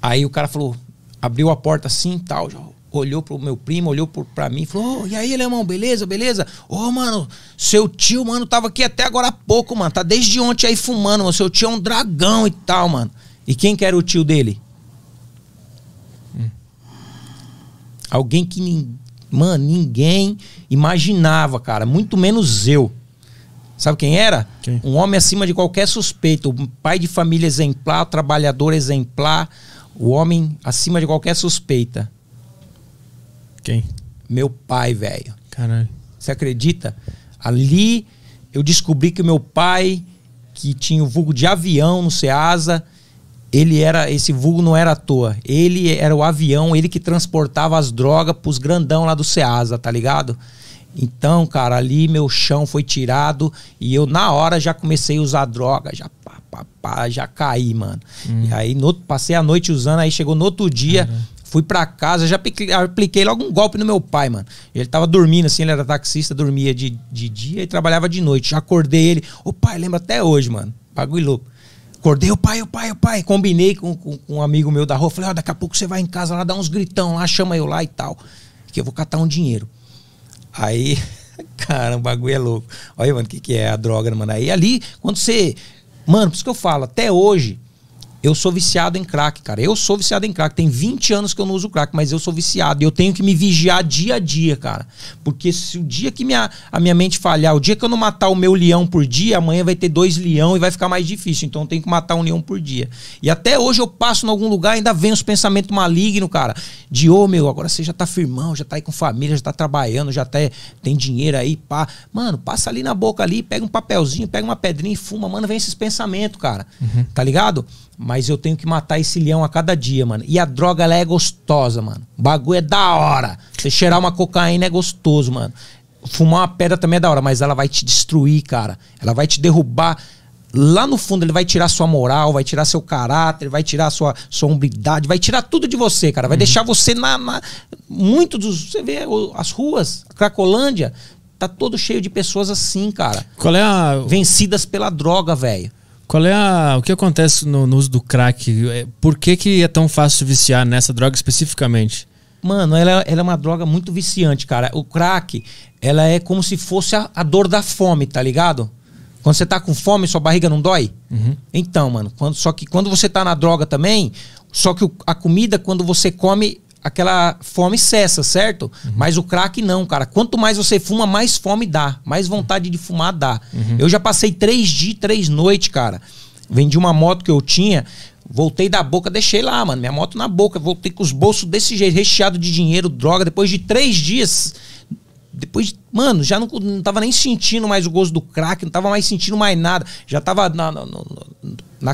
[0.00, 0.76] Aí o cara falou,
[1.20, 2.58] abriu a porta assim e tal, já
[2.96, 6.06] olhou pro meu primo, olhou pro, pra mim e falou: oh, E aí, irmão, beleza,
[6.06, 6.46] beleza?
[6.68, 9.90] Ô, oh, mano, seu tio, mano, tava aqui até agora há pouco, mano.
[9.90, 11.32] Tá desde ontem aí fumando, mano.
[11.32, 13.10] Seu tio é um dragão e tal, mano.
[13.46, 14.60] E quem que era o tio dele?
[16.34, 16.50] Hum.
[18.10, 18.88] Alguém que,
[19.30, 20.36] mano, ninguém
[20.68, 21.86] imaginava, cara.
[21.86, 22.90] Muito menos eu.
[23.76, 24.48] Sabe quem era?
[24.62, 24.80] Quem?
[24.82, 26.50] Um homem acima de qualquer suspeito.
[26.50, 29.48] Um pai de família exemplar, trabalhador exemplar.
[29.94, 32.10] O homem acima de qualquer suspeita.
[33.66, 33.82] Quem?
[34.30, 35.34] Meu pai, velho.
[35.50, 35.88] Caralho.
[36.16, 36.96] Você acredita?
[37.40, 38.06] Ali
[38.52, 40.04] eu descobri que o meu pai,
[40.54, 42.84] que tinha o vulgo de avião no Ceasa,
[43.52, 44.08] ele era.
[44.08, 45.36] Esse vulgo não era à toa.
[45.44, 49.90] Ele era o avião, ele que transportava as drogas pros grandão lá do Ceasa, tá
[49.90, 50.38] ligado?
[50.94, 55.44] Então, cara, ali meu chão foi tirado e eu na hora já comecei a usar
[55.44, 58.00] droga, já pá, pá, pá, já caí, mano.
[58.28, 58.44] Hum.
[58.44, 61.08] E aí no, passei a noite usando, aí chegou no outro dia.
[61.56, 64.44] Fui pra casa, já apliquei, logo um golpe no meu pai, mano.
[64.74, 68.50] Ele tava dormindo, assim, ele era taxista, dormia de, de dia e trabalhava de noite.
[68.50, 69.24] Já acordei ele.
[69.42, 70.70] Ô pai, lembra até hoje, mano.
[70.94, 71.46] Bagulho louco.
[71.98, 73.22] Acordei, o pai, o pai, o pai.
[73.22, 75.08] Combinei com, com, com, um amigo meu da rua.
[75.08, 77.26] Falei, ó, oh, daqui a pouco você vai em casa lá, dá uns gritão lá,
[77.26, 78.18] chama eu lá e tal.
[78.70, 79.66] Que eu vou catar um dinheiro.
[80.52, 80.98] Aí,
[81.56, 82.68] cara, o bagulho é louco.
[82.98, 84.32] Olha, mano, o que, que é a droga, mano?
[84.32, 85.54] Aí ali, quando você.
[86.06, 87.58] Mano, por isso que eu falo, até hoje,
[88.22, 89.60] eu sou viciado em crack, cara.
[89.60, 90.54] Eu sou viciado em crack.
[90.54, 92.82] Tem 20 anos que eu não uso crack, mas eu sou viciado.
[92.82, 94.86] E eu tenho que me vigiar dia a dia, cara.
[95.22, 97.96] Porque se o dia que minha, a minha mente falhar, o dia que eu não
[97.96, 101.06] matar o meu leão por dia, amanhã vai ter dois leão e vai ficar mais
[101.06, 101.46] difícil.
[101.46, 102.88] Então eu tenho que matar um leão por dia.
[103.22, 106.54] E até hoje eu passo em algum lugar e ainda vem os pensamentos malignos, cara.
[106.90, 109.42] De, ô oh, meu, agora você já tá firmão, já tá aí com família, já
[109.42, 110.38] tá trabalhando, já tá,
[110.82, 111.86] tem dinheiro aí, pá.
[112.12, 115.28] Mano, passa ali na boca ali, pega um papelzinho, pega uma pedrinha e fuma.
[115.28, 116.66] Mano, vem esses pensamentos, cara.
[116.80, 117.04] Uhum.
[117.14, 117.64] Tá ligado?
[117.98, 120.22] Mas eu tenho que matar esse leão a cada dia, mano.
[120.26, 122.02] E a droga, ela é gostosa, mano.
[122.16, 123.38] O bagulho é da hora.
[123.56, 125.52] Você cheirar uma cocaína é gostoso, mano.
[126.04, 128.78] Fumar uma pedra também é da hora, mas ela vai te destruir, cara.
[129.00, 129.96] Ela vai te derrubar.
[130.54, 134.14] Lá no fundo, ele vai tirar sua moral, vai tirar seu caráter, vai tirar sua,
[134.30, 136.28] sua hombridade, vai tirar tudo de você, cara.
[136.28, 136.38] Vai uhum.
[136.38, 137.42] deixar você na, na.
[137.88, 138.70] Muito dos.
[138.70, 139.00] Você vê
[139.34, 140.92] as ruas, Cracolândia,
[141.38, 143.24] tá todo cheio de pessoas assim, cara.
[143.36, 143.96] Qual é a.
[144.06, 145.70] Vencidas pela droga, velho.
[146.06, 148.68] Qual é a, o que acontece no, no, uso do crack?
[148.68, 152.06] É, por que, que é tão fácil viciar nessa droga especificamente?
[152.40, 154.70] Mano, ela, ela é uma droga muito viciante, cara.
[154.72, 155.42] O crack,
[155.80, 158.70] ela é como se fosse a, a dor da fome, tá ligado?
[159.20, 160.92] Quando você tá com fome, sua barriga não dói?
[161.10, 161.36] Uhum.
[161.52, 164.12] Então, mano, quando, só que quando você tá na droga também,
[164.52, 168.70] só que o, a comida, quando você come, aquela fome cessa, certo?
[168.84, 168.92] Uhum.
[168.96, 170.06] Mas o crack não, cara.
[170.06, 171.98] Quanto mais você fuma, mais fome dá.
[172.04, 173.40] Mais vontade de fumar dá.
[173.52, 173.76] Uhum.
[173.78, 176.00] Eu já passei três dias, três noites, cara.
[176.48, 177.84] Vendi uma moto que eu tinha.
[178.28, 179.80] Voltei da boca, deixei lá, mano.
[179.80, 180.60] Minha moto na boca.
[180.60, 183.24] Voltei com os bolsos desse jeito, recheado de dinheiro, droga.
[183.24, 184.54] Depois de três dias.
[185.32, 188.88] Depois, mano, já não, não tava nem sentindo mais o gosto do crack, não tava
[188.88, 189.84] mais sentindo mais nada.
[190.06, 190.94] Já tava na, na, na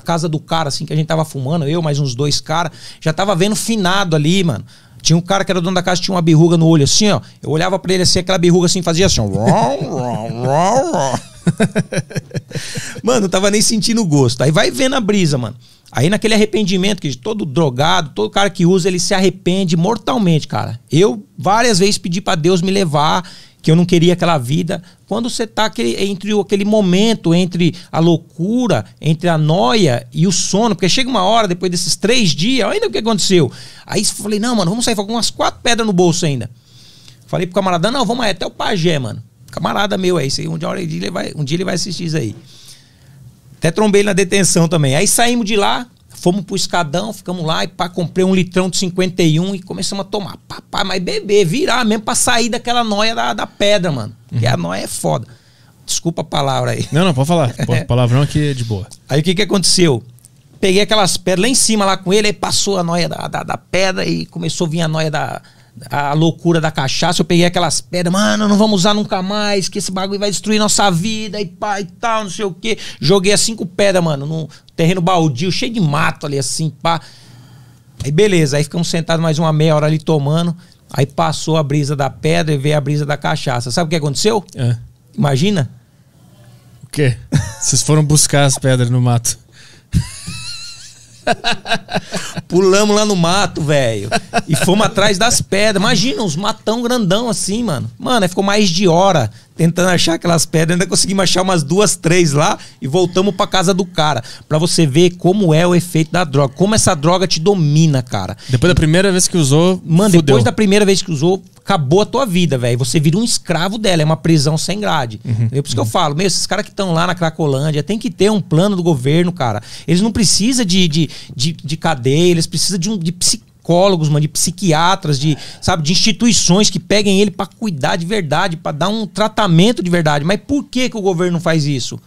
[0.00, 2.72] casa do cara, assim, que a gente tava fumando, eu, mais uns dois caras.
[3.00, 4.64] Já tava vendo finado ali, mano.
[5.02, 7.20] Tinha um cara que era dono da casa, tinha uma berruga no olho assim, ó.
[7.42, 9.26] Eu olhava para ele assim, aquela berruga assim, fazia assim, ó.
[13.02, 14.42] mano, tava nem sentindo gosto.
[14.42, 15.56] Aí vai vendo a brisa, mano.
[15.90, 20.80] Aí naquele arrependimento, que todo drogado, todo cara que usa, ele se arrepende mortalmente, cara.
[20.90, 23.28] Eu várias vezes pedi para Deus me levar
[23.62, 24.82] que eu não queria aquela vida.
[25.06, 30.32] Quando você tá aquele, entre aquele momento, entre a loucura, entre a noia e o
[30.32, 33.50] sono, porque chega uma hora, depois desses três dias, ainda o que aconteceu?
[33.86, 36.50] Aí falei, não, mano, vamos sair com umas quatro pedras no bolso ainda.
[37.26, 39.22] Falei pro camarada, não, vamos aí até o pajé, mano.
[39.50, 40.68] Camarada meu aí, um dia,
[41.36, 42.34] um dia ele vai assistir isso aí.
[43.58, 44.96] Até trombei ele na detenção também.
[44.96, 45.86] Aí saímos de lá,
[46.22, 50.08] Fomos pro escadão, ficamos lá e pá, comprei um litrão de 51 e começamos a
[50.08, 50.36] tomar.
[50.46, 54.10] Papai, mas beber, virar mesmo pra sair daquela noia da, da pedra, mano.
[54.10, 54.38] Uhum.
[54.38, 55.26] Porque a noia é foda.
[55.84, 56.86] Desculpa a palavra aí.
[56.92, 57.52] Não, não, pode falar.
[57.88, 58.86] Palavrão aqui é de boa.
[59.08, 60.00] Aí o que que aconteceu?
[60.60, 63.42] Peguei aquelas pedras lá em cima lá com ele, aí passou a noia da, da,
[63.42, 65.42] da pedra e começou a vir a noia da,
[65.90, 69.78] a loucura da cachaça, eu peguei aquelas pedras, mano, não vamos usar nunca mais, que
[69.78, 72.78] esse bagulho vai destruir nossa vida e pá e tal, não sei o que.
[73.00, 77.00] Joguei as cinco pedras, mano, num terreno baldio, cheio de mato ali, assim, pá.
[78.04, 80.54] Aí beleza, aí ficamos sentados mais uma meia hora ali tomando.
[80.92, 83.70] Aí passou a brisa da pedra e veio a brisa da cachaça.
[83.70, 84.44] Sabe o que aconteceu?
[84.54, 84.76] É.
[85.16, 85.70] Imagina.
[86.82, 87.16] O quê?
[87.60, 89.38] Vocês foram buscar as pedras no mato.
[92.48, 94.08] Pulamos lá no mato, velho.
[94.48, 95.80] E fomos atrás das pedras.
[95.80, 97.90] Imagina, uns matão grandão assim, mano.
[97.98, 100.74] Mano, aí ficou mais de hora tentando achar aquelas pedras.
[100.74, 104.22] Ainda conseguimos achar umas duas, três lá e voltamos pra casa do cara.
[104.48, 106.54] Pra você ver como é o efeito da droga.
[106.54, 108.36] Como essa droga te domina, cara.
[108.48, 110.22] Depois da primeira vez que usou, Mano, fudeu.
[110.22, 112.78] depois da primeira vez que usou, acabou a tua vida, velho.
[112.78, 115.20] Você vira um escravo dela, é uma prisão sem grade.
[115.50, 117.98] É por isso que eu falo, meu, esses caras que estão lá na Cracolândia, tem
[117.98, 119.62] que ter um plano do governo, cara.
[119.86, 124.20] Eles não precisam de, de, de, de cadeia, eles precisam de, um, de psicólogos, mano,
[124.20, 128.88] de psiquiatras, de, sabe, de instituições que peguem ele pra cuidar de verdade, pra dar
[128.88, 130.24] um tratamento de verdade.
[130.24, 131.98] Mas por que, que o governo não faz isso?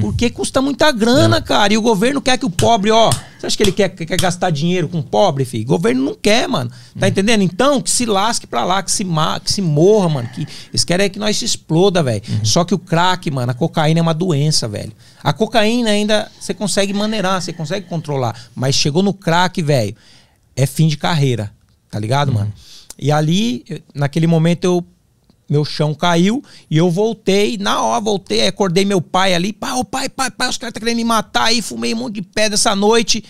[0.00, 1.72] Porque custa muita grana, cara.
[1.72, 3.10] E o governo quer que o pobre, ó.
[3.10, 5.64] Você acha que ele quer, quer gastar dinheiro com o pobre, filho?
[5.64, 6.70] O governo não quer, mano.
[6.96, 7.42] Tá entendendo?
[7.42, 10.28] Então, que se lasque pra lá, que se, ma que se morra, mano.
[10.28, 12.22] Que eles querem é que nós se exploda, velho.
[12.44, 14.92] Só que o crack, mano, a cocaína é uma doença, velho.
[15.24, 18.36] A cocaína ainda você consegue maneirar, você consegue controlar.
[18.54, 19.96] Mas chegou no crack, velho,
[20.54, 21.50] é fim de carreira.
[21.90, 22.52] Tá ligado, mano?
[22.96, 24.86] E ali, naquele momento, eu
[25.50, 26.40] meu chão caiu
[26.70, 27.58] e eu voltei.
[27.58, 29.52] Na hora, voltei, acordei meu pai ali.
[29.52, 31.60] Pai, ô pai, pai, pai, os caras estão querendo me matar aí.
[31.60, 33.24] Fumei um monte de pedra essa noite.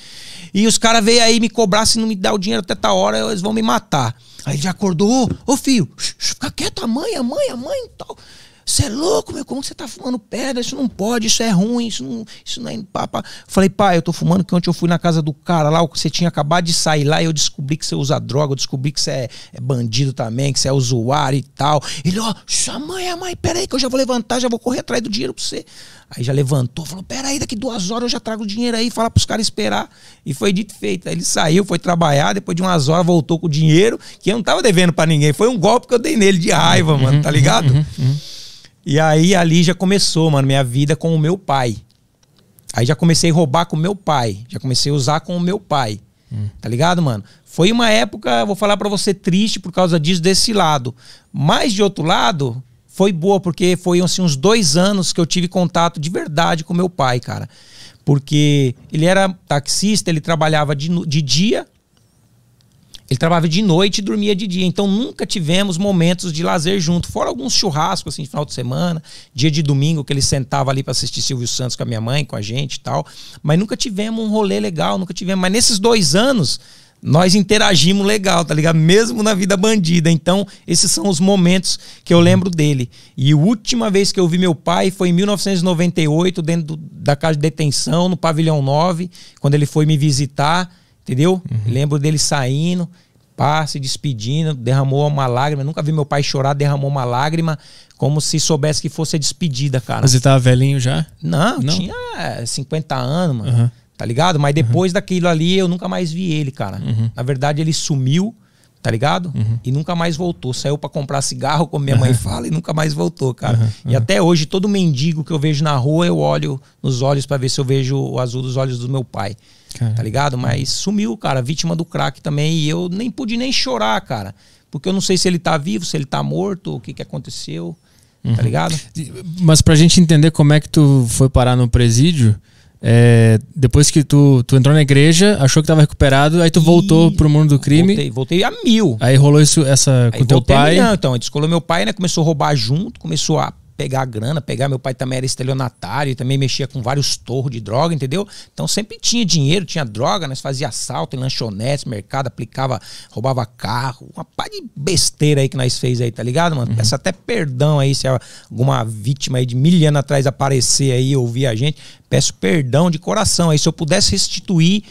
[0.52, 2.98] E os caras veio aí me cobrar se não me dar o dinheiro até tal
[2.98, 4.14] hora, eles vão me matar.
[4.44, 7.86] Aí ele já acordou, ô, ô filho, fica quieto, a mãe, a mãe, a mãe
[7.86, 8.16] e tal.
[8.64, 9.44] Você é louco, meu?
[9.44, 10.60] Como você tá fumando pedra?
[10.60, 12.78] Isso não pode, isso é ruim, isso não, isso não é.
[12.92, 13.08] Pá.
[13.46, 16.08] Falei, pai, eu tô fumando que ontem eu fui na casa do cara lá, você
[16.08, 19.00] tinha acabado de sair lá e eu descobri que você usa droga, eu descobri que
[19.00, 21.82] você é, é bandido também, que você é usuário e tal.
[22.04, 24.80] Ele, ó, sua mãe, a mãe, peraí que eu já vou levantar, já vou correr
[24.80, 25.64] atrás do dinheiro pra você.
[26.10, 29.08] Aí já levantou, falou, peraí, daqui duas horas eu já trago o dinheiro aí, fala
[29.08, 29.88] pros caras esperar.
[30.26, 31.08] E foi dito e feito.
[31.08, 34.36] Aí ele saiu, foi trabalhar, depois de umas horas voltou com o dinheiro, que eu
[34.36, 35.32] não tava devendo pra ninguém.
[35.32, 37.72] Foi um golpe que eu dei nele de raiva, mano, tá ligado?
[38.90, 41.76] E aí ali já começou, mano, minha vida com o meu pai.
[42.72, 44.40] Aí já comecei a roubar com o meu pai.
[44.48, 46.00] Já comecei a usar com o meu pai.
[46.60, 47.22] Tá ligado, mano?
[47.44, 50.92] Foi uma época, vou falar pra você, triste por causa disso, desse lado.
[51.32, 55.46] Mas de outro lado, foi boa, porque foi assim, uns dois anos que eu tive
[55.46, 57.48] contato de verdade com meu pai, cara.
[58.04, 61.64] Porque ele era taxista, ele trabalhava de, de dia,
[63.10, 64.64] ele trabalhava de noite e dormia de dia.
[64.64, 67.10] Então nunca tivemos momentos de lazer junto.
[67.10, 69.02] Fora alguns churrascos, assim, final de semana,
[69.34, 72.24] dia de domingo, que ele sentava ali para assistir Silvio Santos com a minha mãe,
[72.24, 73.04] com a gente e tal.
[73.42, 75.42] Mas nunca tivemos um rolê legal, nunca tivemos.
[75.42, 76.60] Mas nesses dois anos,
[77.02, 78.76] nós interagimos legal, tá ligado?
[78.76, 80.08] Mesmo na vida bandida.
[80.08, 82.88] Então, esses são os momentos que eu lembro dele.
[83.16, 87.16] E a última vez que eu vi meu pai foi em 1998, dentro do- da
[87.16, 89.10] casa de detenção, no pavilhão 9,
[89.40, 90.70] quando ele foi me visitar,
[91.02, 91.42] entendeu?
[91.66, 92.88] Lembro dele saindo,
[93.36, 95.64] pá, se despedindo, derramou uma lágrima.
[95.64, 97.58] Nunca vi meu pai chorar, derramou uma lágrima,
[97.96, 100.02] como se soubesse que fosse a despedida, cara.
[100.02, 101.06] Mas ele tava velhinho já?
[101.22, 101.74] Não, Não?
[101.74, 103.50] tinha é, 50 anos, mano.
[103.50, 103.72] Aham.
[103.96, 104.40] Tá ligado?
[104.40, 106.80] Mas depois daquilo ali, eu nunca mais vi ele, cara.
[107.14, 108.34] Na verdade, ele sumiu,
[108.82, 109.30] tá ligado?
[109.62, 110.54] E nunca mais voltou.
[110.54, 113.70] Saiu pra comprar cigarro, como minha mãe fala, e nunca mais voltou, cara.
[113.84, 117.36] E até hoje, todo mendigo que eu vejo na rua, eu olho nos olhos pra
[117.36, 119.36] ver se eu vejo o azul dos olhos do meu pai.
[119.78, 119.94] Cara.
[119.94, 120.36] Tá ligado?
[120.36, 121.42] Mas sumiu, cara.
[121.42, 122.58] Vítima do crack também.
[122.58, 124.34] E eu nem pude nem chorar, cara.
[124.70, 127.02] Porque eu não sei se ele tá vivo, se ele tá morto, o que que
[127.02, 127.76] aconteceu.
[128.36, 128.78] Tá ligado?
[129.40, 132.38] Mas pra gente entender como é que tu foi parar no presídio,
[132.82, 137.10] é, depois que tu, tu entrou na igreja, achou que tava recuperado, aí tu voltou
[137.12, 137.94] pro mundo do crime.
[137.94, 138.96] Voltei, voltei a mil.
[139.00, 140.72] Aí rolou isso essa Aí com teu pai.
[140.72, 141.92] milhão, então, descolou meu pai, né?
[141.92, 144.68] Começou a roubar junto, começou a pegar a grana, pegar.
[144.68, 148.28] Meu pai também era estelionatário, e também mexia com vários torros de droga, entendeu?
[148.52, 152.78] Então sempre tinha dinheiro, tinha droga, nós fazia assalto em lanchonetes, mercado, aplicava,
[153.10, 156.76] roubava carro, uma pá de besteira aí que nós fez aí, tá ligado, mano?
[156.76, 161.16] Peço até perdão aí se alguma vítima aí de mil anos atrás aparecer aí e
[161.16, 161.78] ouvir a gente.
[162.10, 163.58] Peço perdão de coração aí.
[163.58, 164.82] Se eu pudesse restituir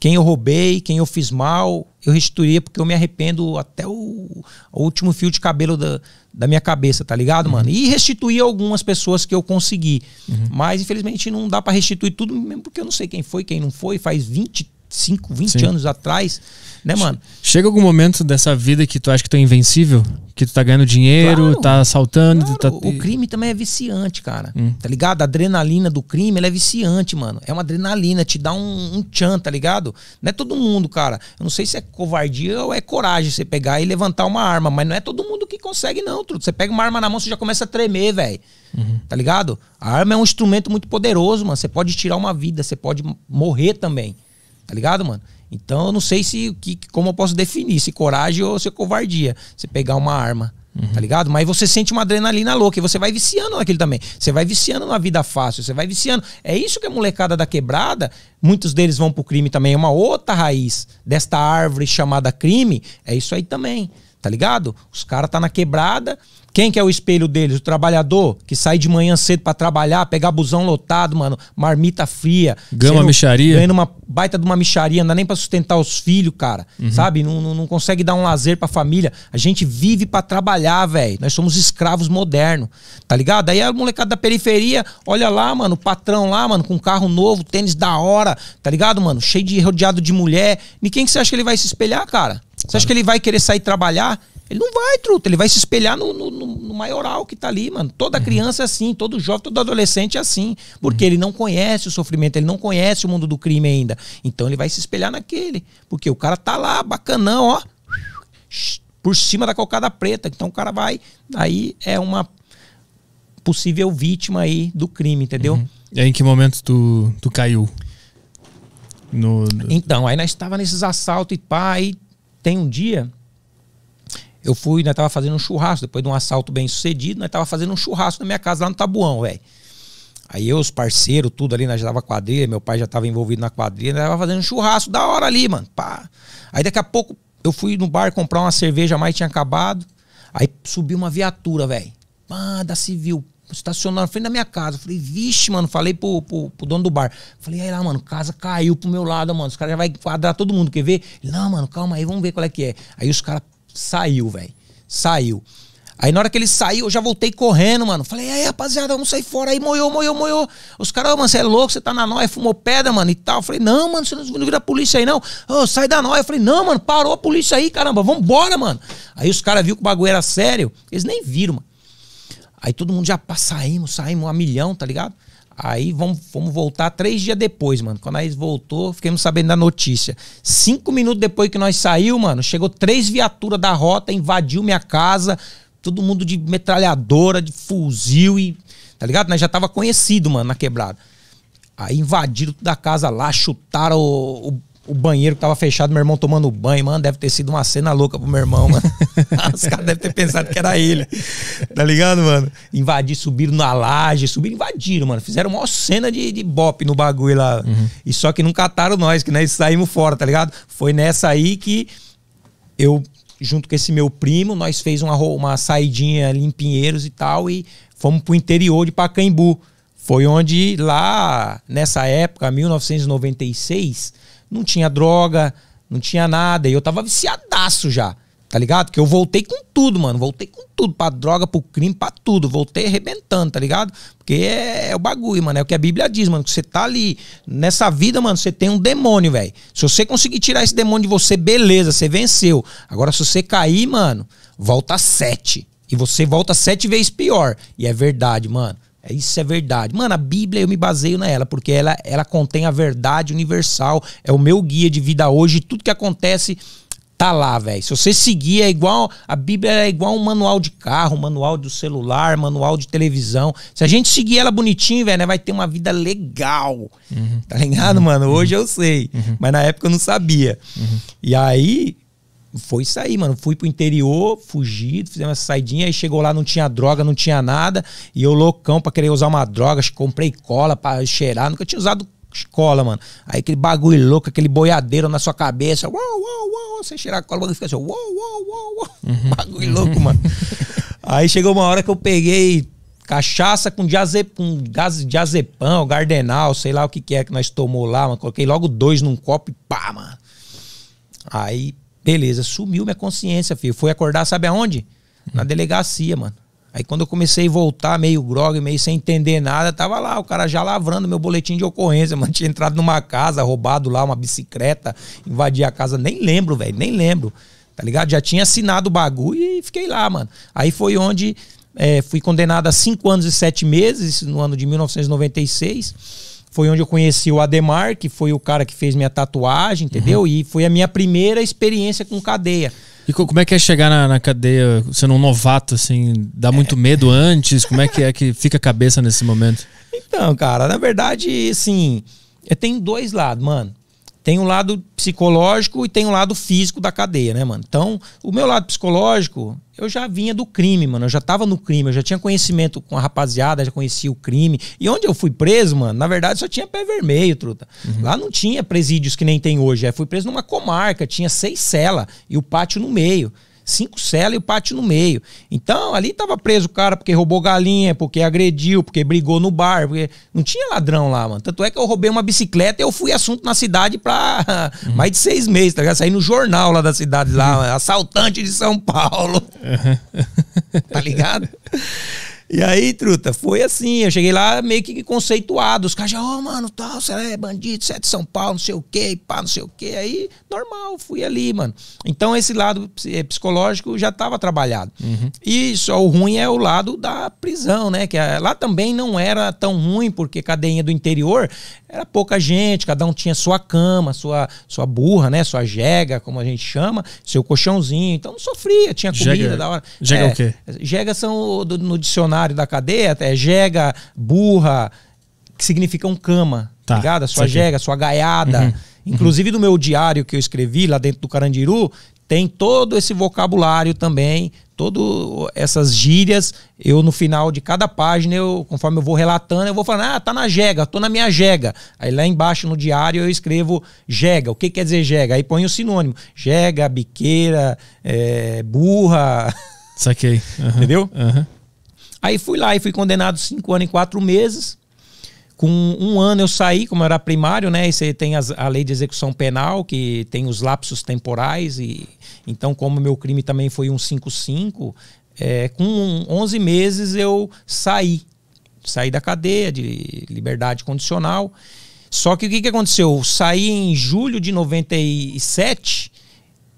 [0.00, 4.44] quem eu roubei, quem eu fiz mal, eu restituiria porque eu me arrependo até o,
[4.72, 6.00] o último fio de cabelo da,
[6.32, 7.68] da minha cabeça, tá ligado, mano?
[7.68, 10.02] E restituir algumas pessoas que eu consegui.
[10.50, 13.60] Mas infelizmente não dá pra restituir tudo, mesmo porque eu não sei quem foi, quem
[13.60, 14.26] não foi, faz
[14.94, 15.66] 25, 20 Sim.
[15.66, 16.40] anos atrás,
[16.84, 17.18] né, mano?
[17.42, 20.02] Chega algum momento dessa vida que tu acha que tu é invencível?
[20.34, 21.60] Que tu tá ganhando dinheiro, Claro.
[21.60, 22.68] tá assaltando, Claro, tá.
[22.68, 24.52] O crime também é viciante, cara.
[24.80, 25.22] Tá ligado?
[25.22, 27.40] A adrenalina do crime ela é viciante, mano.
[27.46, 29.94] É uma adrenalina, te dá um, um tchan, tá ligado?
[30.20, 31.18] Não é todo mundo, cara.
[31.38, 34.70] Eu não sei se é covardia ou é coragem você pegar e levantar uma arma,
[34.70, 36.44] mas não é todo mundo que consegue, não, truto.
[36.44, 38.40] Você pega uma arma na mão, você já começa a tremer, velho.
[39.08, 39.56] Tá ligado?
[39.80, 41.56] A arma é um instrumento muito poderoso, mano.
[41.56, 44.16] Você pode tirar uma vida, você pode morrer também.
[44.66, 45.22] Tá ligado, mano?
[45.50, 48.70] Então eu não sei se que, como eu posso definir, se coragem ou se é
[48.70, 49.36] covardia.
[49.56, 50.52] Você pegar uma arma.
[50.92, 51.30] Tá ligado?
[51.30, 54.00] Mas você sente uma adrenalina louca e você vai viciando naquilo também.
[54.18, 56.24] Você vai viciando na vida fácil, você vai viciando.
[56.42, 58.10] É isso que a molecada da quebrada,
[58.42, 59.74] muitos deles vão pro crime também.
[59.74, 62.82] É uma outra raiz desta árvore chamada crime.
[63.06, 63.88] É isso aí também.
[64.24, 64.74] Tá ligado?
[64.90, 66.18] Os caras tá na quebrada.
[66.50, 67.58] Quem que é o espelho deles?
[67.58, 72.56] O trabalhador que sai de manhã cedo pra trabalhar, pegar busão lotado, mano, marmita fria.
[72.72, 73.56] Ganha uma mixaria.
[73.56, 76.66] Ganhando uma baita de uma micharia, não dá nem pra sustentar os filhos, cara.
[76.90, 77.22] Sabe?
[77.22, 79.12] Não, não, não consegue dar um lazer pra família.
[79.30, 81.18] A gente vive pra trabalhar, velho.
[81.20, 82.70] Nós somos escravos modernos,
[83.06, 83.50] tá ligado?
[83.50, 87.44] Aí a molecada da periferia, olha lá, mano, o patrão lá, mano, com carro novo,
[87.44, 89.20] tênis da hora, tá ligado, mano?
[89.20, 90.58] Cheio de rodeado de mulher.
[90.82, 92.40] E quem que você acha que ele vai se espelhar, cara?
[92.66, 94.20] Você acha que ele vai querer sair trabalhar?
[94.50, 95.28] Ele não vai, truta.
[95.28, 97.90] Ele vai se espelhar no, no, no- maioral que tá ali, mano.
[97.96, 100.54] Toda criança é assim, todo jovem, todo adolescente é assim.
[100.80, 103.96] Porque ele não conhece o sofrimento, ele não conhece o mundo do crime ainda.
[104.22, 105.64] Então ele vai se espelhar naquele.
[105.88, 107.62] Porque o cara tá lá, bacanão, ó.
[109.02, 110.28] Por cima da cocada preta.
[110.28, 111.00] Então o cara vai.
[111.34, 112.28] Aí é uma
[113.42, 115.62] possível vítima aí do crime, entendeu?
[115.92, 117.68] E aí, em que momento tu, tu caiu?
[119.12, 121.94] No- Então, aí nós estava nesses assaltos e pá, aí
[122.44, 123.10] tem um dia,
[124.44, 127.46] eu fui, nós tava fazendo um churrasco, depois de um assalto bem sucedido, nós tava
[127.46, 129.40] fazendo um churrasco na minha casa lá no Tabuão, velho.
[130.28, 133.40] Aí eu, os parceiros, tudo ali, nós já tava quadrilha, meu pai já tava envolvido
[133.40, 136.08] na quadrilha, nós tava fazendo um churrasco da hora ali, mano, pá.
[136.52, 139.86] Aí daqui a pouco eu fui no bar comprar uma cerveja, mais tinha acabado,
[140.32, 141.90] aí subiu uma viatura, velho.
[142.28, 144.78] Pá, da civil, estacionou na frente da minha casa.
[144.78, 147.12] Falei, vixe, mano, falei pro, pro, pro dono do bar.
[147.40, 149.48] Falei, aí lá, mano, casa caiu pro meu lado, mano.
[149.48, 151.02] Os caras já vai quadrar todo mundo, quer ver?
[151.22, 152.74] Ele, não, mano, calma aí, vamos ver qual é que é.
[152.96, 153.42] Aí os caras
[153.72, 154.52] saiu, velho.
[154.86, 155.42] Saiu.
[155.96, 158.02] Aí na hora que ele saiu, eu já voltei correndo, mano.
[158.02, 160.48] Falei, aí, rapaziada, vamos sair fora aí, moiou, moiou, moiou.
[160.78, 163.14] Os caras, ô, mano, você é louco, você tá na nóia, fumou pedra, mano, e
[163.14, 163.40] tal.
[163.42, 165.22] Falei, não, mano, você não vira polícia aí, não.
[165.48, 166.24] Ô, sai da nóia.
[166.24, 168.80] Falei, não, mano, parou a polícia aí, caramba, vambora, mano.
[169.14, 171.66] Aí os caras viram que o bagulho era sério, eles nem viram, mano.
[172.64, 175.12] Aí todo mundo já pá, saímos, saímos a milhão, tá ligado?
[175.54, 177.98] Aí vamos, vamos voltar três dias depois, mano.
[178.00, 180.16] Quando nós voltou, fiquemos sabendo da notícia.
[180.42, 185.38] Cinco minutos depois que nós saiu, mano, chegou três viaturas da rota, invadiu minha casa,
[185.82, 188.56] todo mundo de metralhadora, de fuzil e.
[188.98, 189.28] Tá ligado?
[189.28, 190.96] Nós já tava conhecido, mano, na quebrada.
[191.76, 196.00] Aí invadiram toda a casa lá, chutaram o, o, o banheiro que tava fechado, meu
[196.00, 197.02] irmão tomando banho, mano.
[197.02, 198.82] Deve ter sido uma cena louca pro meu irmão, mano.
[199.54, 201.06] Os caras devem ter pensado que era ele.
[201.74, 202.50] Tá ligado, mano?
[202.72, 205.20] Invadir, subiram na laje, subiram, invadiram, mano.
[205.20, 207.64] Fizeram uma cena de, de bop no bagulho lá.
[208.04, 210.52] E só que não cataram nós, que nós saímos fora, tá ligado?
[210.68, 211.88] Foi nessa aí que
[212.78, 213.02] eu,
[213.40, 217.48] junto com esse meu primo, nós fez uma, uma saidinha ali em Pinheiros e tal,
[217.48, 217.64] e
[217.96, 219.58] fomos pro interior de Pacaembu.
[219.96, 224.12] Foi onde lá, nessa época, 1996,
[224.54, 225.52] não tinha droga,
[225.90, 228.16] não tinha nada, e eu tava viciadaço já.
[228.48, 228.92] Tá ligado?
[228.92, 230.16] Que eu voltei com tudo, mano.
[230.16, 230.94] Voltei com tudo.
[230.94, 232.48] Pra droga, pro crime, pra tudo.
[232.48, 233.92] Voltei arrebentando, tá ligado?
[234.16, 235.58] Porque é, é o bagulho, mano.
[235.58, 236.44] É o que a Bíblia diz, mano.
[236.44, 237.18] Que você tá ali.
[237.44, 239.52] Nessa vida, mano, você tem um demônio, velho.
[239.74, 242.64] Se você conseguir tirar esse demônio de você, beleza, você venceu.
[242.88, 244.24] Agora, se você cair, mano,
[244.56, 245.66] volta sete.
[245.90, 247.56] E você volta sete vezes pior.
[247.76, 248.78] E é verdade, mano.
[249.04, 249.94] É, Isso é verdade.
[249.94, 254.02] Mano, a Bíblia eu me baseio nela, porque ela, ela contém a verdade universal.
[254.24, 255.60] É o meu guia de vida hoje.
[255.60, 256.56] Tudo que acontece
[257.16, 257.82] tá lá, velho.
[257.82, 259.10] Se você seguir, é igual.
[259.28, 263.54] A Bíblia é igual um manual de carro, um manual do celular, manual de televisão.
[263.74, 266.90] Se a gente seguir ela bonitinho, velho, né, vai ter uma vida legal.
[267.48, 268.26] Tá ligado, mano?
[268.30, 269.10] Hoje eu sei.
[269.38, 270.58] Mas na época eu não sabia.
[271.22, 271.96] E aí.
[272.56, 273.36] Foi isso aí, mano.
[273.36, 277.42] Fui pro interior, fugido, fizemos essa saidinha, aí chegou lá, não tinha droga, não tinha
[277.42, 277.84] nada.
[278.14, 282.06] E eu loucão pra querer usar uma droga, comprei cola pra cheirar, nunca tinha usado
[282.50, 283.00] cola, mano.
[283.26, 285.88] Aí aquele bagulho louco, aquele boiadeiro na sua cabeça.
[285.88, 286.82] Uau, uau, uau.
[286.82, 289.36] Você cheirar a cola, o bagulho fica assim, uau, uau, uau, uau.
[289.36, 290.20] Bagulho louco, mano.
[291.02, 292.66] Aí chegou uma hora que eu peguei
[293.04, 294.58] cachaça com, diaze, com
[295.06, 298.16] diazepam, gardenal, sei lá o que, que é que nós tomou lá, mano.
[298.16, 300.16] Coloquei logo dois num copo e pá, mano.
[301.30, 301.74] Aí,
[302.04, 303.74] beleza, sumiu minha consciência, filho.
[303.74, 304.86] Fui acordar, sabe aonde?
[305.32, 306.34] Na delegacia, mano.
[306.72, 310.24] Aí quando eu comecei a voltar, meio grog, meio sem entender nada, tava lá, o
[310.24, 312.32] cara já lavrando meu boletim de ocorrência, mano.
[312.32, 314.94] Tinha entrado numa casa, roubado lá uma bicicleta,
[315.26, 315.96] invadir a casa.
[315.96, 317.32] Nem lembro, velho, nem lembro.
[317.76, 318.10] Tá ligado?
[318.10, 320.28] Já tinha assinado o bagulho e fiquei lá, mano.
[320.54, 321.36] Aí foi onde
[321.76, 325.94] é, fui condenado a cinco anos e sete meses, no ano de 1996.
[326.54, 330.24] Foi onde eu conheci o Ademar, que foi o cara que fez minha tatuagem, entendeu?
[330.24, 332.72] E foi a minha primeira experiência com cadeia.
[333.08, 336.12] E co- como é que é chegar na, na cadeia sendo um novato, assim?
[336.32, 337.64] Dá muito medo antes?
[337.64, 339.66] Como é que é que fica a cabeça nesse momento?
[339.92, 342.04] Então, cara, na verdade, assim,
[342.48, 343.74] eu tenho dois lados, mano.
[344.24, 347.62] Tem um lado psicológico e tem um lado físico da cadeia, né, mano?
[347.68, 351.04] Então, o meu lado psicológico, eu já vinha do crime, mano.
[351.04, 354.14] Eu já tava no crime, eu já tinha conhecimento com a rapaziada, já conhecia o
[354.14, 354.58] crime.
[354.80, 357.68] E onde eu fui preso, mano, na verdade só tinha pé vermelho, truta.
[357.84, 358.02] Uhum.
[358.02, 359.86] Lá não tinha presídios que nem tem hoje.
[359.86, 363.30] Eu fui preso numa comarca, tinha seis celas e o pátio no meio
[363.64, 365.22] cinco celas e o pátio no meio.
[365.50, 369.88] Então, ali tava preso o cara porque roubou galinha, porque agrediu, porque brigou no bar,
[369.88, 371.40] porque não tinha ladrão lá, mano.
[371.40, 374.44] Tanto é que eu roubei uma bicicleta e eu fui assunto na cidade pra
[374.86, 374.94] uhum.
[374.94, 375.96] mais de seis meses, tá ligado?
[375.96, 377.76] Saí no jornal lá da cidade, lá, uhum.
[377.76, 379.42] assaltante de São Paulo.
[379.62, 380.80] Uhum.
[380.90, 381.48] tá ligado?
[382.48, 384.04] E aí, truta, foi assim.
[384.04, 385.86] Eu cheguei lá meio que conceituado.
[385.86, 388.52] Os caras já, ô, oh, mano, tal, você é bandido, você é de São Paulo,
[388.52, 389.94] não sei o quê, pá, não sei o quê.
[389.98, 391.74] Aí, normal, fui ali, mano.
[392.04, 394.92] Então, esse lado eh, psicológico já estava trabalhado.
[395.02, 395.30] Uhum.
[395.44, 398.06] E só o ruim é o lado da prisão, né?
[398.06, 401.50] Que eh, lá também não era tão ruim, porque cadeia do interior
[401.94, 405.44] era pouca gente, cada um tinha sua cama, sua, sua burra, né?
[405.44, 408.16] Sua jega, como a gente chama, seu colchãozinho.
[408.16, 409.82] Então não sofria, tinha comida jega, da hora.
[410.00, 410.54] Jega é, o quê?
[410.80, 414.90] Jegas são no dicionário da cadeia, é jega, burra,
[415.56, 417.22] que significam cama, tá, ligado?
[417.22, 418.62] A sua jega, sua gaiada.
[418.62, 418.72] Uhum,
[419.06, 419.54] Inclusive uhum.
[419.54, 421.90] no meu diário que eu escrevi lá dentro do Carandiru,
[422.26, 425.02] tem todo esse vocabulário também, todas
[425.54, 426.54] essas gírias.
[426.78, 430.20] Eu, no final de cada página, eu, conforme eu vou relatando, eu vou falando, ah,
[430.20, 431.74] tá na jega, tô na minha jega.
[431.98, 434.50] Aí lá embaixo no diário eu escrevo jega.
[434.50, 435.34] O que quer dizer jega?
[435.34, 436.14] Aí põe o sinônimo.
[436.34, 439.54] Jega, biqueira, é, burra.
[439.96, 440.40] Saquei.
[440.58, 440.68] Uhum.
[440.68, 441.10] Entendeu?
[441.14, 441.46] Uhum.
[442.22, 444.78] Aí fui lá e fui condenado cinco anos e quatro meses.
[445.56, 447.88] Com um ano eu saí, como era primário, né?
[447.88, 451.78] E você tem as, a lei de execução penal, que tem os lapsos temporais.
[451.78, 452.08] e
[452.46, 454.94] Então, como meu crime também foi um 55,
[455.38, 458.22] é, com 11 meses eu saí.
[458.84, 461.52] Saí da cadeia de liberdade condicional.
[462.10, 463.16] Só que o que, que aconteceu?
[463.16, 466.12] Eu saí em julho de 97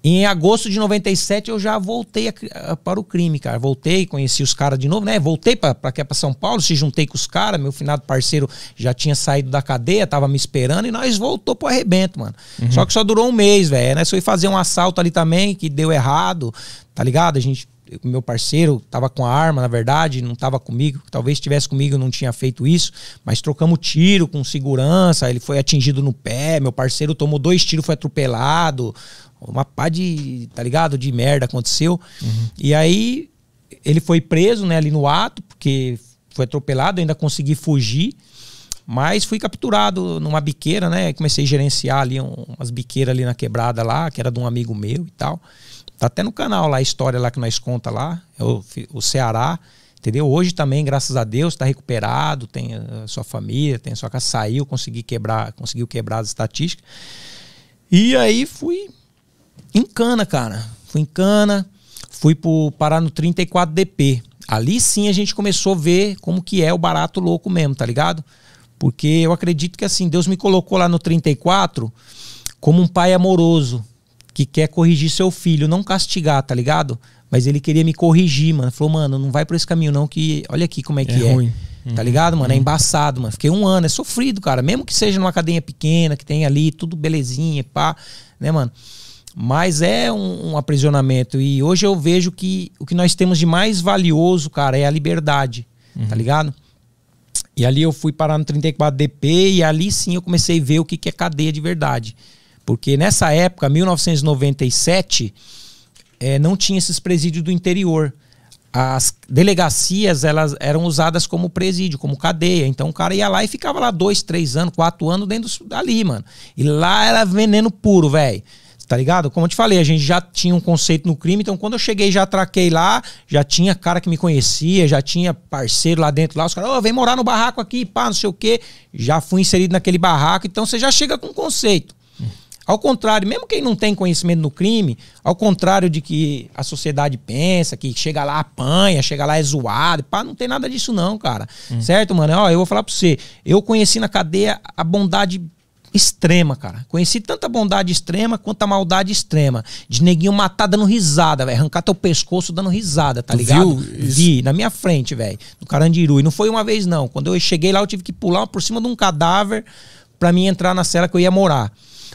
[0.09, 3.57] em agosto de 97 eu já voltei a, a, para o crime, cara.
[3.57, 5.19] Voltei, conheci os caras de novo, né?
[5.19, 8.93] Voltei para aqui para São Paulo, se juntei com os caras, meu finado parceiro já
[8.93, 12.35] tinha saído da cadeia, tava me esperando e nós voltou pro arrebento, mano.
[12.61, 12.71] Uhum.
[12.71, 13.95] Só que só durou um mês, velho.
[13.95, 16.53] Nós foi fazer um assalto ali também que deu errado,
[16.93, 17.37] tá ligado?
[17.37, 17.67] A gente
[18.03, 21.01] meu parceiro tava com a arma, na verdade, não tava comigo.
[21.09, 22.91] Talvez estivesse comigo, eu não tinha feito isso.
[23.23, 25.29] Mas trocamos tiro com segurança.
[25.29, 26.59] Ele foi atingido no pé.
[26.59, 28.93] Meu parceiro tomou dois tiros, foi atropelado
[29.39, 30.97] uma pá de, tá ligado?
[30.97, 31.99] De merda aconteceu.
[32.21, 32.49] Uhum.
[32.57, 33.29] E aí
[33.83, 35.99] ele foi preso, né, ali no ato, porque
[36.33, 38.13] foi atropelado, ainda consegui fugir.
[38.89, 41.11] Mas fui capturado numa biqueira, né?
[41.11, 44.47] Comecei a gerenciar ali um, umas biqueiras ali na quebrada lá, que era de um
[44.47, 45.41] amigo meu e tal.
[45.97, 49.01] Tá até no canal lá a história lá que nós conta lá, é o, o
[49.01, 49.59] Ceará,
[49.99, 50.29] entendeu?
[50.29, 54.25] Hoje também, graças a Deus, está recuperado, tem a sua família, tem a sua casa,
[54.25, 56.85] saiu, consegui quebrar, conseguiu quebrar as estatísticas.
[57.91, 58.89] E aí fui
[59.73, 60.63] em Cana, cara.
[60.87, 61.69] Fui em Cana,
[62.09, 64.21] fui pro, parar no 34DP.
[64.47, 67.85] Ali sim a gente começou a ver como que é o barato louco mesmo, tá
[67.85, 68.23] ligado?
[68.79, 71.91] Porque eu acredito que assim, Deus me colocou lá no 34
[72.59, 73.83] como um pai amoroso
[74.33, 76.97] que quer corrigir seu filho, não castigar, tá ligado?
[77.29, 78.71] Mas ele queria me corrigir, mano.
[78.71, 81.27] Falou, mano, não vai por esse caminho não, que olha aqui como é que é.
[81.27, 81.33] é.
[81.33, 81.51] Ruim.
[81.95, 82.51] Tá ligado, mano?
[82.51, 82.59] É uhum.
[82.59, 83.31] É embaçado, mano.
[83.31, 84.61] Fiquei um ano, é sofrido, cara.
[84.61, 87.95] Mesmo que seja numa cadeia pequena, que tem ali tudo belezinha, pá,
[88.39, 88.71] né, mano?
[89.39, 91.39] Mas é um, um, aprisionamento.
[91.39, 94.89] E hoje eu vejo que o que nós temos de mais valioso, cara, é a
[94.89, 95.67] liberdade.
[95.93, 96.07] Tá uhum.
[96.07, 96.53] Tá ligado?
[97.55, 100.85] E ali eu fui parar no 34DP e ali sim eu comecei a ver o
[100.85, 102.15] que, que é cadeia de verdade.
[102.65, 105.31] Porque nessa época, 1997,
[106.19, 108.11] é, não tinha esses presídios do interior.
[108.73, 112.65] As delegacias elas eram usadas como presídio, como cadeia.
[112.65, 116.03] Então o cara ia lá e ficava lá dois, três anos, quatro anos dentro dali,
[116.03, 116.25] mano.
[116.57, 118.41] E lá era veneno puro, velho.
[118.87, 119.29] Tá ligado?
[119.29, 121.79] Como eu te falei, a gente já tinha um conceito no crime, então quando eu
[121.79, 126.39] cheguei já traquei lá, já tinha cara que me conhecia, já tinha parceiro lá dentro
[126.39, 128.61] lá, os caras, oh, vem morar no barraco aqui, pá, não sei o quê.
[128.93, 131.93] Já fui inserido naquele barraco, então você já chega com conceito.
[132.65, 137.17] Ao contrário, mesmo quem não tem conhecimento no crime, ao contrário de que a sociedade
[137.17, 141.17] pensa, que chega lá apanha, chega lá é zoado, pá, não tem nada disso não,
[141.17, 141.47] cara.
[141.71, 141.81] Hum.
[141.81, 142.33] Certo, mano?
[142.33, 145.41] Ó, eu vou falar pra você, eu conheci na cadeia a bondade
[145.97, 146.85] extrema, cara.
[146.87, 149.63] Conheci tanta bondade extrema quanto a maldade extrema.
[149.89, 151.57] De neguinho matar dando risada, velho.
[151.57, 153.75] Arrancar teu pescoço dando risada, tá ligado?
[153.75, 155.37] Vi, na minha frente, velho.
[155.59, 156.19] No Carandiru.
[156.19, 157.07] E não foi uma vez, não.
[157.07, 159.65] Quando eu cheguei lá, eu tive que pular por cima de um cadáver
[160.17, 161.71] para mim entrar na cela que eu ia morar.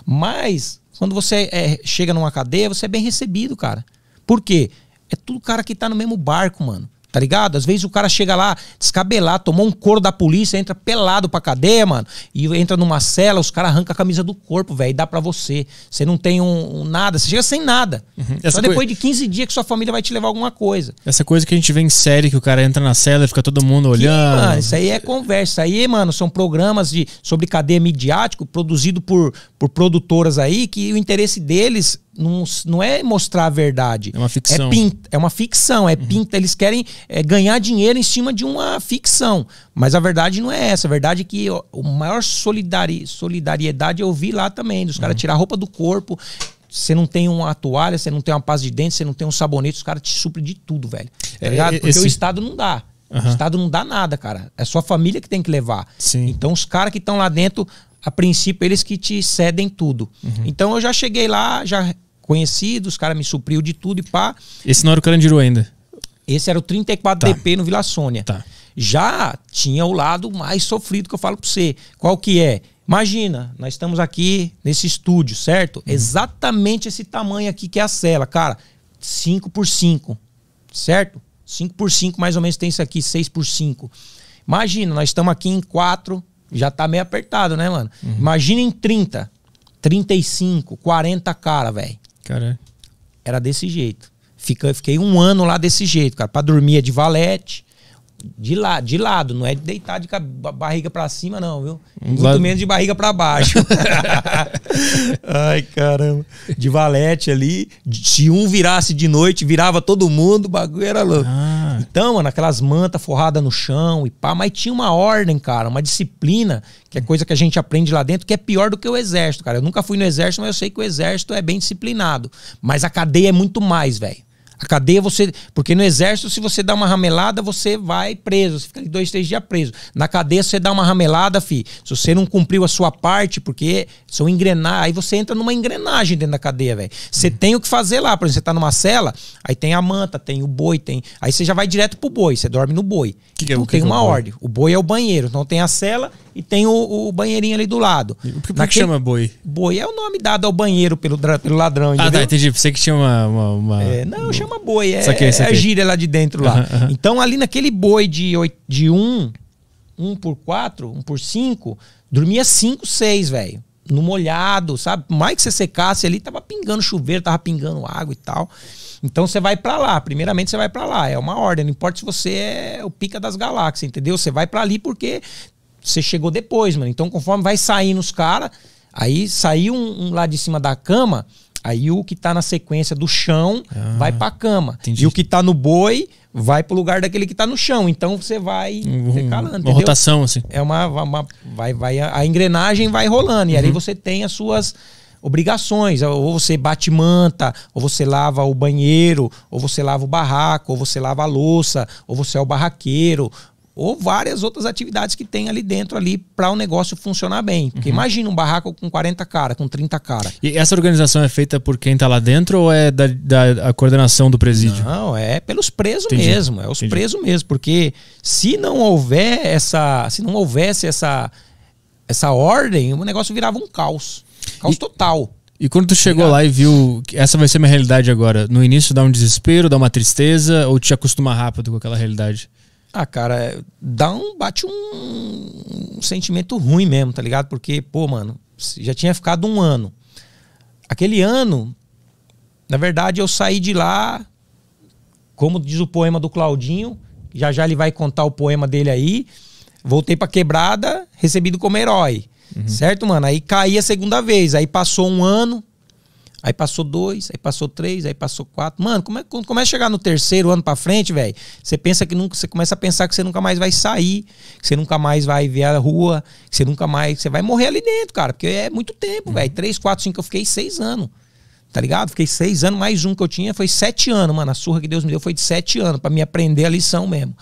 [0.07, 3.85] Mas, quando você é, chega numa cadeia, você é bem recebido, cara.
[4.27, 4.71] Por quê?
[5.11, 6.89] É tudo cara que tá no mesmo barco, mano.
[7.13, 7.59] Tá ligado?
[7.59, 11.43] Às vezes o cara chega lá, descabelado, tomou um couro da polícia, entra pelado pra
[11.43, 14.95] cadeia, mano, e entra numa cela, os caras arrancam a camisa do corpo, velho, e
[14.95, 15.67] dá pra você.
[15.91, 18.03] Você não tem um, um nada, você chega sem nada.
[18.17, 18.39] Uhum.
[18.43, 20.95] Essa Só depois de 15 dias que sua família vai te levar alguma coisa.
[21.05, 23.29] Essa coisa que a gente vê em série, que o cara entra na cela e
[23.29, 24.41] fica todo mundo Que, olhando.
[24.41, 25.53] mano, isso aí é conversa.
[25.53, 30.95] Isso aí, mano, são programas de, sobre cadeia midiático produzido por, por produtoras aí que
[30.95, 34.11] o interesse deles não, não é mostrar a verdade.
[34.15, 34.67] É uma ficção.
[34.67, 35.89] É, pin- é uma ficção.
[35.89, 36.37] É pinta.
[36.37, 39.47] Eles querem é, ganhar dinheiro em cima de uma ficção.
[39.75, 40.87] Mas a verdade não é essa.
[40.87, 44.85] A verdade é que ó, o maior solidari solidariedade eu vi lá também.
[44.87, 46.19] Dos caras tirar a roupa do corpo.
[46.71, 49.27] Você não tem uma toalha, você não tem uma pasta de dente, você não tem
[49.27, 51.09] um sabonete, os caras te suprem de tudo, velho.
[51.39, 51.75] Tá É, ligado?
[51.75, 52.83] Porque esse- o Estado não dá.
[53.11, 53.27] Aham.
[53.29, 54.51] O Estado não dá nada, cara.
[54.57, 55.87] É sua família que tem que levar.
[55.99, 56.27] Sim.
[56.29, 57.69] Então os caras que estão lá dentro,
[58.05, 60.09] a princípio, eles que te cedem tudo.
[60.23, 60.45] Uhum.
[60.45, 64.35] Então eu já cheguei lá, já conhecido, os caras me supriu de tudo e pá.
[64.65, 65.71] Esse não era o Carandiru ainda.
[66.27, 68.25] Esse era o 34DP no Vila Sônia.
[68.25, 68.45] Tá.
[68.77, 71.77] Já tinha o lado mais sofrido que eu falo pra você.
[71.99, 72.63] Qual que é?
[72.89, 75.77] Imagina, nós estamos aqui nesse estúdio, certo?
[75.79, 75.93] Uhum.
[75.93, 78.27] Exatamente esse tamanho aqui que é a cela.
[78.27, 78.57] Cara,
[78.99, 80.19] 5 por 5
[80.73, 81.21] certo?
[81.45, 83.91] 5 por 5 mais ou menos tem isso aqui, 6 por 5
[84.47, 86.23] Imagina, nós estamos aqui em 4,
[86.53, 87.91] já tá meio apertado, né, mano?
[88.03, 88.17] Uhum.
[88.19, 89.31] Imagina em 30,
[89.81, 91.99] 35, 40 cara, velho.
[92.25, 92.59] Cara,
[93.25, 94.11] Era desse jeito.
[94.37, 96.29] Fica, fiquei um ano lá desse jeito, cara.
[96.29, 97.65] Pra dormir é de valete.
[98.39, 100.07] De, la, de lado, não é de deitar de
[100.55, 101.81] barriga pra cima, não, viu?
[102.01, 103.59] Muito lado- menos de barriga pra baixo.
[105.27, 106.25] Ai, caramba.
[106.57, 107.69] De valete ali.
[107.93, 111.25] Se um virasse de noite, virava todo mundo, o bagulho era louco.
[111.27, 111.79] Ah.
[111.81, 115.83] Então, mano, aquelas mantas forradas no chão e pá, mas tinha uma ordem, cara, uma
[115.83, 118.89] disciplina, que é coisa que a gente aprende lá dentro, que é pior do que
[118.89, 119.59] o exército, cara.
[119.59, 122.31] Eu nunca fui no exército, mas eu sei que o exército é bem disciplinado.
[122.61, 124.19] Mas a cadeia é muito mais, velho.
[124.63, 125.33] A cadeia você.
[125.55, 128.61] Porque no exército, se você dá uma ramelada, você vai preso.
[128.61, 129.73] Você fica ali dois, três dias preso.
[129.95, 131.65] Na cadeia, você dá uma ramelada, fi.
[131.85, 134.83] Se você não cumpriu a sua parte, porque são engrenagens.
[134.87, 136.91] Aí você entra numa engrenagem dentro da cadeia, velho.
[137.11, 138.17] Você tem o que fazer lá.
[138.17, 139.13] Por exemplo, você tá numa cela,
[139.43, 141.03] aí tem a manta, tem o boi, tem.
[141.21, 143.17] Aí você já vai direto pro boi, você dorme no boi.
[143.37, 144.11] Que que é- Então que tem que é o uma boi?
[144.11, 144.35] ordem.
[144.41, 145.27] O boi é o banheiro.
[145.27, 146.71] Então tem a cela e tem o,
[147.09, 148.15] o banheirinho ali do lado.
[148.15, 149.31] por que, por que Naquele- chama boi?
[149.45, 152.13] Boi é o nome dado ao banheiro pelo, pelo ladrão, Ah, entendeu?
[152.13, 152.53] tá, entendi.
[152.53, 153.27] Pensei que tinha uma.
[153.27, 154.93] uma, uma- É, não, chama boi.
[154.93, 156.55] É, Saquei, é a gíria lá de dentro lá.
[156.61, 156.89] Aham, aham.
[156.91, 159.33] Então, ali naquele boi de, oit- de um,
[159.99, 161.79] um por quatro, um por cinco,
[162.11, 163.63] dormia cinco, seis, velho.
[163.91, 165.05] No molhado, sabe?
[165.09, 168.49] Por Mais que você secasse ali, tava pingando chuveiro, tava pingando água e tal.
[169.03, 170.01] Então você vai pra lá.
[170.01, 171.09] Primeiramente você vai pra lá.
[171.09, 171.65] É uma ordem.
[171.65, 172.31] Não importa se você
[172.79, 174.17] é o pica das galáxias, entendeu?
[174.17, 175.21] Você vai pra ali porque
[175.83, 176.89] você chegou depois, mano.
[176.91, 178.51] Então, conforme vai saindo os caras,
[178.93, 181.27] aí saiu um, um lá de cima da cama,
[181.65, 183.63] aí o que tá na sequência do chão
[183.99, 184.79] vai pra cama.
[184.81, 185.05] entendi.
[185.05, 187.89] E o que tá no boi vai pro lugar daquele que tá no chão.
[187.89, 189.75] Então você vai Um- decalando, uma entendeu?
[189.75, 190.43] rotação, assim.
[190.49, 193.75] É uma, uma- vai, vai a engrenagem vai rolando e ali Uhum.
[193.75, 194.75] você tem as suas
[195.25, 200.73] obrigações, ou você bate manta, ou você lava o banheiro, ou você lava o barraco,
[200.73, 203.31] ou você lava a louça, ou você é o barraqueiro,
[203.75, 207.71] ou várias outras atividades que tem ali dentro ali para o negócio funcionar bem.
[207.71, 207.95] Porque Uhum.
[207.95, 210.31] imagina um barraco com 40 cara, com 30 cara.
[210.43, 214.31] E essa organização é feita por quem tá lá dentro ou é da, da coordenação
[214.31, 214.85] do presídio?
[214.85, 216.29] Não, é pelos presos Entendi.
[216.29, 216.91] mesmo, é os Entendi.
[216.91, 221.31] presos mesmo, porque se não houver essa, se não houvesse essa
[222.09, 224.25] essa ordem, o negócio virava um caos.
[224.61, 225.33] Caos E- total.
[225.59, 226.33] E quando tu chegou Obrigado.
[226.33, 229.69] lá e viu que essa vai ser minha realidade agora, no início dá um desespero,
[229.69, 232.51] dá uma tristeza ou te acostuma rápido com aquela realidade?
[232.93, 237.49] Ah, cara, dá um bate um, um sentimento ruim mesmo, tá ligado?
[237.49, 238.39] Porque, pô, mano,
[238.79, 239.93] já tinha ficado um ano.
[240.89, 241.75] Aquele ano,
[242.69, 244.25] na verdade, eu saí de lá,
[245.35, 246.99] como diz o poema do Claudinho,
[247.35, 249.27] já já ele vai contar o poema dele aí.
[249.83, 252.27] Voltei pra quebrada, recebido como herói.
[252.69, 253.27] Certo, mano?
[253.27, 254.55] Aí caí a segunda vez.
[254.55, 255.65] Aí passou um ano,
[256.43, 258.83] Aí passou dois, aí passou três, aí passou quatro.
[258.83, 262.05] Mano, como é, quando começa a chegar no terceiro ano pra frente, velho, você pensa
[262.05, 264.25] que nunca, você começa a pensar que você nunca mais vai sair,
[264.61, 267.69] que você nunca mais vai ver a rua, que você nunca mais, você vai morrer
[267.69, 269.51] ali dentro, cara, porque é muito tempo, velho.
[269.51, 271.09] Três, quatro, cinco, eu fiquei seis anos.
[271.73, 272.11] Tá ligado?
[272.11, 274.51] Fiquei seis anos, mais um que eu tinha foi sete anos, mano.
[274.51, 277.07] A surra que Deus me deu foi de sete anos, pra me aprender a lição
[277.07, 277.35] mesmo.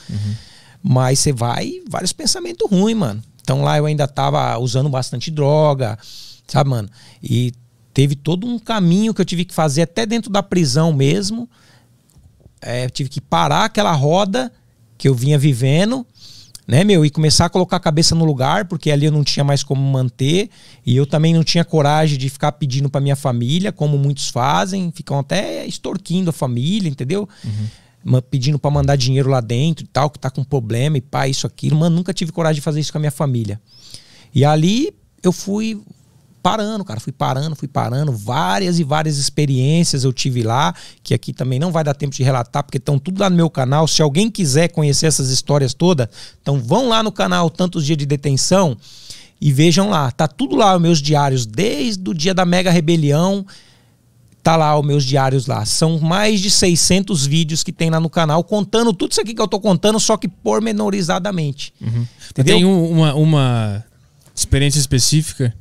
[0.83, 3.23] Mas você vai, vários pensamentos ruins, mano.
[3.43, 5.99] Então lá eu ainda tava usando bastante droga,
[6.47, 6.89] sabe, mano?
[7.23, 7.53] E
[7.93, 11.49] teve todo um caminho que eu tive que fazer até dentro da prisão mesmo.
[12.61, 14.53] É, eu tive que parar aquela roda
[14.99, 16.07] que eu vinha vivendo,
[16.67, 17.05] né, meu?
[17.05, 19.81] E começar a colocar a cabeça no lugar, porque ali eu não tinha mais como
[19.81, 20.51] manter.
[20.85, 24.93] E eu também não tinha coragem de ficar pedindo pra minha família, como muitos fazem,
[24.95, 27.29] ficam até extorquindo a família, entendeu?
[28.05, 31.27] ma- pedindo pra mandar dinheiro lá dentro e tal, que tá com problema e pá,
[31.29, 31.77] isso, aquilo.
[31.79, 33.61] Mano, nunca tive coragem de fazer isso com a minha família.
[34.35, 35.81] E ali eu fui
[36.43, 41.33] parando, cara, fui parando, fui parando, várias e várias experiências eu tive lá, que aqui
[41.33, 43.87] também não vai dar tempo de relatar, porque estão tudo lá no meu canal.
[43.89, 46.09] Se alguém quiser conhecer essas histórias todas,
[46.41, 48.77] então vão lá no canal Tantos Dias de Detenção
[49.41, 53.45] e vejam lá, tá tudo lá os meus diários, desde o dia da mega rebelião,
[54.43, 55.65] tá lá os meus diários lá.
[55.67, 59.41] São mais de 600 vídeos que tem lá no canal, contando tudo isso aqui que
[59.43, 61.73] eu tô contando, só que pormenorizadamente.
[62.31, 62.57] Entendeu?
[62.57, 63.85] Tem um- uma, uma
[64.35, 65.55] experiência específica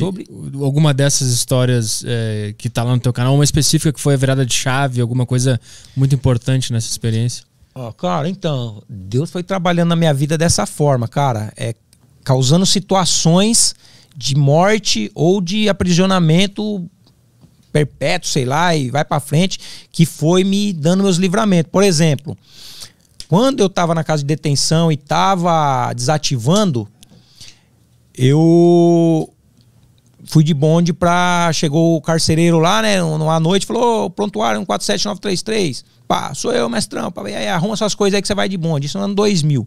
[0.00, 0.26] Sobre
[0.60, 4.16] alguma dessas histórias é, que tá lá no teu canal, uma específica que foi a
[4.16, 5.60] virada de chave, alguma coisa
[5.96, 7.44] muito importante nessa experiência?
[7.74, 11.52] Ó, cara, então, Deus foi trabalhando na minha vida dessa forma, cara.
[11.56, 11.74] É
[12.24, 13.74] causando situações
[14.16, 16.88] de morte ou de aprisionamento
[17.72, 19.58] perpétuo, sei lá, e vai pra frente,
[19.90, 21.72] que foi me dando meus livramentos.
[21.72, 22.36] Por exemplo,
[23.28, 26.86] quando eu tava na casa de detenção e tava desativando,
[28.14, 29.32] eu
[30.24, 31.50] fui de bonde pra.
[31.52, 33.00] Chegou o carcereiro lá, né?
[33.00, 35.84] Numa noite, falou: Ô, prontuário 147933.
[36.06, 37.10] Pá, sou eu, mestrão.
[37.10, 38.86] Pá, aí, arruma essas coisas aí que você vai de bonde.
[38.86, 39.66] Isso no ano 2000.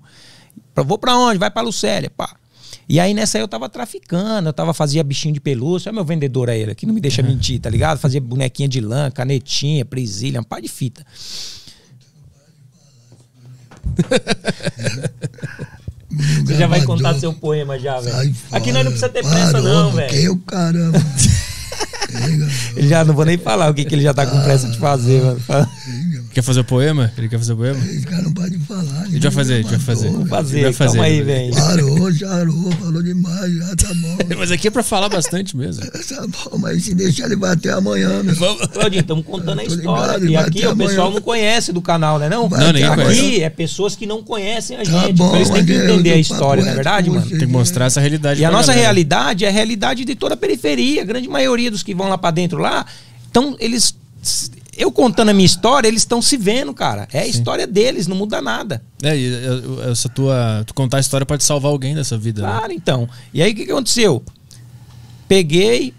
[0.74, 1.38] Pra- Vou pra onde?
[1.40, 2.36] Vai pra Lucélia, pá.
[2.88, 6.06] E aí nessa aí eu tava traficando, eu tava fazia bichinho de pelúcia, é meu
[6.06, 7.98] vendedor aí, ele que não me deixa mentir, tá ligado?
[7.98, 11.04] Fazia bonequinha de lã, canetinha, presilha, um par de fita.
[16.46, 18.36] Você já vai contar seu poema já, velho.
[18.52, 20.16] Aqui nós não precisa ter pressa não, Que velho.
[20.16, 21.00] eu, caramba.
[22.76, 24.78] Ele já não vou nem falar o que, que ele já tá com pressa de
[24.78, 25.42] fazer, mano.
[26.36, 27.10] Quer fazer o poema?
[27.18, 27.80] Ele quer fazer o poema?
[27.86, 29.02] esse cara não pode falar.
[29.04, 30.08] A gente vai fazer, a gente vai fazer.
[30.10, 31.56] Vamos Ele fazer, vai fazer, calma aí, ele velho.
[31.56, 34.18] Parou, charou, falou demais, já tá bom.
[34.38, 35.84] Mas aqui é pra falar bastante mesmo.
[36.16, 38.36] Tá bom, mas se deixar ele vai até amanhã, meu.
[38.36, 40.18] Claudinho, estamos contando a história.
[40.18, 41.16] ligado, e aqui o pessoal amanhã.
[41.16, 42.30] não conhece do canal, né?
[42.30, 43.42] Não, Não, ninguém aqui conhece.
[43.42, 45.14] é pessoas que não conhecem a Tá gente.
[45.14, 47.26] bom, então eles têm que eu- entender a história, não é reto verdade, mano?
[47.30, 48.82] Tem que mostrar essa realidade E a nossa galera.
[48.84, 51.02] realidade é a realidade de toda a periferia.
[51.02, 52.86] A grande maioria dos que vão lá pra dentro lá,
[53.32, 53.96] então eles.
[54.78, 57.08] Eu contando a minha história, eles estão se vendo, cara.
[57.14, 58.82] É a história deles, não muda nada.
[59.02, 59.32] É, e
[59.90, 60.64] essa tua.
[60.68, 62.42] Tu contar a história pode salvar alguém dessa vida.
[62.42, 62.48] né?
[62.50, 63.08] Claro, então.
[63.34, 64.22] E aí o que, que aconteceu?
[65.28, 65.94] Peguei,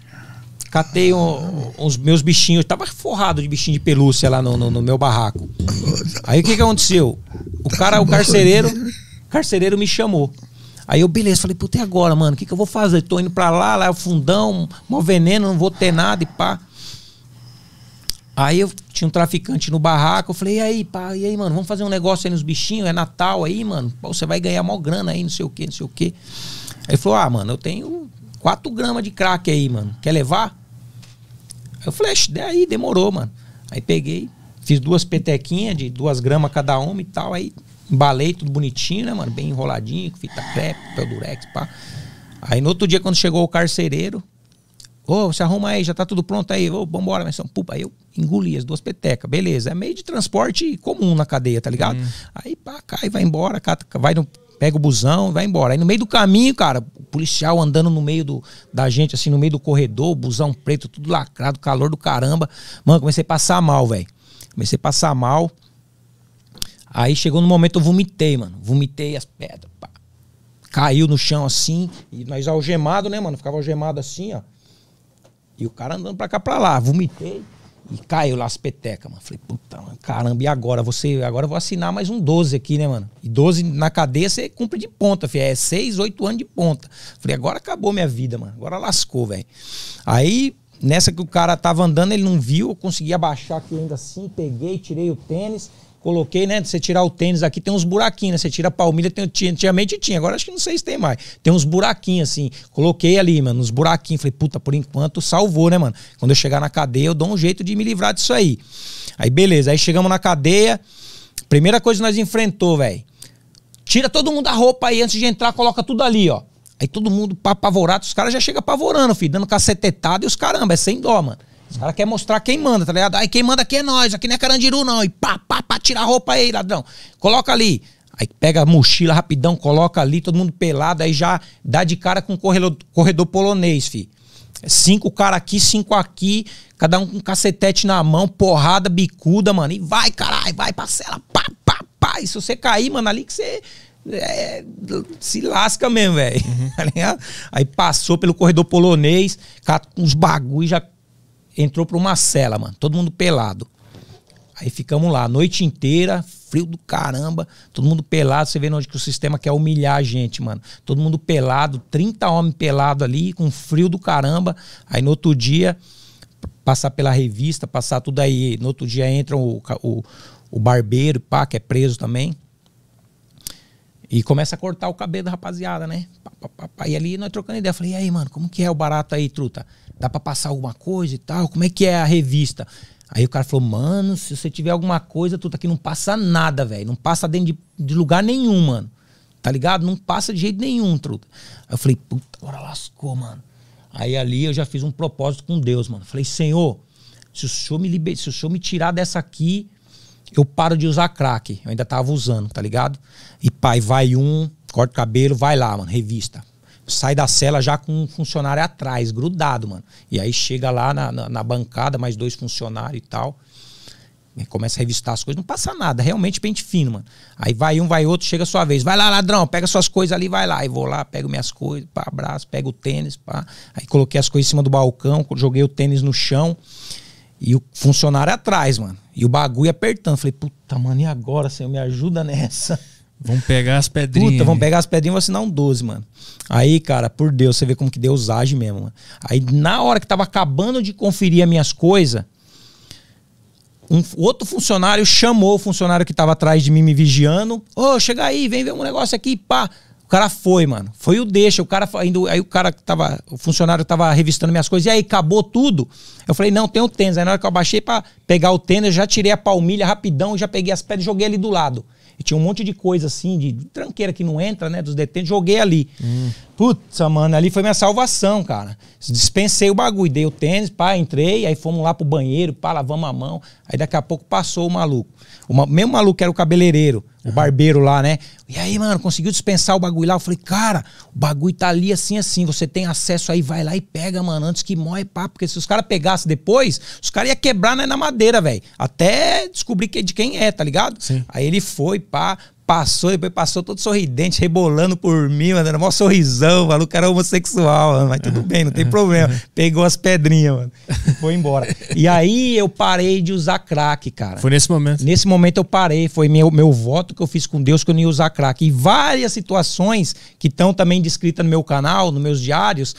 [0.71, 4.81] catei um- uns meus bichinhos, tava forrado de bichinho de pelúcia lá no, no- no
[4.81, 5.49] meu barraco.
[6.23, 7.19] Aí o que, que aconteceu?
[7.63, 10.31] O cara, o carcereiro, o carcereiro me chamou.
[10.87, 12.33] Aí eu, beleza, falei, puta, e agora, mano?
[12.33, 13.01] O que, que eu vou fazer?
[13.01, 16.25] Tô indo pra lá, lá é o fundão, mó veneno, não vou ter nada e
[16.25, 16.59] pá.
[18.39, 21.55] Aí eu tinha um traficante no barraco, eu falei, e aí, pá, e aí, mano,
[21.55, 24.61] vamos fazer um negócio aí nos bichinhos, é Natal aí, mano, Pô, você vai ganhar
[24.61, 26.13] mó grana aí, não sei o que, não sei o que.
[26.81, 28.07] Aí ele falou, ah, mano, eu tenho
[28.39, 30.55] 4 gramas de crack aí, mano, quer levar?
[31.79, 33.31] Aí eu falei, "Ixi, daí demorou, mano.
[33.71, 34.29] Aí peguei,
[34.61, 37.51] fiz duas petequinhas de duas gramas cada uma e tal, aí
[37.89, 41.67] embalei tudo bonitinho, né, mano, bem enroladinho, com fita crepe, papel durex, pá.
[42.39, 44.21] Aí no outro dia, quando chegou o carcereiro,
[45.07, 46.69] Ô, você arruma aí, já tá tudo pronto aí.
[46.69, 47.75] Ô, vambora, mas são pupa.
[47.75, 49.69] Aí eu engoli as duas petecas, beleza.
[49.69, 51.97] É meio de transporte comum na cadeia, tá ligado?
[52.35, 54.27] Aí pá, cai, vai embora, cata, vai no,
[54.59, 55.73] pega o busão, vai embora.
[55.73, 58.43] Aí no meio do caminho, cara, o policial andando no meio do,
[58.73, 62.49] da gente, assim, no meio do corredor, busão preto, tudo lacrado, calor do caramba.
[62.83, 64.07] Mano, comecei a passar mal, velho.
[64.53, 65.49] Comecei a passar mal.
[66.85, 68.57] Aí chegou no momento eu vomitei, mano.
[68.61, 69.89] Vomitei as pedras, pá.
[70.69, 73.37] Caiu no chão assim, e nós algemado, né, mano?
[73.37, 74.41] Ficava algemado assim, ó.
[75.57, 77.43] E o cara andando pra cá pra lá, vomitei
[77.91, 79.21] e caiu lá as petecas, mano.
[79.23, 80.83] Falei, puta, mano, caramba, e agora?
[80.83, 83.09] Você, agora eu vou assinar mais um 12 aqui, né, mano?
[83.23, 85.43] E 12 na cadeia você cumpre de ponta, filho.
[85.43, 86.89] É 6, 8 anos de ponta.
[87.19, 88.53] Falei, agora acabou minha vida, mano.
[88.55, 89.45] Agora lascou, velho.
[90.05, 93.95] Aí, nessa que o cara tava andando, ele não viu, eu consegui abaixar aqui ainda
[93.95, 95.69] assim, peguei, tirei o tênis.
[96.07, 96.63] Coloquei, né?
[96.63, 98.37] Você tirar o tênis aqui, tem uns buraquinhos, né?
[98.37, 100.97] Você tira a palmilha, tem, tinha, antigamente tinha, agora acho que não sei se tem
[100.97, 101.17] mais.
[101.43, 102.49] Tem uns buraquinhos assim.
[102.71, 104.21] Coloquei ali, mano, uns buraquinhos.
[104.21, 105.93] Falei, puta, por enquanto salvou, né, mano?
[106.17, 108.57] Quando eu chegar na cadeia, eu dou um jeito de me livrar disso aí.
[109.17, 109.71] Aí, beleza.
[109.71, 110.79] Aí chegamos na cadeia.
[111.49, 113.03] Primeira coisa que nós enfrentou, velho.
[113.83, 116.41] Tira todo mundo a roupa aí antes de entrar, coloca tudo ali, ó.
[116.79, 120.73] Aí todo mundo apavorado, os caras já chegam apavorando, filho, dando cacetetada e os caramba,
[120.73, 121.39] é sem dó, mano.
[121.69, 123.15] Os caras querem mostrar quem manda, tá ligado?
[123.15, 125.03] Aí quem manda aqui é nós, aqui não é Carandiru, não.
[125.03, 126.83] E pá, pá, pá, tira a roupa aí, ladrão.
[127.19, 127.81] Coloca ali.
[128.19, 132.19] Aí pega a mochila rapidão, coloca ali, todo mundo pelado, aí já dá de cara
[132.19, 134.09] com o corredor, corredor polonês, fi.
[134.65, 136.47] Cinco cara aqui, cinco aqui,
[136.79, 139.71] cada um com cacetete na mão, porrada, bicuda, mano.
[139.73, 142.19] E vai, caralho, vai, parcela, pá, pá, pá.
[142.19, 143.61] E se você cair, mano, ali que você
[144.09, 144.63] é,
[145.19, 146.41] se lasca mesmo, velho.
[146.95, 147.19] Ligado?
[147.51, 150.81] Aí passou pelo corredor polonês, cara, com uns bagulho, já
[151.57, 152.75] entrou pra uma cela, mano.
[152.79, 153.67] Todo mundo pelado.
[154.59, 158.49] Aí ficamos lá a noite inteira, frio do caramba, todo mundo pelado.
[158.49, 160.61] Você vê onde que o sistema quer humilhar a gente, mano.
[160.83, 164.55] Todo mundo pelado, 30 homens pelados ali, com frio do caramba.
[164.87, 165.77] Aí no outro dia,
[166.65, 168.57] passar pela revista, passar tudo aí.
[168.59, 170.03] No outro dia entra o, o,
[170.49, 172.35] o barbeiro, pá, que é preso também.
[174.09, 176.07] E começa a cortar o cabelo da rapaziada, né?
[176.85, 177.73] E ali nós trocando ideia.
[177.73, 179.65] Falei, e aí, mano, como que é o barato aí, truta?
[179.99, 181.49] Dá pra passar alguma coisa e tal?
[181.49, 182.65] Como é que é a revista?
[183.09, 186.63] Aí o cara falou, mano, se você tiver alguma coisa, truta, aqui não passa nada,
[186.63, 186.87] velho.
[186.87, 188.89] Não passa dentro de, de, lugar nenhum, mano.
[189.41, 189.85] Tá ligado?
[189.85, 191.27] Não passa de jeito nenhum, truta.
[191.67, 193.43] Aí eu falei, puta, agora lascou, mano.
[193.93, 196.05] Aí ali eu já fiz um propósito com Deus, mano.
[196.05, 196.79] Falei, Senhor,
[197.33, 198.15] se o senhor me liber...
[198.15, 199.69] se o senhor me tirar dessa aqui,
[200.35, 201.61] eu paro de usar crack.
[201.63, 202.99] Eu ainda tava usando, tá ligado?
[203.41, 206.43] E pai, vai um, corta o cabelo, vai lá, mano, revista.
[206.85, 209.83] Sai da cela já com um funcionário atrás, grudado, mano.
[210.09, 213.37] E aí chega lá na, na, na bancada, mais dois funcionários e tal.
[214.37, 217.05] E começa a revistar as coisas, não passa nada, realmente pente fino, mano.
[217.35, 218.83] Aí vai um, vai outro, chega a sua vez.
[218.83, 220.59] Vai lá, ladrão, pega suas coisas ali, vai lá.
[220.59, 223.45] Aí vou lá, pego minhas coisas, pá, abraço, pego o tênis, pá.
[223.73, 226.55] Aí coloquei as coisas em cima do balcão, joguei o tênis no chão.
[227.39, 228.97] E o funcionário atrás, mano.
[229.15, 230.17] E o bagulho apertando.
[230.17, 231.69] Falei, puta, mano, e agora, senhor?
[231.69, 232.79] Me ajuda nessa.
[233.19, 234.33] Vamos pegar as pedrinhas.
[234.33, 236.05] Puta, vamos pegar as pedrinhas e vou assinar um 12, mano.
[236.49, 238.93] Aí, cara, por Deus, você vê como que Deus age mesmo, mano.
[239.27, 242.23] Aí, na hora que tava acabando de conferir as minhas coisas,
[243.89, 247.63] um outro funcionário chamou o funcionário que tava atrás de mim me vigiando.
[247.75, 249.69] Ô, oh, chega aí, vem ver um negócio aqui, pá.
[250.07, 250.89] O cara foi, mano.
[250.97, 251.61] Foi o deixa.
[251.61, 254.85] O cara indo, aí o cara que tava, o funcionário tava revistando minhas coisas.
[254.85, 255.85] E aí, acabou tudo?
[256.25, 257.17] Eu falei, não, tem o tênis.
[257.17, 259.85] Aí na hora que eu abaixei pra pegar o tênis, eu já tirei a palmilha
[259.85, 261.83] rapidão, já peguei as pedras e joguei ali do lado.
[262.17, 264.81] E tinha um monte de coisa assim, de tranqueira que não entra, né?
[264.81, 265.89] Dos detentos, joguei ali.
[266.01, 266.31] Hum.
[266.55, 268.77] Putz, mano, ali foi minha salvação, cara.
[268.99, 273.07] Dispensei o bagulho, dei o tênis, pá, entrei, aí fomos lá pro banheiro, pá, lavamos
[273.07, 273.41] a mão.
[273.67, 275.09] Aí daqui a pouco passou o maluco.
[275.47, 277.03] O mesmo maluco que era o cabeleireiro.
[277.27, 278.17] O barbeiro lá, né?
[278.47, 280.15] E aí, mano, conseguiu dispensar o bagulho lá.
[280.15, 282.45] Eu falei, cara, o bagulho tá ali assim, assim.
[282.45, 285.27] Você tem acesso aí, vai lá e pega, mano, antes que morre, pá.
[285.27, 288.61] Porque se os caras pegassem depois, os caras iam quebrar né, na madeira, velho.
[288.79, 291.03] Até descobrir que, de quem é, tá ligado?
[291.03, 291.25] Sim.
[291.27, 292.37] Aí ele foi, pá,
[292.67, 296.65] Passou, depois passou todo sorridente, rebolando por mim, mandando mó sorrisão.
[296.65, 299.33] O maluco era homossexual, mano, mas tudo bem, não tem problema.
[299.55, 300.71] Pegou as pedrinhas, mano,
[301.07, 301.73] e foi embora.
[301.95, 304.35] E aí eu parei de usar crack, cara.
[304.35, 305.01] Foi nesse momento?
[305.01, 307.93] Nesse momento eu parei, foi meu, meu voto que eu fiz com Deus que eu
[307.93, 308.65] não ia usar crack.
[308.65, 312.93] E várias situações que estão também descritas no meu canal, nos meus diários,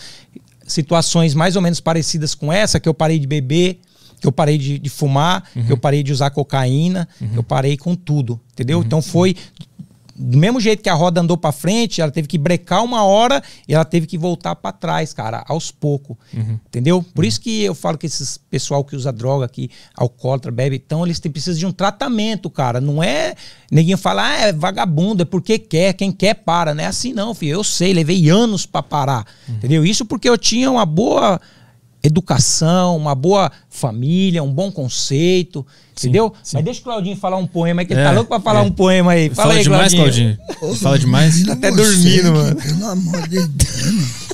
[0.66, 3.80] situações mais ou menos parecidas com essa, que eu parei de beber,
[4.20, 5.64] que eu parei de, de fumar, uhum.
[5.64, 7.30] que eu parei de usar cocaína, uhum.
[7.36, 8.78] eu parei com tudo, entendeu?
[8.78, 8.84] Uhum.
[8.84, 9.34] Então foi
[10.18, 13.40] do mesmo jeito que a roda andou para frente, ela teve que brecar uma hora
[13.68, 16.16] e ela teve que voltar para trás, cara, aos poucos.
[16.34, 16.58] Uhum.
[16.66, 17.02] Entendeu?
[17.14, 17.28] Por uhum.
[17.28, 21.20] isso que eu falo que esses pessoal que usa droga aqui, alcoólatra, bebe, então eles
[21.20, 22.80] têm, precisam de um tratamento, cara.
[22.80, 23.34] Não é.
[23.70, 26.74] Ninguém fala, ah, é vagabundo, é porque quer, quem quer para.
[26.74, 27.52] Não é assim, não, filho.
[27.52, 29.24] Eu sei, levei anos para parar.
[29.48, 29.54] Uhum.
[29.54, 29.86] Entendeu?
[29.86, 31.40] Isso porque eu tinha uma boa
[32.02, 36.32] educação, uma boa família, um bom conceito, sim, entendeu?
[36.42, 36.56] Sim.
[36.56, 38.60] Mas deixa o Claudinho falar um poema aí, que é, ele tá louco pra falar
[38.60, 38.62] é.
[38.62, 39.28] um poema aí.
[39.30, 40.38] Fala, Fala aí, demais, Claudinho.
[40.58, 40.80] Claudinho.
[40.80, 41.42] Fala demais.
[41.44, 42.56] Tá até dormindo, mano.
[42.56, 44.28] Pelo amor de Deus.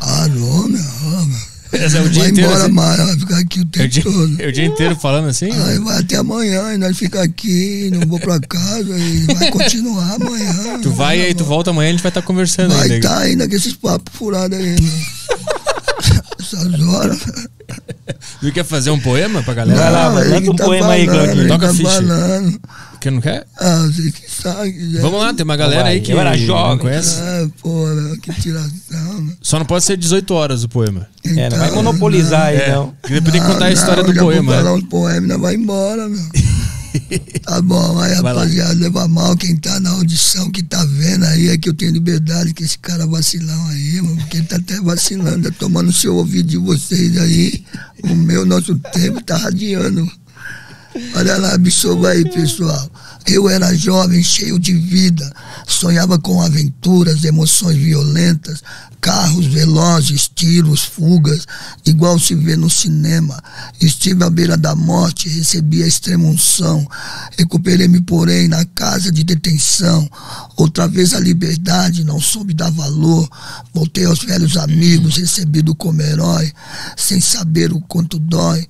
[0.00, 1.48] Alô, meu amor.
[1.72, 2.50] Esse é o dia vai inteiro.
[2.50, 2.72] embora assim.
[2.72, 4.42] mais, vai ficar aqui o tempo é o dia, todo.
[4.42, 5.50] É o dia inteiro falando assim?
[5.50, 10.14] Aí vai até amanhã, e nós fica aqui, não vou pra casa, e vai continuar
[10.14, 10.80] amanhã.
[10.82, 12.88] Tu vai e aí tu volta amanhã, a gente vai estar tá conversando vai ainda.
[12.88, 15.06] Vai estar tá ainda com esses papos furados aí, né?
[16.38, 17.18] Essas horas.
[18.40, 19.78] Tu quer fazer um poema pra galera?
[19.80, 21.48] Vai lá, manda um tá poema falando, aí, Claudinho.
[21.48, 21.90] Toca tá ficha.
[21.90, 22.60] Falando.
[23.00, 23.46] Que não quer?
[23.60, 24.92] Ah, você que sabe.
[24.92, 25.00] Já.
[25.02, 26.70] Vamos lá, tem uma galera Vai, aí que eu era jovem.
[26.70, 27.16] não conhece.
[27.20, 29.20] Ah, porra, que tiração.
[29.22, 29.32] né?
[29.42, 31.06] Só não pode ser 18 horas o poema.
[31.24, 32.72] É, não vai monopolizar aí, É.
[32.72, 32.94] não.
[33.04, 34.54] E depois tem que contar a história não, do vou poema.
[34.54, 36.18] falar uns poemas, não vai embora, meu.
[37.42, 38.42] Tá bom, aí Vai lá.
[38.42, 41.92] rapaziada, leva mal quem tá na audição, que tá vendo aí, é que eu tenho
[41.92, 45.92] liberdade com esse cara vacilão aí, mano, porque ele tá até vacilando, tá tomando o
[45.92, 47.64] seu ouvido de vocês aí.
[48.04, 50.10] O meu, nosso tempo tá radiando.
[51.14, 52.90] Olha lá, absorva aí, pessoal.
[53.26, 55.30] Eu era jovem, cheio de vida,
[55.66, 58.62] sonhava com aventuras, emoções violentas,
[59.02, 61.46] carros velozes, tiros, fugas,
[61.84, 63.38] igual se vê no cinema.
[63.80, 66.86] Estive à beira da morte, recebi a extrema unção.
[67.36, 70.08] Recuperei-me, porém, na casa de detenção.
[70.56, 73.28] Outra vez a liberdade, não soube dar valor.
[73.74, 76.50] Voltei aos velhos amigos, recebido como herói,
[76.96, 78.66] sem saber o quanto dói.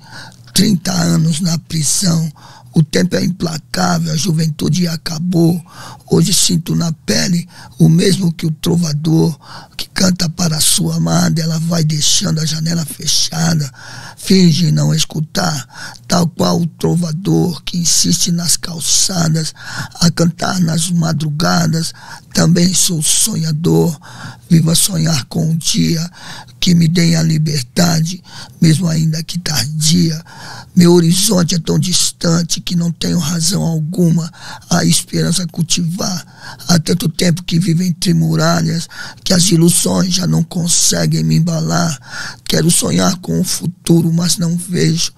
[0.58, 2.32] 30 anos na prisão,
[2.74, 5.60] O tempo é implacável, a juventude acabou.
[6.08, 7.48] Hoje sinto na pele
[7.78, 9.36] o mesmo que o trovador
[9.76, 11.40] que canta para a sua amada.
[11.42, 13.68] Ela vai deixando a janela fechada,
[14.16, 15.66] finge não escutar,
[16.06, 19.52] tal qual o trovador que insiste nas calçadas
[20.00, 21.92] a cantar nas madrugadas.
[22.32, 23.98] Também sou sonhador,
[24.48, 26.08] viva sonhar com o dia
[26.60, 28.22] que me deem a liberdade,
[28.60, 30.22] mesmo ainda que tardia.
[30.74, 34.30] Meu horizonte é tão distante que não tenho razão alguma
[34.70, 36.24] a esperança cultivar.
[36.68, 38.88] Há tanto tempo que vivo entre muralhas
[39.24, 41.98] que as ilusões já não conseguem me embalar.
[42.44, 45.12] Quero sonhar com o futuro, mas não vejo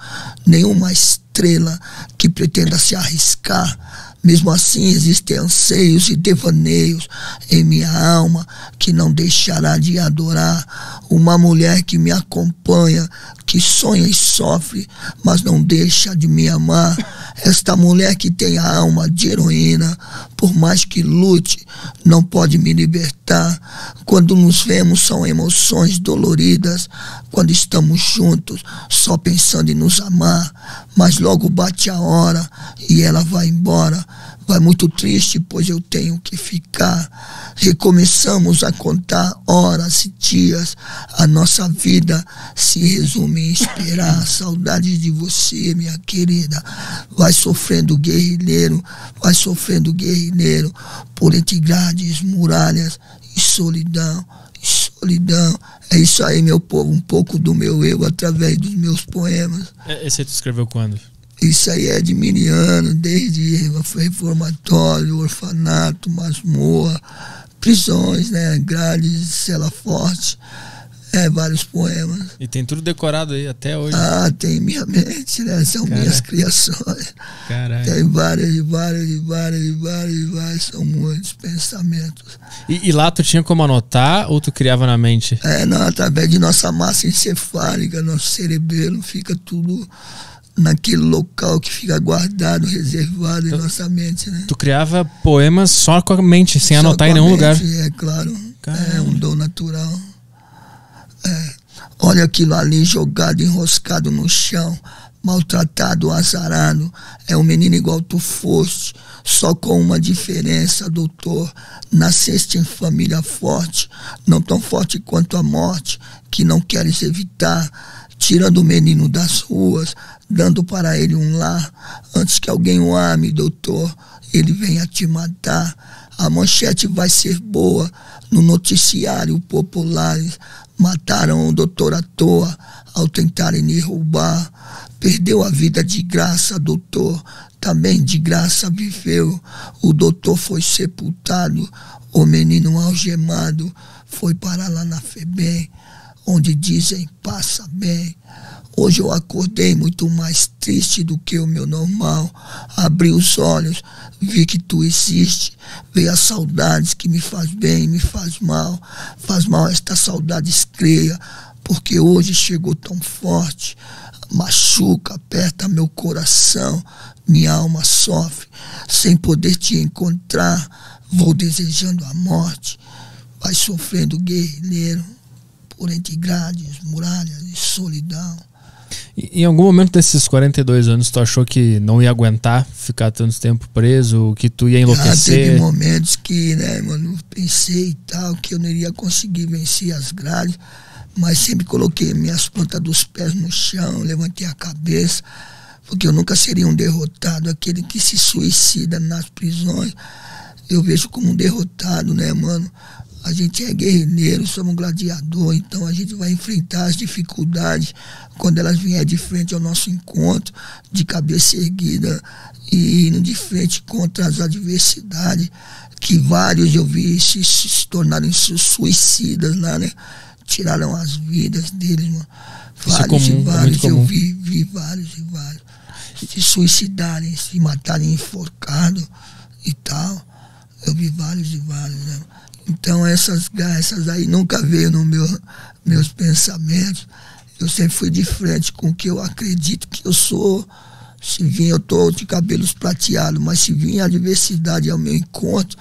[0.46, 1.78] nenhuma estrela
[2.16, 3.78] que pretenda se arriscar
[4.22, 7.09] mesmo assim, existem anseios e devaneios
[7.51, 8.47] em minha alma
[8.78, 11.01] que não deixará de adorar.
[11.09, 13.09] Uma mulher que me acompanha,
[13.47, 14.86] que sonha e sofre,
[15.24, 16.97] mas não deixa de me amar.
[17.43, 19.97] Esta mulher que tem a alma de heroína,
[20.36, 21.66] por mais que lute,
[22.05, 23.61] não pode me libertar.
[24.05, 26.89] Quando nos vemos, são emoções doloridas.
[27.31, 30.52] Quando estamos juntos, só pensando em nos amar.
[30.97, 32.48] Mas logo bate a hora
[32.89, 34.05] e ela vai embora
[34.51, 37.55] Vai muito triste, pois eu tenho que ficar.
[37.55, 40.77] Recomeçamos a contar horas e dias.
[41.12, 42.24] A nossa vida
[42.56, 44.27] se resume em esperar.
[44.27, 46.60] Saudade de você, minha querida.
[47.16, 48.82] Vai sofrendo guerrilheiro,
[49.22, 50.74] vai sofrendo guerrilheiro
[51.14, 52.98] por entre grades, muralhas
[53.36, 54.27] e solidão.
[54.60, 55.56] E solidão.
[55.90, 56.90] É isso aí, meu povo.
[56.90, 59.68] Um pouco do meu eu através dos meus poemas.
[59.86, 60.98] É, esse tu escreveu quando?
[61.40, 67.00] Isso aí é de Miriano, desde reformatório, orfanato, masmorra,
[67.60, 68.58] prisões, né?
[68.58, 70.38] Grades, cela forte.
[71.12, 72.36] É, vários poemas.
[72.38, 73.96] E tem tudo decorado aí até hoje.
[73.96, 75.64] Ah, tem minha mente, né?
[75.64, 76.02] São Caralho.
[76.02, 77.14] minhas criações.
[77.48, 77.84] Caralho.
[77.84, 80.62] Tem várias, e várias, e várias, e várias, e várias.
[80.62, 82.38] São muitos pensamentos.
[82.68, 85.38] E, e, lá tu tinha como anotar ou tu criava na mente?
[85.42, 89.88] É, não, através de nossa massa encefálica, nosso cerebelo, fica tudo
[90.60, 94.44] naquele local que fica guardado, reservado em nossa mente, né?
[94.46, 97.56] Tu criava poemas só com a mente, sem só anotar em nenhum mente, lugar.
[97.62, 98.36] É claro.
[98.62, 98.96] Caramba.
[98.96, 100.00] É um dom natural.
[101.24, 101.54] É.
[101.98, 104.78] Olha aquilo ali jogado, enroscado no chão,
[105.22, 106.92] maltratado, azarado.
[107.26, 111.50] É um menino igual tu foste, só com uma diferença, doutor.
[111.90, 113.88] Nasceste em família forte,
[114.26, 115.98] não tão forte quanto a morte,
[116.30, 117.68] que não queres evitar
[118.20, 119.96] tirando o menino das ruas,
[120.31, 121.73] dando para ele um lar,
[122.15, 123.94] antes que alguém o ame, doutor,
[124.32, 125.74] ele venha te matar.
[126.16, 127.90] A manchete vai ser boa
[128.31, 130.19] no noticiário popular.
[130.78, 132.57] Mataram o doutor à toa
[132.94, 134.51] ao tentarem me roubar.
[135.01, 137.23] Perdeu a vida de graça, doutor.
[137.59, 139.40] Também de graça viveu.
[139.82, 141.69] O doutor foi sepultado.
[142.12, 143.73] O menino algemado
[144.07, 145.70] foi para lá na FEBEM
[146.31, 148.16] onde dizem passa bem.
[148.76, 152.30] Hoje eu acordei muito mais triste do que o meu normal.
[152.76, 153.82] Abri os olhos,
[154.20, 155.56] vi que tu existe.
[155.92, 158.80] Veio as saudades que me faz bem, me faz mal.
[159.18, 161.18] Faz mal esta saudade escreia,
[161.64, 163.76] porque hoje chegou tão forte.
[164.30, 166.82] Machuca, aperta meu coração,
[167.26, 168.48] minha alma sofre.
[168.88, 172.78] Sem poder te encontrar, vou desejando a morte.
[173.40, 175.05] Vai sofrendo guerrilheiro
[175.76, 178.49] por entre grades, muralhas e solidão.
[179.16, 183.38] E, em algum momento desses 42 anos, tu achou que não ia aguentar ficar tanto
[183.40, 185.34] tempo preso, que tu ia enlouquecer?
[185.34, 189.92] Ah, teve momentos que, né, mano, pensei e tal, que eu não iria conseguir vencer
[189.92, 190.58] as grades,
[191.16, 195.22] mas sempre coloquei minhas pontas dos pés no chão, levantei a cabeça,
[195.86, 199.92] porque eu nunca seria um derrotado, aquele que se suicida nas prisões.
[200.68, 202.70] Eu vejo como um derrotado, né, mano?
[203.22, 207.94] A gente é guerreiro, somos um gladiador, então a gente vai enfrentar as dificuldades
[208.38, 210.55] quando elas vierem de frente ao nosso encontro,
[210.90, 212.20] de cabeça erguida
[212.72, 215.51] e indo de frente contra as adversidades,
[216.01, 219.92] que vários eu vi se, se tornarem suicidas lá, né?
[220.47, 222.26] Tiraram as vidas deles, mano.
[222.86, 225.62] É vários é comum, e vários, é eu vi, vi vários e vários.
[226.28, 229.06] Se suicidarem, se matarem enforcado
[229.64, 230.26] e tal.
[230.86, 232.20] Eu vi vários e vários, né?
[232.70, 235.26] Então essas essas aí nunca veio no meu
[235.84, 237.09] meus pensamentos.
[237.59, 240.66] Eu sempre fui de frente com o que eu acredito que eu sou.
[241.20, 245.76] Se vir, eu tô de cabelos prateados, mas se vir a adversidade ao meu encontro,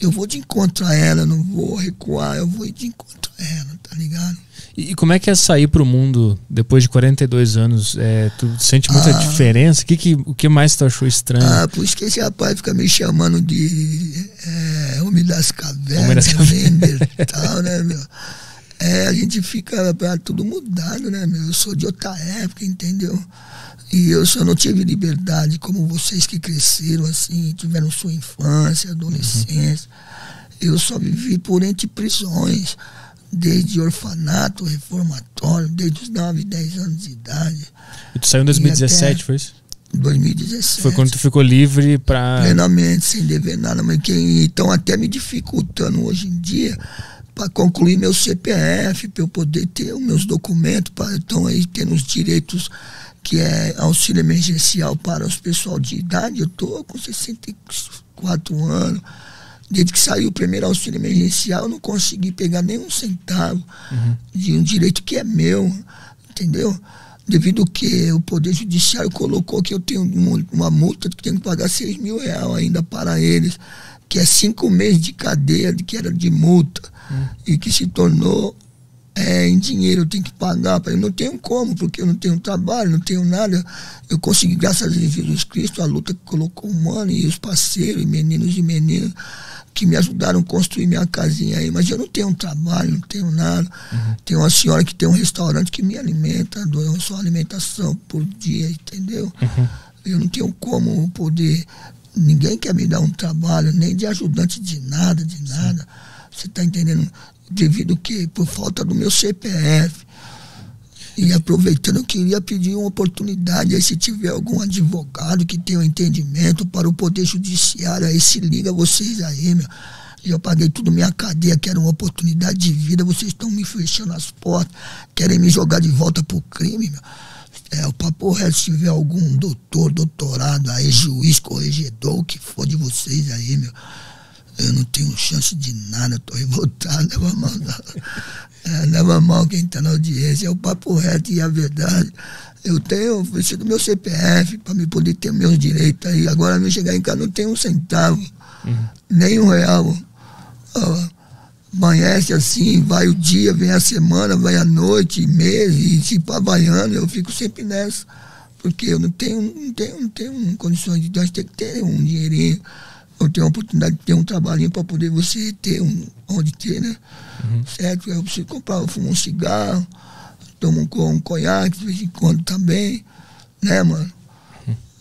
[0.00, 3.70] eu vou de encontro a ela, não vou recuar, eu vou de encontro a ela,
[3.82, 4.38] tá ligado?
[4.76, 7.96] E como é que é sair pro mundo depois de 42 anos?
[7.98, 9.12] É, tu sente muita Ah.
[9.18, 9.82] diferença?
[9.82, 11.44] O que, que, o que mais tu achou estranho?
[11.44, 16.14] Ah, por isso que esse rapaz fica me chamando de é, Homem das Cavernas, Homem
[16.14, 16.80] das Cavernas.
[16.80, 18.00] Neandertal, né, meu?
[18.78, 21.42] É, a gente fica pra tudo mudado, né, meu?
[21.48, 23.22] Eu sou de outra época, entendeu?
[23.92, 29.88] E eu só não tive liberdade como vocês que cresceram assim, tiveram sua infância, adolescência.
[30.60, 32.76] Eu só vivi por entre prisões,
[33.32, 37.66] desde orfanato, reformatório, desde os 9, 10 anos de idade.
[38.14, 39.54] E tu saiu em 2017, até- foi isso?
[39.92, 40.82] 2017.
[40.82, 42.40] Foi quando tu ficou livre pra.
[42.42, 46.78] plenamente, sem dever nada, mas que estão até me dificultando hoje em dia
[47.34, 51.92] para concluir meu CPF, para eu poder ter os meus documentos, para então aí tendo
[51.94, 52.68] os direitos
[53.22, 56.40] que é auxílio emergencial para os pessoal de idade.
[56.40, 59.00] Eu estou com 64 anos.
[59.70, 63.62] Desde que saiu o primeiro auxílio emergencial, eu não consegui pegar nenhum centavo
[64.34, 65.72] de um direito que é meu,
[66.28, 66.76] entendeu?
[67.28, 70.02] Devido que o Poder Judiciário colocou que eu tenho
[70.52, 73.56] uma- multa que tenho que pagar 6 mil reais ainda para eles,
[74.08, 76.82] que é cinco meses de cadeia, de que era de multa,
[77.46, 78.56] e que se tornou
[79.14, 80.80] é, em dinheiro, eu tenho que pagar.
[80.86, 83.64] Eu não tenho como, porque eu não tenho trabalho, não tenho nada.
[84.08, 88.04] Eu consegui, graças a Jesus Cristo, a luta que colocou o mano e os parceiros,
[88.04, 89.12] meninos e meninas,
[89.74, 91.70] que me ajudaram a construir minha casinha aí.
[91.70, 93.68] Mas eu não tenho trabalho, não tenho nada.
[94.24, 98.70] Tem uma senhora que tem um restaurante que me alimenta, dou só alimentação por dia,
[98.70, 99.32] entendeu?
[100.04, 101.64] Eu não tenho como poder.
[102.16, 105.86] Ninguém quer me dar um trabalho, nem de ajudante de nada, de nada.
[106.30, 107.10] Você está entendendo?
[107.50, 110.06] Devido que por falta do meu CPF.
[111.16, 115.82] E aproveitando, eu queria pedir uma oportunidade aí, se tiver algum advogado que tenha um
[115.82, 119.66] entendimento para o Poder Judiciário, aí se liga vocês aí, meu.
[120.24, 124.12] Já paguei tudo minha cadeia, que era uma oportunidade de vida, vocês estão me fechando
[124.12, 124.74] as portas,
[125.14, 127.00] querem me jogar de volta pro crime, meu.
[127.72, 132.66] É, o papo reto, se tiver algum doutor, doutorado aí, juiz, corregedor, o que for
[132.66, 133.72] de vocês aí, meu.
[134.60, 137.50] Eu não tenho chance de nada, tô revoltado, leva mal.
[137.50, 137.74] não.
[138.64, 142.12] É, leva mal quem tá na audiência, é o papo reto e a verdade.
[142.62, 146.28] Eu tenho, preciso do meu CPF para me poder ter meus direitos aí.
[146.28, 148.22] Agora, me chegar em casa, não tenho um centavo,
[149.08, 149.96] nem um real.
[150.74, 151.08] Ó,
[151.74, 156.38] amanhece assim, vai o dia, vem a semana, vai a noite, mês, e se pá
[156.38, 158.04] baiano, eu fico sempre nessa.
[158.58, 161.96] Porque eu não tenho, não tenho, não tenho condições de nós ter que ter um
[162.04, 162.60] dinheirinho.
[163.20, 166.80] Eu tenho a oportunidade de ter um trabalhinho para poder você ter um onde ter,
[166.80, 166.96] né?
[167.66, 168.10] Certo?
[168.10, 169.86] Eu preciso comprar, eu fumo um cigarro,
[170.58, 173.04] tomo um, um conhaque de vez em quando também,
[173.62, 174.10] né, mano?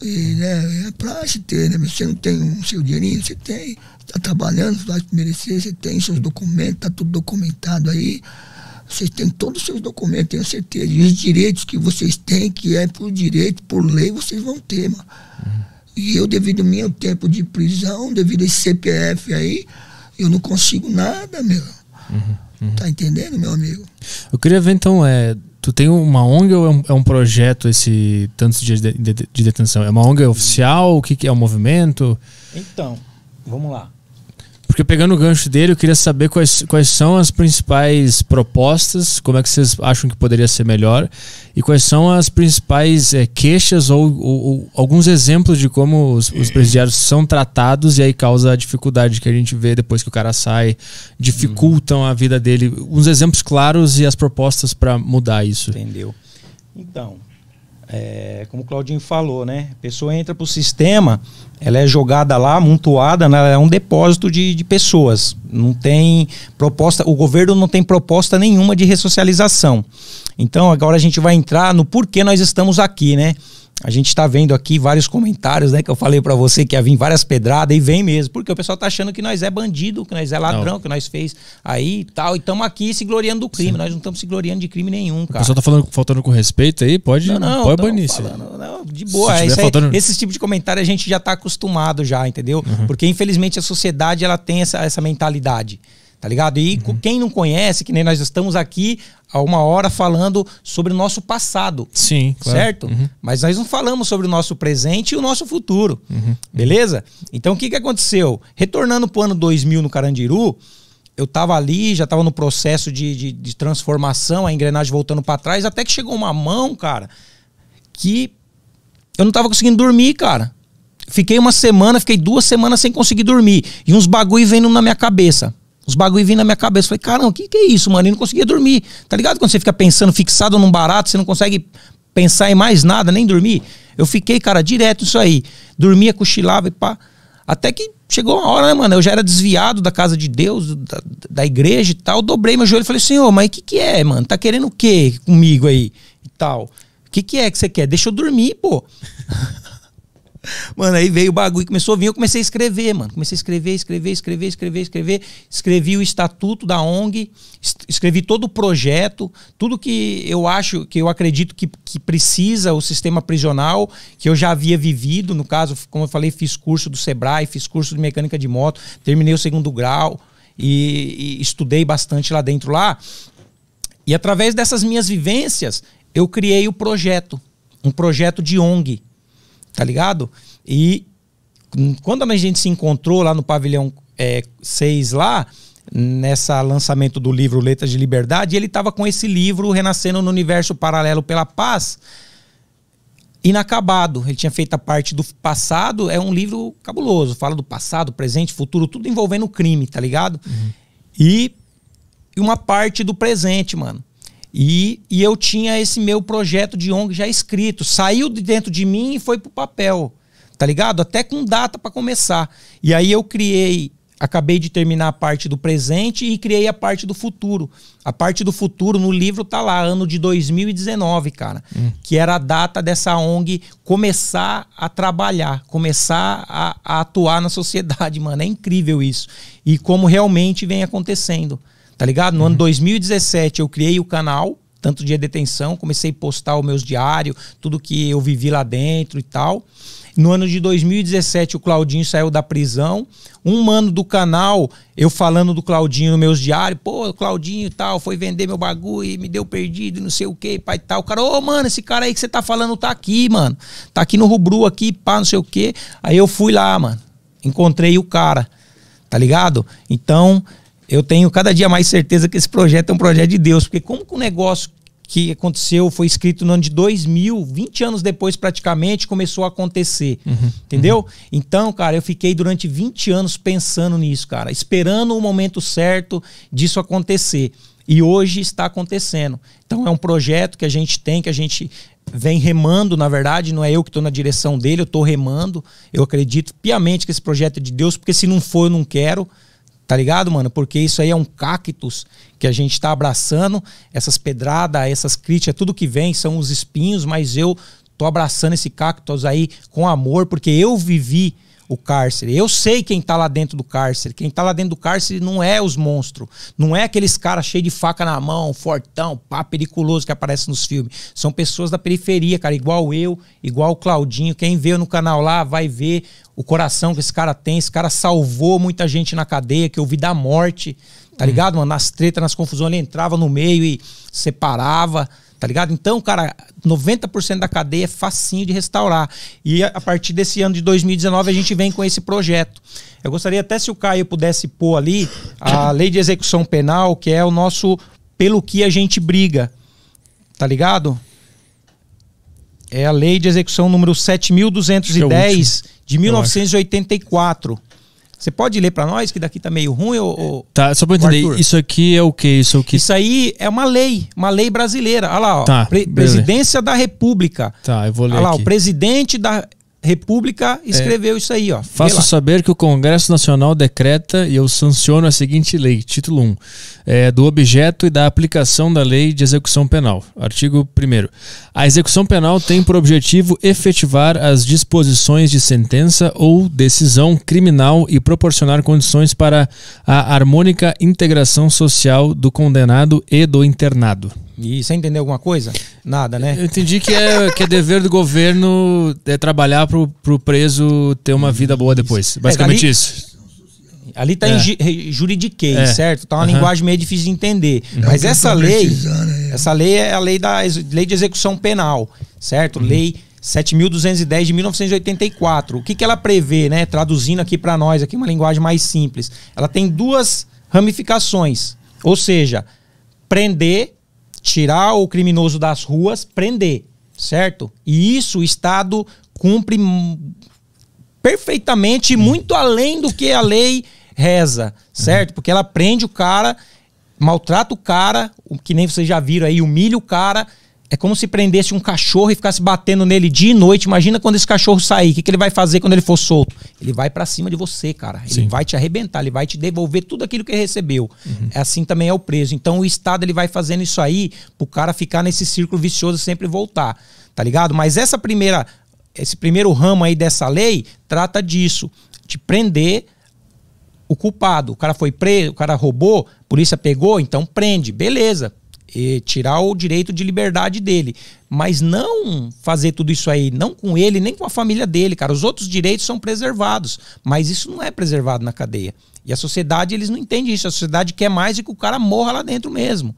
[0.02, 1.78] E, né, é pra se ter, né?
[1.78, 6.20] Você não tem o seu dinheirinho, você tem, está trabalhando, vai merecer, você tem seus
[6.20, 8.22] documentos, está tudo documentado aí.
[8.88, 10.86] Vocês têm todos os seus documentos, tenho certeza.
[10.86, 14.90] E os direitos que vocês têm, que é por direito, por lei, vocês vão ter,
[14.90, 15.06] mano.
[15.96, 19.66] E eu, devido ao meu tempo de prisão, devido a esse CPF aí,
[20.18, 21.64] eu não consigo nada, meu.
[22.76, 23.84] Tá entendendo, meu amigo?
[24.32, 27.70] Eu queria ver então, é, tu tem uma ONG ou é um, é um projeto
[27.70, 29.84] esse tantos dias de, de- de detenção?
[29.84, 30.98] É uma ONG oficial?
[30.98, 32.18] O que, que é o movimento?
[32.56, 32.98] Então,
[33.46, 33.90] vamos lá.
[34.70, 39.38] Porque pegando o gancho dele, eu queria saber quais, quais são as principais propostas, como
[39.40, 41.10] é que vocês acham que poderia ser melhor,
[41.56, 46.32] e quais são as principais eh, queixas ou, ou- ou alguns exemplos de como os,
[46.32, 50.08] os presidiários são tratados e aí causa a dificuldade que a gente vê depois que
[50.10, 50.78] o cara sai,
[51.20, 52.72] dificultam a vida dele.
[52.90, 55.72] Uns exemplos claros e as propostas para mudar isso.
[55.72, 56.14] Entendeu?
[56.76, 57.16] Então,
[57.92, 59.70] é, como o Claudinho falou, né?
[59.72, 61.20] A pessoa entra pro sistema,
[61.60, 63.54] ela é jogada lá, amontoada, né?
[63.54, 65.36] é um depósito de, de pessoas.
[65.52, 69.84] Não tem proposta, o governo não tem proposta nenhuma de ressocialização.
[70.38, 73.34] Então, agora a gente vai entrar no porquê nós estamos aqui, né?
[73.82, 75.82] A gente está vendo aqui vários comentários, né?
[75.82, 78.56] Que eu falei para você que ia vir várias pedradas e vem mesmo, porque o
[78.56, 81.34] pessoal tá achando que nós é bandido, que nós é ladrão, que nós fez
[81.64, 82.36] aí e tal.
[82.36, 83.78] E estamos aqui se gloriando do crime.
[83.78, 85.40] Nós não estamos se gloriando de crime nenhum, O cara.
[85.40, 88.22] pessoal tá falando, faltando com respeito aí, pode, Não, não, pode banir isso.
[88.22, 89.38] falando, não, de boa.
[89.40, 92.62] é faltando- Esse tipo de comentário a gente já tá acostumado já, entendeu?
[92.68, 92.86] Uhum.
[92.86, 95.80] Porque infelizmente a sociedade ela tem essa, essa mentalidade.
[96.20, 96.58] Tá ligado?
[96.60, 96.98] E Uhum.
[96.98, 99.00] quem não conhece, que nem nós estamos aqui
[99.32, 101.88] há uma hora falando sobre o nosso passado.
[101.94, 102.60] Sim, claro.
[102.60, 102.88] Certo?
[102.88, 103.08] Uhum.
[103.22, 106.02] Mas nós não falamos sobre o nosso presente e o nosso futuro.
[106.54, 107.04] Beleza?
[107.32, 108.42] Então o que, que aconteceu?
[108.54, 110.58] Retornando pro ano 2000 no Carandiru,
[111.16, 115.38] eu tava ali, já tava no processo de, de, de transformação, a engrenagem voltando para
[115.38, 117.10] trás, até que chegou uma mão, cara,
[117.94, 118.34] que
[119.18, 120.54] eu não tava conseguindo dormir, cara.
[121.08, 123.64] Fiquei uma semana, fiquei duas semanas sem conseguir dormir.
[123.86, 125.54] E uns bagulho vendo na minha cabeça.
[125.90, 126.88] Os bagulho vindo na minha cabeça.
[126.88, 128.08] Falei, caramba, o que, que é isso, mano?
[128.08, 128.84] E não conseguia dormir.
[129.08, 129.40] Tá ligado?
[129.40, 131.68] Quando você fica pensando, fixado num barato, você não consegue
[132.14, 133.64] pensar em mais nada, nem dormir.
[133.98, 135.44] Eu fiquei, cara, direto isso aí.
[135.78, 136.96] Dormia, cochilava e pá.
[137.48, 138.94] Até que chegou uma hora, né, mano?
[138.94, 142.22] Eu já era desviado da casa de Deus, da, da igreja e tal.
[142.22, 144.28] Dobrei meu joelho e falei, senhor, mas o que, que é, mano?
[144.28, 145.92] Tá querendo o quê comigo aí
[146.24, 146.70] e tal?
[147.08, 147.88] O que, que é que você quer?
[147.88, 148.84] Deixa eu dormir, pô.
[150.76, 153.14] Mano, aí veio o bagulho, começou a vir, eu comecei a escrever, mano.
[153.14, 155.22] Comecei a escrever, escrever, escrever, escrever, escrever.
[155.50, 157.32] Escrevi o estatuto da ONG,
[157.88, 162.80] escrevi todo o projeto, tudo que eu acho, que eu acredito que, que precisa o
[162.80, 165.36] sistema prisional, que eu já havia vivido.
[165.36, 168.80] No caso, como eu falei, fiz curso do Sebrae, fiz curso de mecânica de moto,
[169.04, 170.20] terminei o segundo grau
[170.58, 172.98] e, e estudei bastante lá dentro lá.
[174.08, 175.84] E através dessas minhas vivências,
[176.16, 177.40] eu criei o projeto,
[177.84, 179.04] um projeto de ONG
[179.80, 180.30] tá ligado?
[180.68, 181.06] E
[182.02, 183.94] quando a gente se encontrou lá no pavilhão
[184.62, 185.48] 6 é, lá,
[185.90, 190.76] nessa lançamento do livro Letras de Liberdade, ele estava com esse livro Renascendo no Universo
[190.76, 191.98] Paralelo pela Paz,
[193.42, 194.22] inacabado.
[194.28, 198.52] Ele tinha feito a parte do passado, é um livro cabuloso, fala do passado, presente,
[198.52, 200.42] futuro, tudo envolvendo crime, tá ligado?
[200.46, 200.72] Uhum.
[201.18, 201.56] E
[202.36, 204.04] uma parte do presente, mano.
[204.54, 207.84] E, e eu tinha esse meu projeto de ONG já escrito.
[207.84, 210.14] Saiu de dentro de mim e foi pro papel.
[210.58, 211.02] Tá ligado?
[211.02, 212.50] Até com data para começar.
[212.84, 217.06] E aí eu criei, acabei de terminar a parte do presente e criei a parte
[217.06, 217.70] do futuro.
[218.04, 221.64] A parte do futuro no livro tá lá, ano de 2019, cara.
[221.74, 221.92] Hum.
[222.04, 228.20] Que era a data dessa ONG começar a trabalhar, começar a, a atuar na sociedade,
[228.20, 228.42] mano.
[228.42, 229.28] É incrível isso.
[229.66, 231.60] E como realmente vem acontecendo
[232.00, 232.36] tá ligado?
[232.36, 232.48] No uhum.
[232.48, 237.36] ano 2017 eu criei o canal, tanto de detenção, comecei a postar os meus diários,
[237.60, 239.66] tudo que eu vivi lá dentro e tal.
[240.16, 243.06] No ano de 2017 o Claudinho saiu da prisão.
[243.44, 248.00] Um ano do canal, eu falando do Claudinho nos meus diários, pô, Claudinho e tal,
[248.00, 251.02] foi vender meu bagulho e me deu perdido, não sei o que, pai e tal.
[251.02, 253.58] O cara, ô, oh, mano, esse cara aí que você tá falando tá aqui, mano.
[253.94, 255.74] Tá aqui no Rubru aqui, pá, não sei o que.
[256.02, 257.00] Aí eu fui lá, mano.
[257.44, 258.50] Encontrei o cara,
[259.10, 259.66] tá ligado?
[259.90, 260.42] Então,
[260.90, 263.80] eu tenho cada dia mais certeza que esse projeto é um projeto de Deus, porque
[263.80, 264.72] como que o um negócio
[265.10, 270.20] que aconteceu foi escrito no ano de 2000, 20 anos depois praticamente, começou a acontecer.
[270.24, 270.98] Uhum, entendeu?
[270.98, 271.06] Uhum.
[271.32, 276.22] Então, cara, eu fiquei durante 20 anos pensando nisso, cara, esperando o momento certo
[276.54, 277.52] disso acontecer.
[277.88, 279.40] E hoje está acontecendo.
[279.66, 281.72] Então, é um projeto que a gente tem, que a gente
[282.14, 285.64] vem remando, na verdade, não é eu que estou na direção dele, eu estou remando.
[285.92, 288.84] Eu acredito piamente que esse projeto é de Deus, porque se não for, eu não
[288.84, 289.28] quero.
[289.90, 290.52] Tá ligado, mano?
[290.52, 292.06] Porque isso aí é um cactus
[292.38, 293.64] que a gente tá abraçando.
[293.92, 297.58] Essas pedradas, essas críticas, tudo que vem são os espinhos, mas eu
[297.98, 301.34] tô abraçando esse cactus aí com amor, porque eu vivi
[301.68, 302.38] o cárcere.
[302.38, 304.14] Eu sei quem tá lá dentro do cárcere.
[304.14, 306.30] Quem tá lá dentro do cárcere não é os monstros.
[306.56, 310.66] Não é aqueles caras cheios de faca na mão, fortão, pá, periculoso que aparece nos
[310.66, 311.12] filmes.
[311.16, 314.36] São pessoas da periferia, cara, igual eu, igual o Claudinho.
[314.36, 316.04] Quem vê no canal lá vai ver
[316.40, 317.58] o coração que esse cara tem.
[317.58, 320.78] Esse cara salvou muita gente na cadeia, que eu vi da morte,
[321.18, 321.28] tá hum.
[321.28, 321.66] ligado, mano?
[321.66, 325.10] Nas tretas, nas confusões, ele entrava no meio e separava.
[325.38, 325.74] Tá ligado?
[325.74, 326.34] Então, cara,
[326.66, 329.10] 90% da cadeia é facinho de restaurar.
[329.44, 332.62] E a partir desse ano de 2019 a gente vem com esse projeto.
[333.04, 335.10] Eu gostaria até se o Caio pudesse pôr ali
[335.42, 337.78] a lei de execução penal, que é o nosso
[338.18, 339.52] pelo que a gente briga.
[340.38, 340.98] Tá ligado?
[342.72, 347.58] É a lei de execução número 7210 é de 1984.
[348.18, 351.20] Você pode ler para nós que daqui tá meio ruim ou, Tá, só para entender,
[351.24, 351.40] Arthur?
[351.40, 354.30] isso aqui é o que isso é o que Isso aí é uma lei, uma
[354.30, 355.08] lei brasileira.
[355.08, 357.54] Olha lá, ó, tá, Pre Presidência da República.
[357.64, 358.42] Tá, eu vou ler Olha lá, aqui.
[358.42, 359.48] o presidente da
[359.82, 361.64] República escreveu é, isso aí, ó.
[361.64, 366.36] Faço saber que o Congresso Nacional decreta e eu sanciono a seguinte lei, título 1,
[366.86, 370.04] é, do objeto e da aplicação da lei de execução penal.
[370.20, 371.08] Artigo 1
[371.54, 378.02] A execução penal tem por objetivo efetivar as disposições de sentença ou decisão criminal e
[378.02, 379.48] proporcionar condições para
[379.88, 384.12] a harmônica integração social do condenado e do internado.
[384.42, 385.52] E você entendeu alguma coisa?
[385.84, 386.36] Nada, né?
[386.38, 391.14] Eu entendi que é, que é dever do governo é trabalhar para o preso ter
[391.14, 392.18] uma vida boa depois.
[392.22, 393.20] Basicamente é, ali, isso.
[393.96, 394.38] Ali está é.
[394.38, 395.66] em juridiquês, é.
[395.66, 396.08] certo?
[396.08, 396.34] Tá uma uhum.
[396.34, 397.64] linguagem meio difícil de entender.
[397.76, 399.32] É Mas essa lei, né?
[399.34, 400.40] essa lei é a lei da
[400.72, 402.60] lei de execução penal, certo?
[402.60, 402.66] Uhum.
[402.66, 405.58] Lei 7.210 de 1984.
[405.58, 406.66] O que, que ela prevê, né?
[406.66, 409.12] Traduzindo aqui para nós, aqui uma linguagem mais simples.
[409.36, 411.58] Ela tem duas ramificações.
[411.84, 412.46] Ou seja,
[413.10, 413.74] prender
[414.30, 416.64] tirar o criminoso das ruas, prender,
[416.98, 417.52] certo?
[417.66, 419.58] E isso o Estado cumpre
[421.02, 423.64] perfeitamente, muito além do que a lei
[423.96, 425.14] reza, certo?
[425.14, 426.38] Porque ela prende o cara,
[426.98, 430.28] maltrata o cara, o que nem vocês já viram aí, humilha o cara.
[430.72, 433.64] É como se prendesse um cachorro e ficasse batendo nele dia e noite.
[433.64, 434.92] Imagina quando esse cachorro sair.
[434.92, 436.36] O que, que ele vai fazer quando ele for solto?
[436.62, 438.02] Ele vai pra cima de você, cara.
[438.06, 438.28] Ele Sim.
[438.28, 440.90] vai te arrebentar, ele vai te devolver tudo aquilo que recebeu.
[441.32, 442.36] É assim também é o preso.
[442.36, 446.02] Então o Estado ele vai fazendo isso aí pro cara ficar nesse círculo vicioso e
[446.02, 446.78] sempre voltar.
[447.16, 447.56] Tá ligado?
[447.56, 448.46] Mas essa primeira,
[448.94, 451.72] esse primeiro ramo aí dessa lei trata disso.
[452.06, 452.86] De prender
[453.88, 454.54] o culpado.
[454.54, 458.32] O cara foi preso, o cara roubou, a polícia pegou, então prende, beleza.
[458.76, 460.96] E tirar o direito de liberdade dele.
[461.30, 465.12] Mas não fazer tudo isso aí, não com ele, nem com a família dele, cara.
[465.14, 468.74] Os outros direitos são preservados, mas isso não é preservado na cadeia.
[469.06, 470.48] E a sociedade, eles não entendem isso.
[470.48, 472.96] A sociedade quer mais e que o cara morra lá dentro mesmo.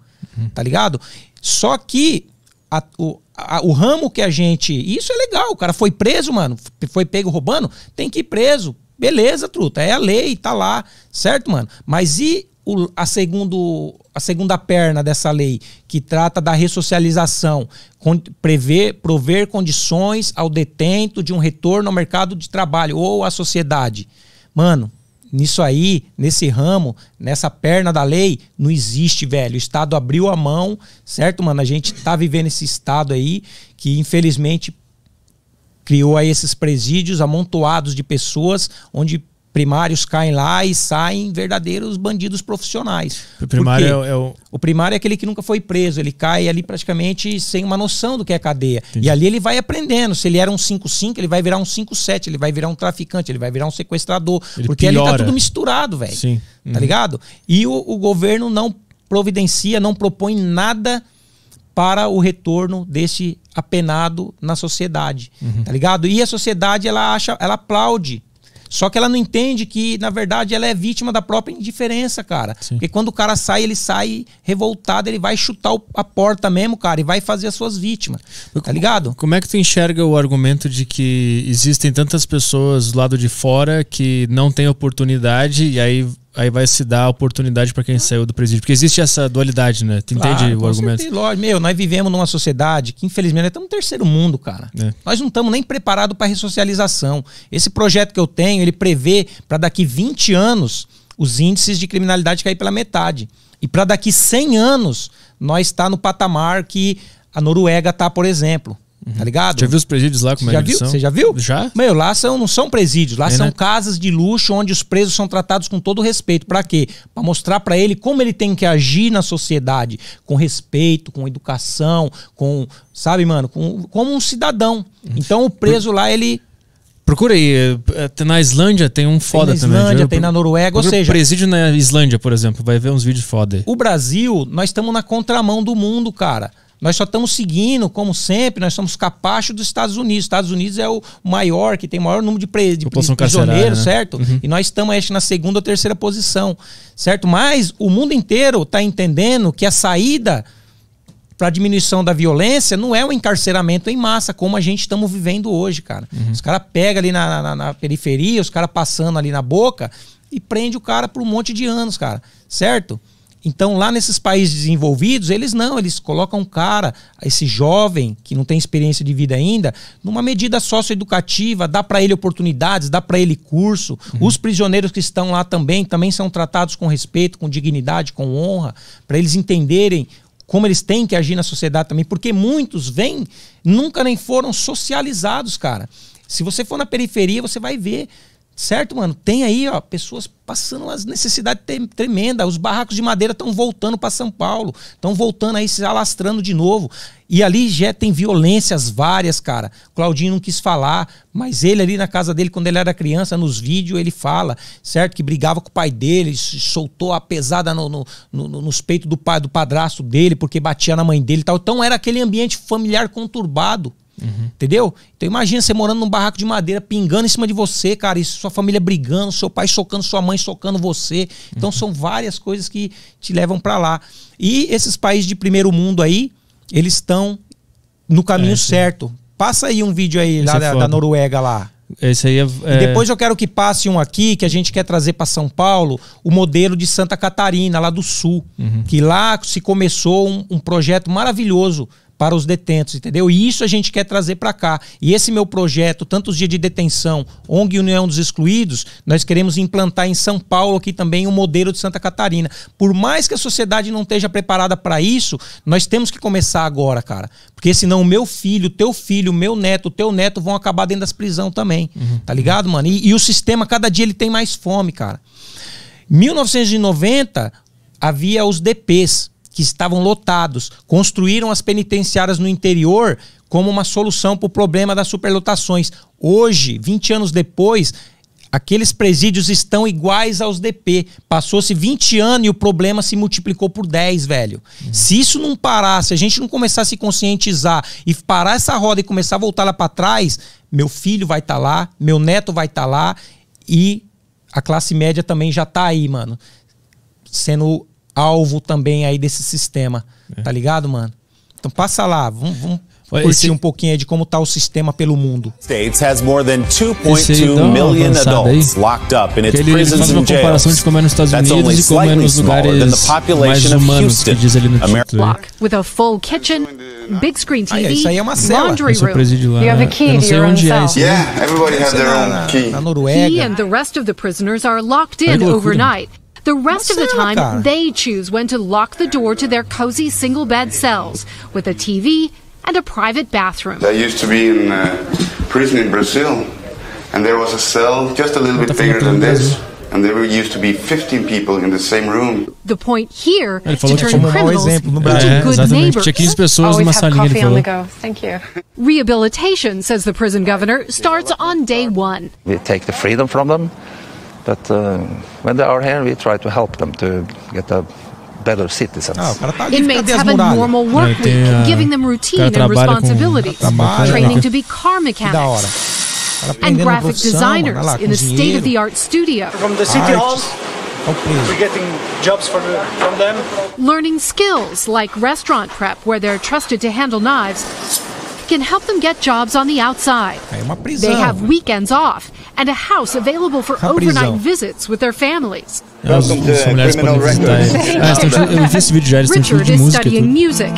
[0.54, 1.00] Tá ligado?
[1.42, 2.26] Só que
[2.70, 4.74] a- o, a- o ramo que a gente.
[4.74, 5.52] Isso é legal.
[5.52, 6.58] O cara foi preso, mano.
[6.90, 8.76] Foi pego roubando, tem que ir preso.
[8.98, 9.82] Beleza, truta.
[9.82, 10.84] É a lei, tá lá.
[11.12, 11.68] Certo, mano?
[11.86, 17.68] Mas e o- a, segundo, a segunda perna dessa lei, que trata da ressocialização,
[17.98, 23.32] con- prever, prover condições ao detento de um retorno ao mercado de trabalho ou à
[23.32, 24.08] sociedade?
[24.54, 24.92] Mano,
[25.34, 29.56] Nisso aí, nesse ramo, nessa perna da lei, não existe, velho.
[29.56, 31.62] O Estado abriu a mão, certo, mano?
[31.62, 33.42] A gente tá vivendo esse Estado aí
[33.78, 34.76] que, infelizmente,
[35.86, 42.42] criou aí esses presídios amontoados de pessoas onde primários caem lá e saem verdadeiros bandidos
[42.42, 43.24] profissionais.
[43.42, 44.08] O primário Por quê?
[44.08, 44.34] é, é o.
[44.52, 48.18] O primário é aquele que nunca foi preso, ele cai ali praticamente sem uma noção
[48.18, 48.84] do que é cadeia.
[48.96, 50.14] E ali ele vai aprendendo.
[50.14, 53.32] Se ele era um 5-5, ele vai virar um 5-7, ele vai virar um traficante,
[53.32, 54.42] ele vai virar um sequestrador.
[54.58, 55.24] Ele porque ali tá piora.
[55.24, 56.16] tudo misturado, velho.
[56.16, 56.42] Sim.
[56.72, 57.20] Tá ligado?
[57.48, 58.76] E o, o governo não
[59.08, 61.02] providencia, não propõe nada
[61.74, 65.64] para o retorno desse apenado na sociedade, Uhum.
[65.64, 66.08] tá ligado?
[66.08, 68.22] E a sociedade ela acha, ela aplaude.
[68.72, 72.56] Só que ela não entende que, na verdade, ela é vítima da própria indiferença, cara.
[72.62, 72.76] Sim.
[72.76, 77.02] Porque quando o cara sai, ele sai revoltado, ele vai chutar a porta mesmo, cara,
[77.02, 78.22] e vai fazer as suas vítimas.
[78.64, 79.14] Tá ligado?
[79.16, 83.28] Como é que tu enxerga o argumento de que existem tantas pessoas do lado de
[83.28, 88.00] fora que não têm oportunidade e aí, aí vai se dar a oportunidade para quem
[88.00, 88.62] saiu do presídio?
[88.62, 90.02] Porque existe essa dualidade, né?
[90.02, 91.02] Tu entende Claro, o com argumento?
[91.02, 91.42] certeza, lógico.
[91.42, 94.70] Meu, nós vivemos numa sociedade que, infelizmente, nós estamos no terceiro mundo, cara.
[94.80, 94.94] É.
[95.06, 97.24] Nós não estamos nem preparados para ressocialização.
[97.52, 100.88] Esse projeto que eu tenho, ele prevê para daqui 20 anos
[101.18, 103.28] os índices de criminalidade cair pela metade.
[103.62, 106.98] E para daqui 100 anos, nós está no patamar que
[107.34, 108.78] a Noruega tá, por exemplo.
[109.18, 109.60] Tá ligado?
[109.60, 110.74] Já viu os presídios lá como é que?
[110.76, 111.34] Você já viu?
[111.36, 111.72] Já?
[111.76, 113.52] Meu, lá são, não são presídios, lá É, são né?
[113.52, 116.46] casas de luxo onde os presos são tratados com todo respeito.
[116.46, 116.88] Pra quê?
[117.14, 122.12] Pra mostrar pra ele como ele tem que agir na sociedade, com respeito, com educação,
[122.36, 124.86] com, sabe, mano, com, como um cidadão.
[125.04, 125.14] Uhum.
[125.16, 126.40] Então o preso lá, ele
[127.04, 127.78] Procura aí.
[127.96, 129.78] é, Na Islândia tem um foda na também.
[129.80, 132.64] Islândia, Já- tem na Noruega, ou seja- Presídio na Islândia, por exemplo.
[132.64, 136.52] Vai ver uns vídeos foda o Brasil, nós estamos na contramão do mundo, cara.
[136.82, 140.26] Nós só estamos seguindo, como sempre, nós somos capachos dos Estados Unidos.
[140.26, 142.88] Estados Unidos é o maior, que tem o maior número de, pre, de
[143.46, 143.84] prisioneiros, né?
[143.84, 144.20] certo?
[144.42, 146.58] E nós estamos, acho, na segunda ou terceira posição,
[146.96, 147.28] certo?
[147.28, 150.44] Mas o mundo inteiro está entendendo que a saída
[151.38, 155.52] para diminuição da violência não é o encarceramento em massa, como a gente estamos vivendo
[155.52, 156.08] hoje, cara.
[156.32, 159.90] Os caras pegam ali na, na- na periferia, os caras passando ali na boca
[160.32, 162.22] e prende o cara por um monte de anos, cara.
[162.50, 163.00] Certo?
[163.44, 166.94] Então, lá nesses países desenvolvidos, eles não, eles colocam o cara,
[167.24, 169.74] esse jovem que não tem experiência de vida ainda,
[170.04, 173.98] numa medida socioeducativa, dá para ele oportunidades, dá para ele curso.
[174.20, 178.76] Os prisioneiros que estão lá também, também são tratados com respeito, com dignidade, com honra,
[179.08, 180.08] para eles entenderem
[180.46, 183.26] como eles têm que agir na sociedade também, porque muitos vêm,
[183.64, 185.90] nunca nem foram socializados, cara.
[186.28, 188.08] Se você for na periferia, você vai ver,
[188.56, 189.14] certo, mano?
[189.14, 191.64] Tem aí, ó, pessoas passando umas necessidades
[191.96, 192.48] tremendas.
[192.48, 196.54] Os barracos de madeira estão voltando para São Paulo, estão voltando aí, se alastrando de
[196.54, 196.90] novo.
[197.30, 199.72] E ali já tem violências várias, cara.
[199.96, 203.58] Claudinho não quis falar, mas ele ali na casa dele, quando ele era criança, nos
[203.58, 205.16] vídeos, ele fala, certo?
[205.16, 209.16] Que brigava com o pai dele, soltou a pesada no, no- no- nos peitos do
[209.18, 211.56] pai, do padrasto dele, porque batia na mãe dele e tal.
[211.56, 213.94] Então era aquele ambiente familiar conturbado.
[214.26, 214.94] Entendeu?
[215.18, 218.26] Então imagina você morando num barraco de madeira, pingando em cima de você, cara, e
[218.26, 221.28] sua família brigando, seu pai socando sua mãe, socando você.
[221.56, 224.00] Então são várias coisas que te levam pra lá.
[224.40, 226.32] E esses países de primeiro mundo aí,
[226.72, 227.38] eles estão
[228.08, 229.12] no caminho É, certo.
[229.38, 231.72] Passa aí um vídeo aí Esse lá é da, da Noruega lá.
[232.02, 232.44] Esse aí é.
[232.44, 235.26] E é- depois eu quero que passe um aqui que a gente quer trazer para
[235.26, 238.46] São Paulo, o modelo de Santa Catarina, lá do Sul.
[238.58, 238.84] Uhum.
[238.84, 241.90] Que lá se começou um, um projeto maravilhoso
[242.22, 243.32] para os detentos, entendeu?
[243.32, 244.80] E isso a gente quer trazer para cá.
[245.02, 250.06] E esse meu projeto, tantos dias de detenção, ONG União dos Excluídos, nós queremos implantar
[250.06, 252.48] em São Paulo aqui também o um modelo de Santa Catarina.
[252.78, 255.36] Por mais que a sociedade não esteja preparada para isso,
[255.66, 257.28] nós temos que começar agora, cara.
[257.56, 261.02] Porque senão o meu filho, teu filho, meu neto, o teu neto vão acabar dentro
[261.02, 261.90] das prisões também.
[261.96, 262.20] Uhum.
[262.24, 262.88] Tá ligado, mano?
[262.88, 265.20] E, e o sistema, cada dia, ele tem mais fome, cara.
[266.08, 267.52] 1990
[268.00, 273.18] havia os DPs que estavam lotados, construíram as penitenciárias no interior
[273.50, 275.92] como uma solução para o problema das superlotações.
[276.18, 277.94] Hoje, 20 anos depois,
[278.50, 281.06] aqueles presídios estão iguais aos DP.
[281.28, 284.62] Passou-se 20 anos e o problema se multiplicou por 10, velho.
[284.86, 284.94] Uhum.
[284.94, 288.78] Se isso não parar, se a gente não começar a se conscientizar e parar essa
[288.78, 290.40] roda e começar a voltar lá para trás,
[290.72, 293.16] meu filho vai estar tá lá, meu neto vai estar tá lá
[293.68, 294.06] e
[294.54, 296.40] a classe média também já tá aí, mano.
[297.30, 297.86] Sendo
[298.22, 300.06] alvo também aí desse sistema.
[300.36, 300.42] É.
[300.42, 301.12] Tá ligado, mano?
[301.60, 302.80] Então passa lá, vamos, vamos
[303.12, 303.52] curtir esse...
[303.52, 305.54] um pouquinho aí de como tá o sistema pelo mundo.
[305.60, 310.10] States has more than 2.2 million adults locked up in its ele, prisons ele faz
[310.12, 314.24] uma comparação de como é nos Estados Unidos e como é nos lugares mais humanos
[314.24, 315.36] que diz ali no título.
[315.62, 316.66] With a full kitchen,
[317.20, 318.70] big screen TV, ah, isso aí é uma cela.
[318.70, 319.14] laundry room.
[319.14, 319.64] Presídio lá.
[319.64, 321.00] You have a key Eu não sei onde é isso.
[321.00, 322.70] Yeah, everybody has their own key.
[322.70, 323.30] Na Noruega.
[323.30, 326.10] He and the rest of the prisoners are locked in overnight.
[326.44, 330.10] The rest of the time, they choose when to lock the door to their cozy
[330.10, 332.32] single bed cells with a TV
[332.66, 333.84] and a private bathroom.
[333.86, 334.98] I used to be in a
[335.50, 336.46] prison in Brazil,
[337.14, 339.62] and there was a cell just a little bit bigger than this.
[339.92, 342.56] And there used to be 15 people in the same room.
[342.64, 346.06] The point here Ele to turn um criminals exemplo no into é, good neighbors.
[346.06, 347.86] Tinha 15 pessoas numa salinha, ele falou.
[348.00, 348.40] Thank you.
[348.78, 352.32] Rehabilitation, says the prison governor, starts on day one.
[352.46, 353.70] We take the freedom from them
[354.46, 354.98] But uh,
[355.44, 357.86] when they are here, we try to help them to get a
[358.44, 359.18] better citizens.
[359.20, 363.60] Ah, tá Inmates have a normal work week, giving them routine and responsibilities,
[364.10, 369.50] training to be car mechanics, and graphic designers in a state-of-the-art studio.
[369.52, 370.44] From the city halls,
[371.48, 371.86] we're getting
[372.24, 372.62] jobs from,
[372.98, 373.36] from them.
[373.78, 377.62] Learning skills like restaurant prep, where they're trusted to handle knives,
[378.52, 380.38] can help them get jobs on the outside.
[381.00, 385.82] They have weekends off and a house available for overnight visits with their families.
[389.30, 390.74] Richard is studying music.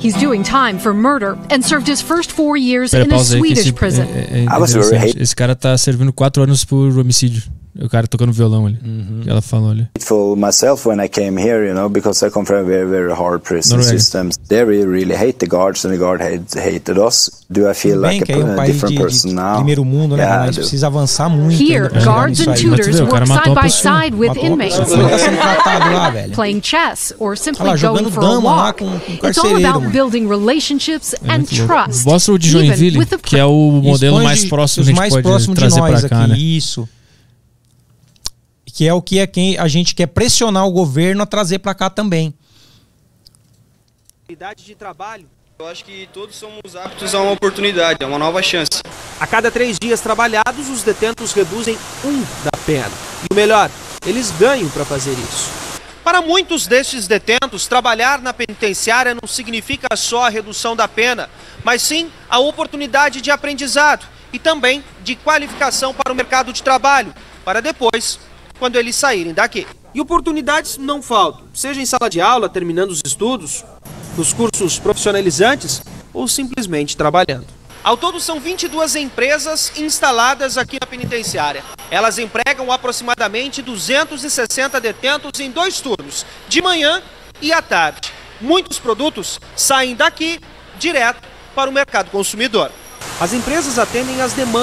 [0.00, 4.08] He's doing time for murder and served his first four years in a Swedish prison.
[5.16, 7.42] Esse cara tá servindo quatro anos por homicídio.
[7.80, 8.78] O cara tocando violão ali.
[8.84, 9.20] Uhum.
[9.22, 9.88] Que ela falou ali.
[10.00, 13.12] For myself when I came here, you know, because I come from a very very
[13.12, 13.98] hard prison Noruega.
[13.98, 14.30] system.
[14.48, 17.44] They really, really hate the guards and the guard hate, hated us.
[17.50, 19.56] Do I feel Bem, like a, é um a different de, person de now?
[19.56, 20.24] Primeiro mundo, né?
[20.24, 21.62] Yeah, gente precisa avançar muito.
[21.62, 24.76] Here, guards and tutors work side by side with inmates.
[26.34, 28.78] Playing chess or simply lá, going for a walk.
[28.82, 32.04] Com, com It's all about building relationships and trust.
[32.04, 35.80] Mostra o de Joinville, que é o modelo mais próximo que a gente pode trazer
[35.80, 36.36] para cá, né?
[36.36, 36.88] Isso
[38.76, 41.74] que é o que é quem a gente quer pressionar o governo a trazer para
[41.74, 42.34] cá também.
[44.28, 45.26] de trabalho.
[45.58, 48.82] Eu acho que todos somos aptos a uma oportunidade, a uma nova chance.
[49.18, 52.90] A cada três dias trabalhados, os detentos reduzem um da pena.
[53.22, 53.70] E o melhor,
[54.06, 55.50] eles ganham para fazer isso.
[56.04, 61.30] Para muitos destes detentos, trabalhar na penitenciária não significa só a redução da pena,
[61.64, 67.14] mas sim a oportunidade de aprendizado e também de qualificação para o mercado de trabalho,
[67.42, 68.18] para depois
[68.58, 69.66] quando eles saírem daqui.
[69.94, 73.64] E oportunidades não faltam, seja em sala de aula, terminando os estudos,
[74.16, 77.46] nos cursos profissionalizantes ou simplesmente trabalhando.
[77.86, 81.62] Ao todo, são 22 empresas instaladas aqui na penitenciária.
[81.88, 87.00] Elas empregam aproximadamente 260 detentos em dois turnos, de manhã
[87.40, 88.12] e à tarde.
[88.40, 90.40] Muitos produtos saem daqui
[90.78, 91.22] direto
[91.54, 92.72] para o mercado consumidor.
[93.20, 94.56] As empresas atendem às demandas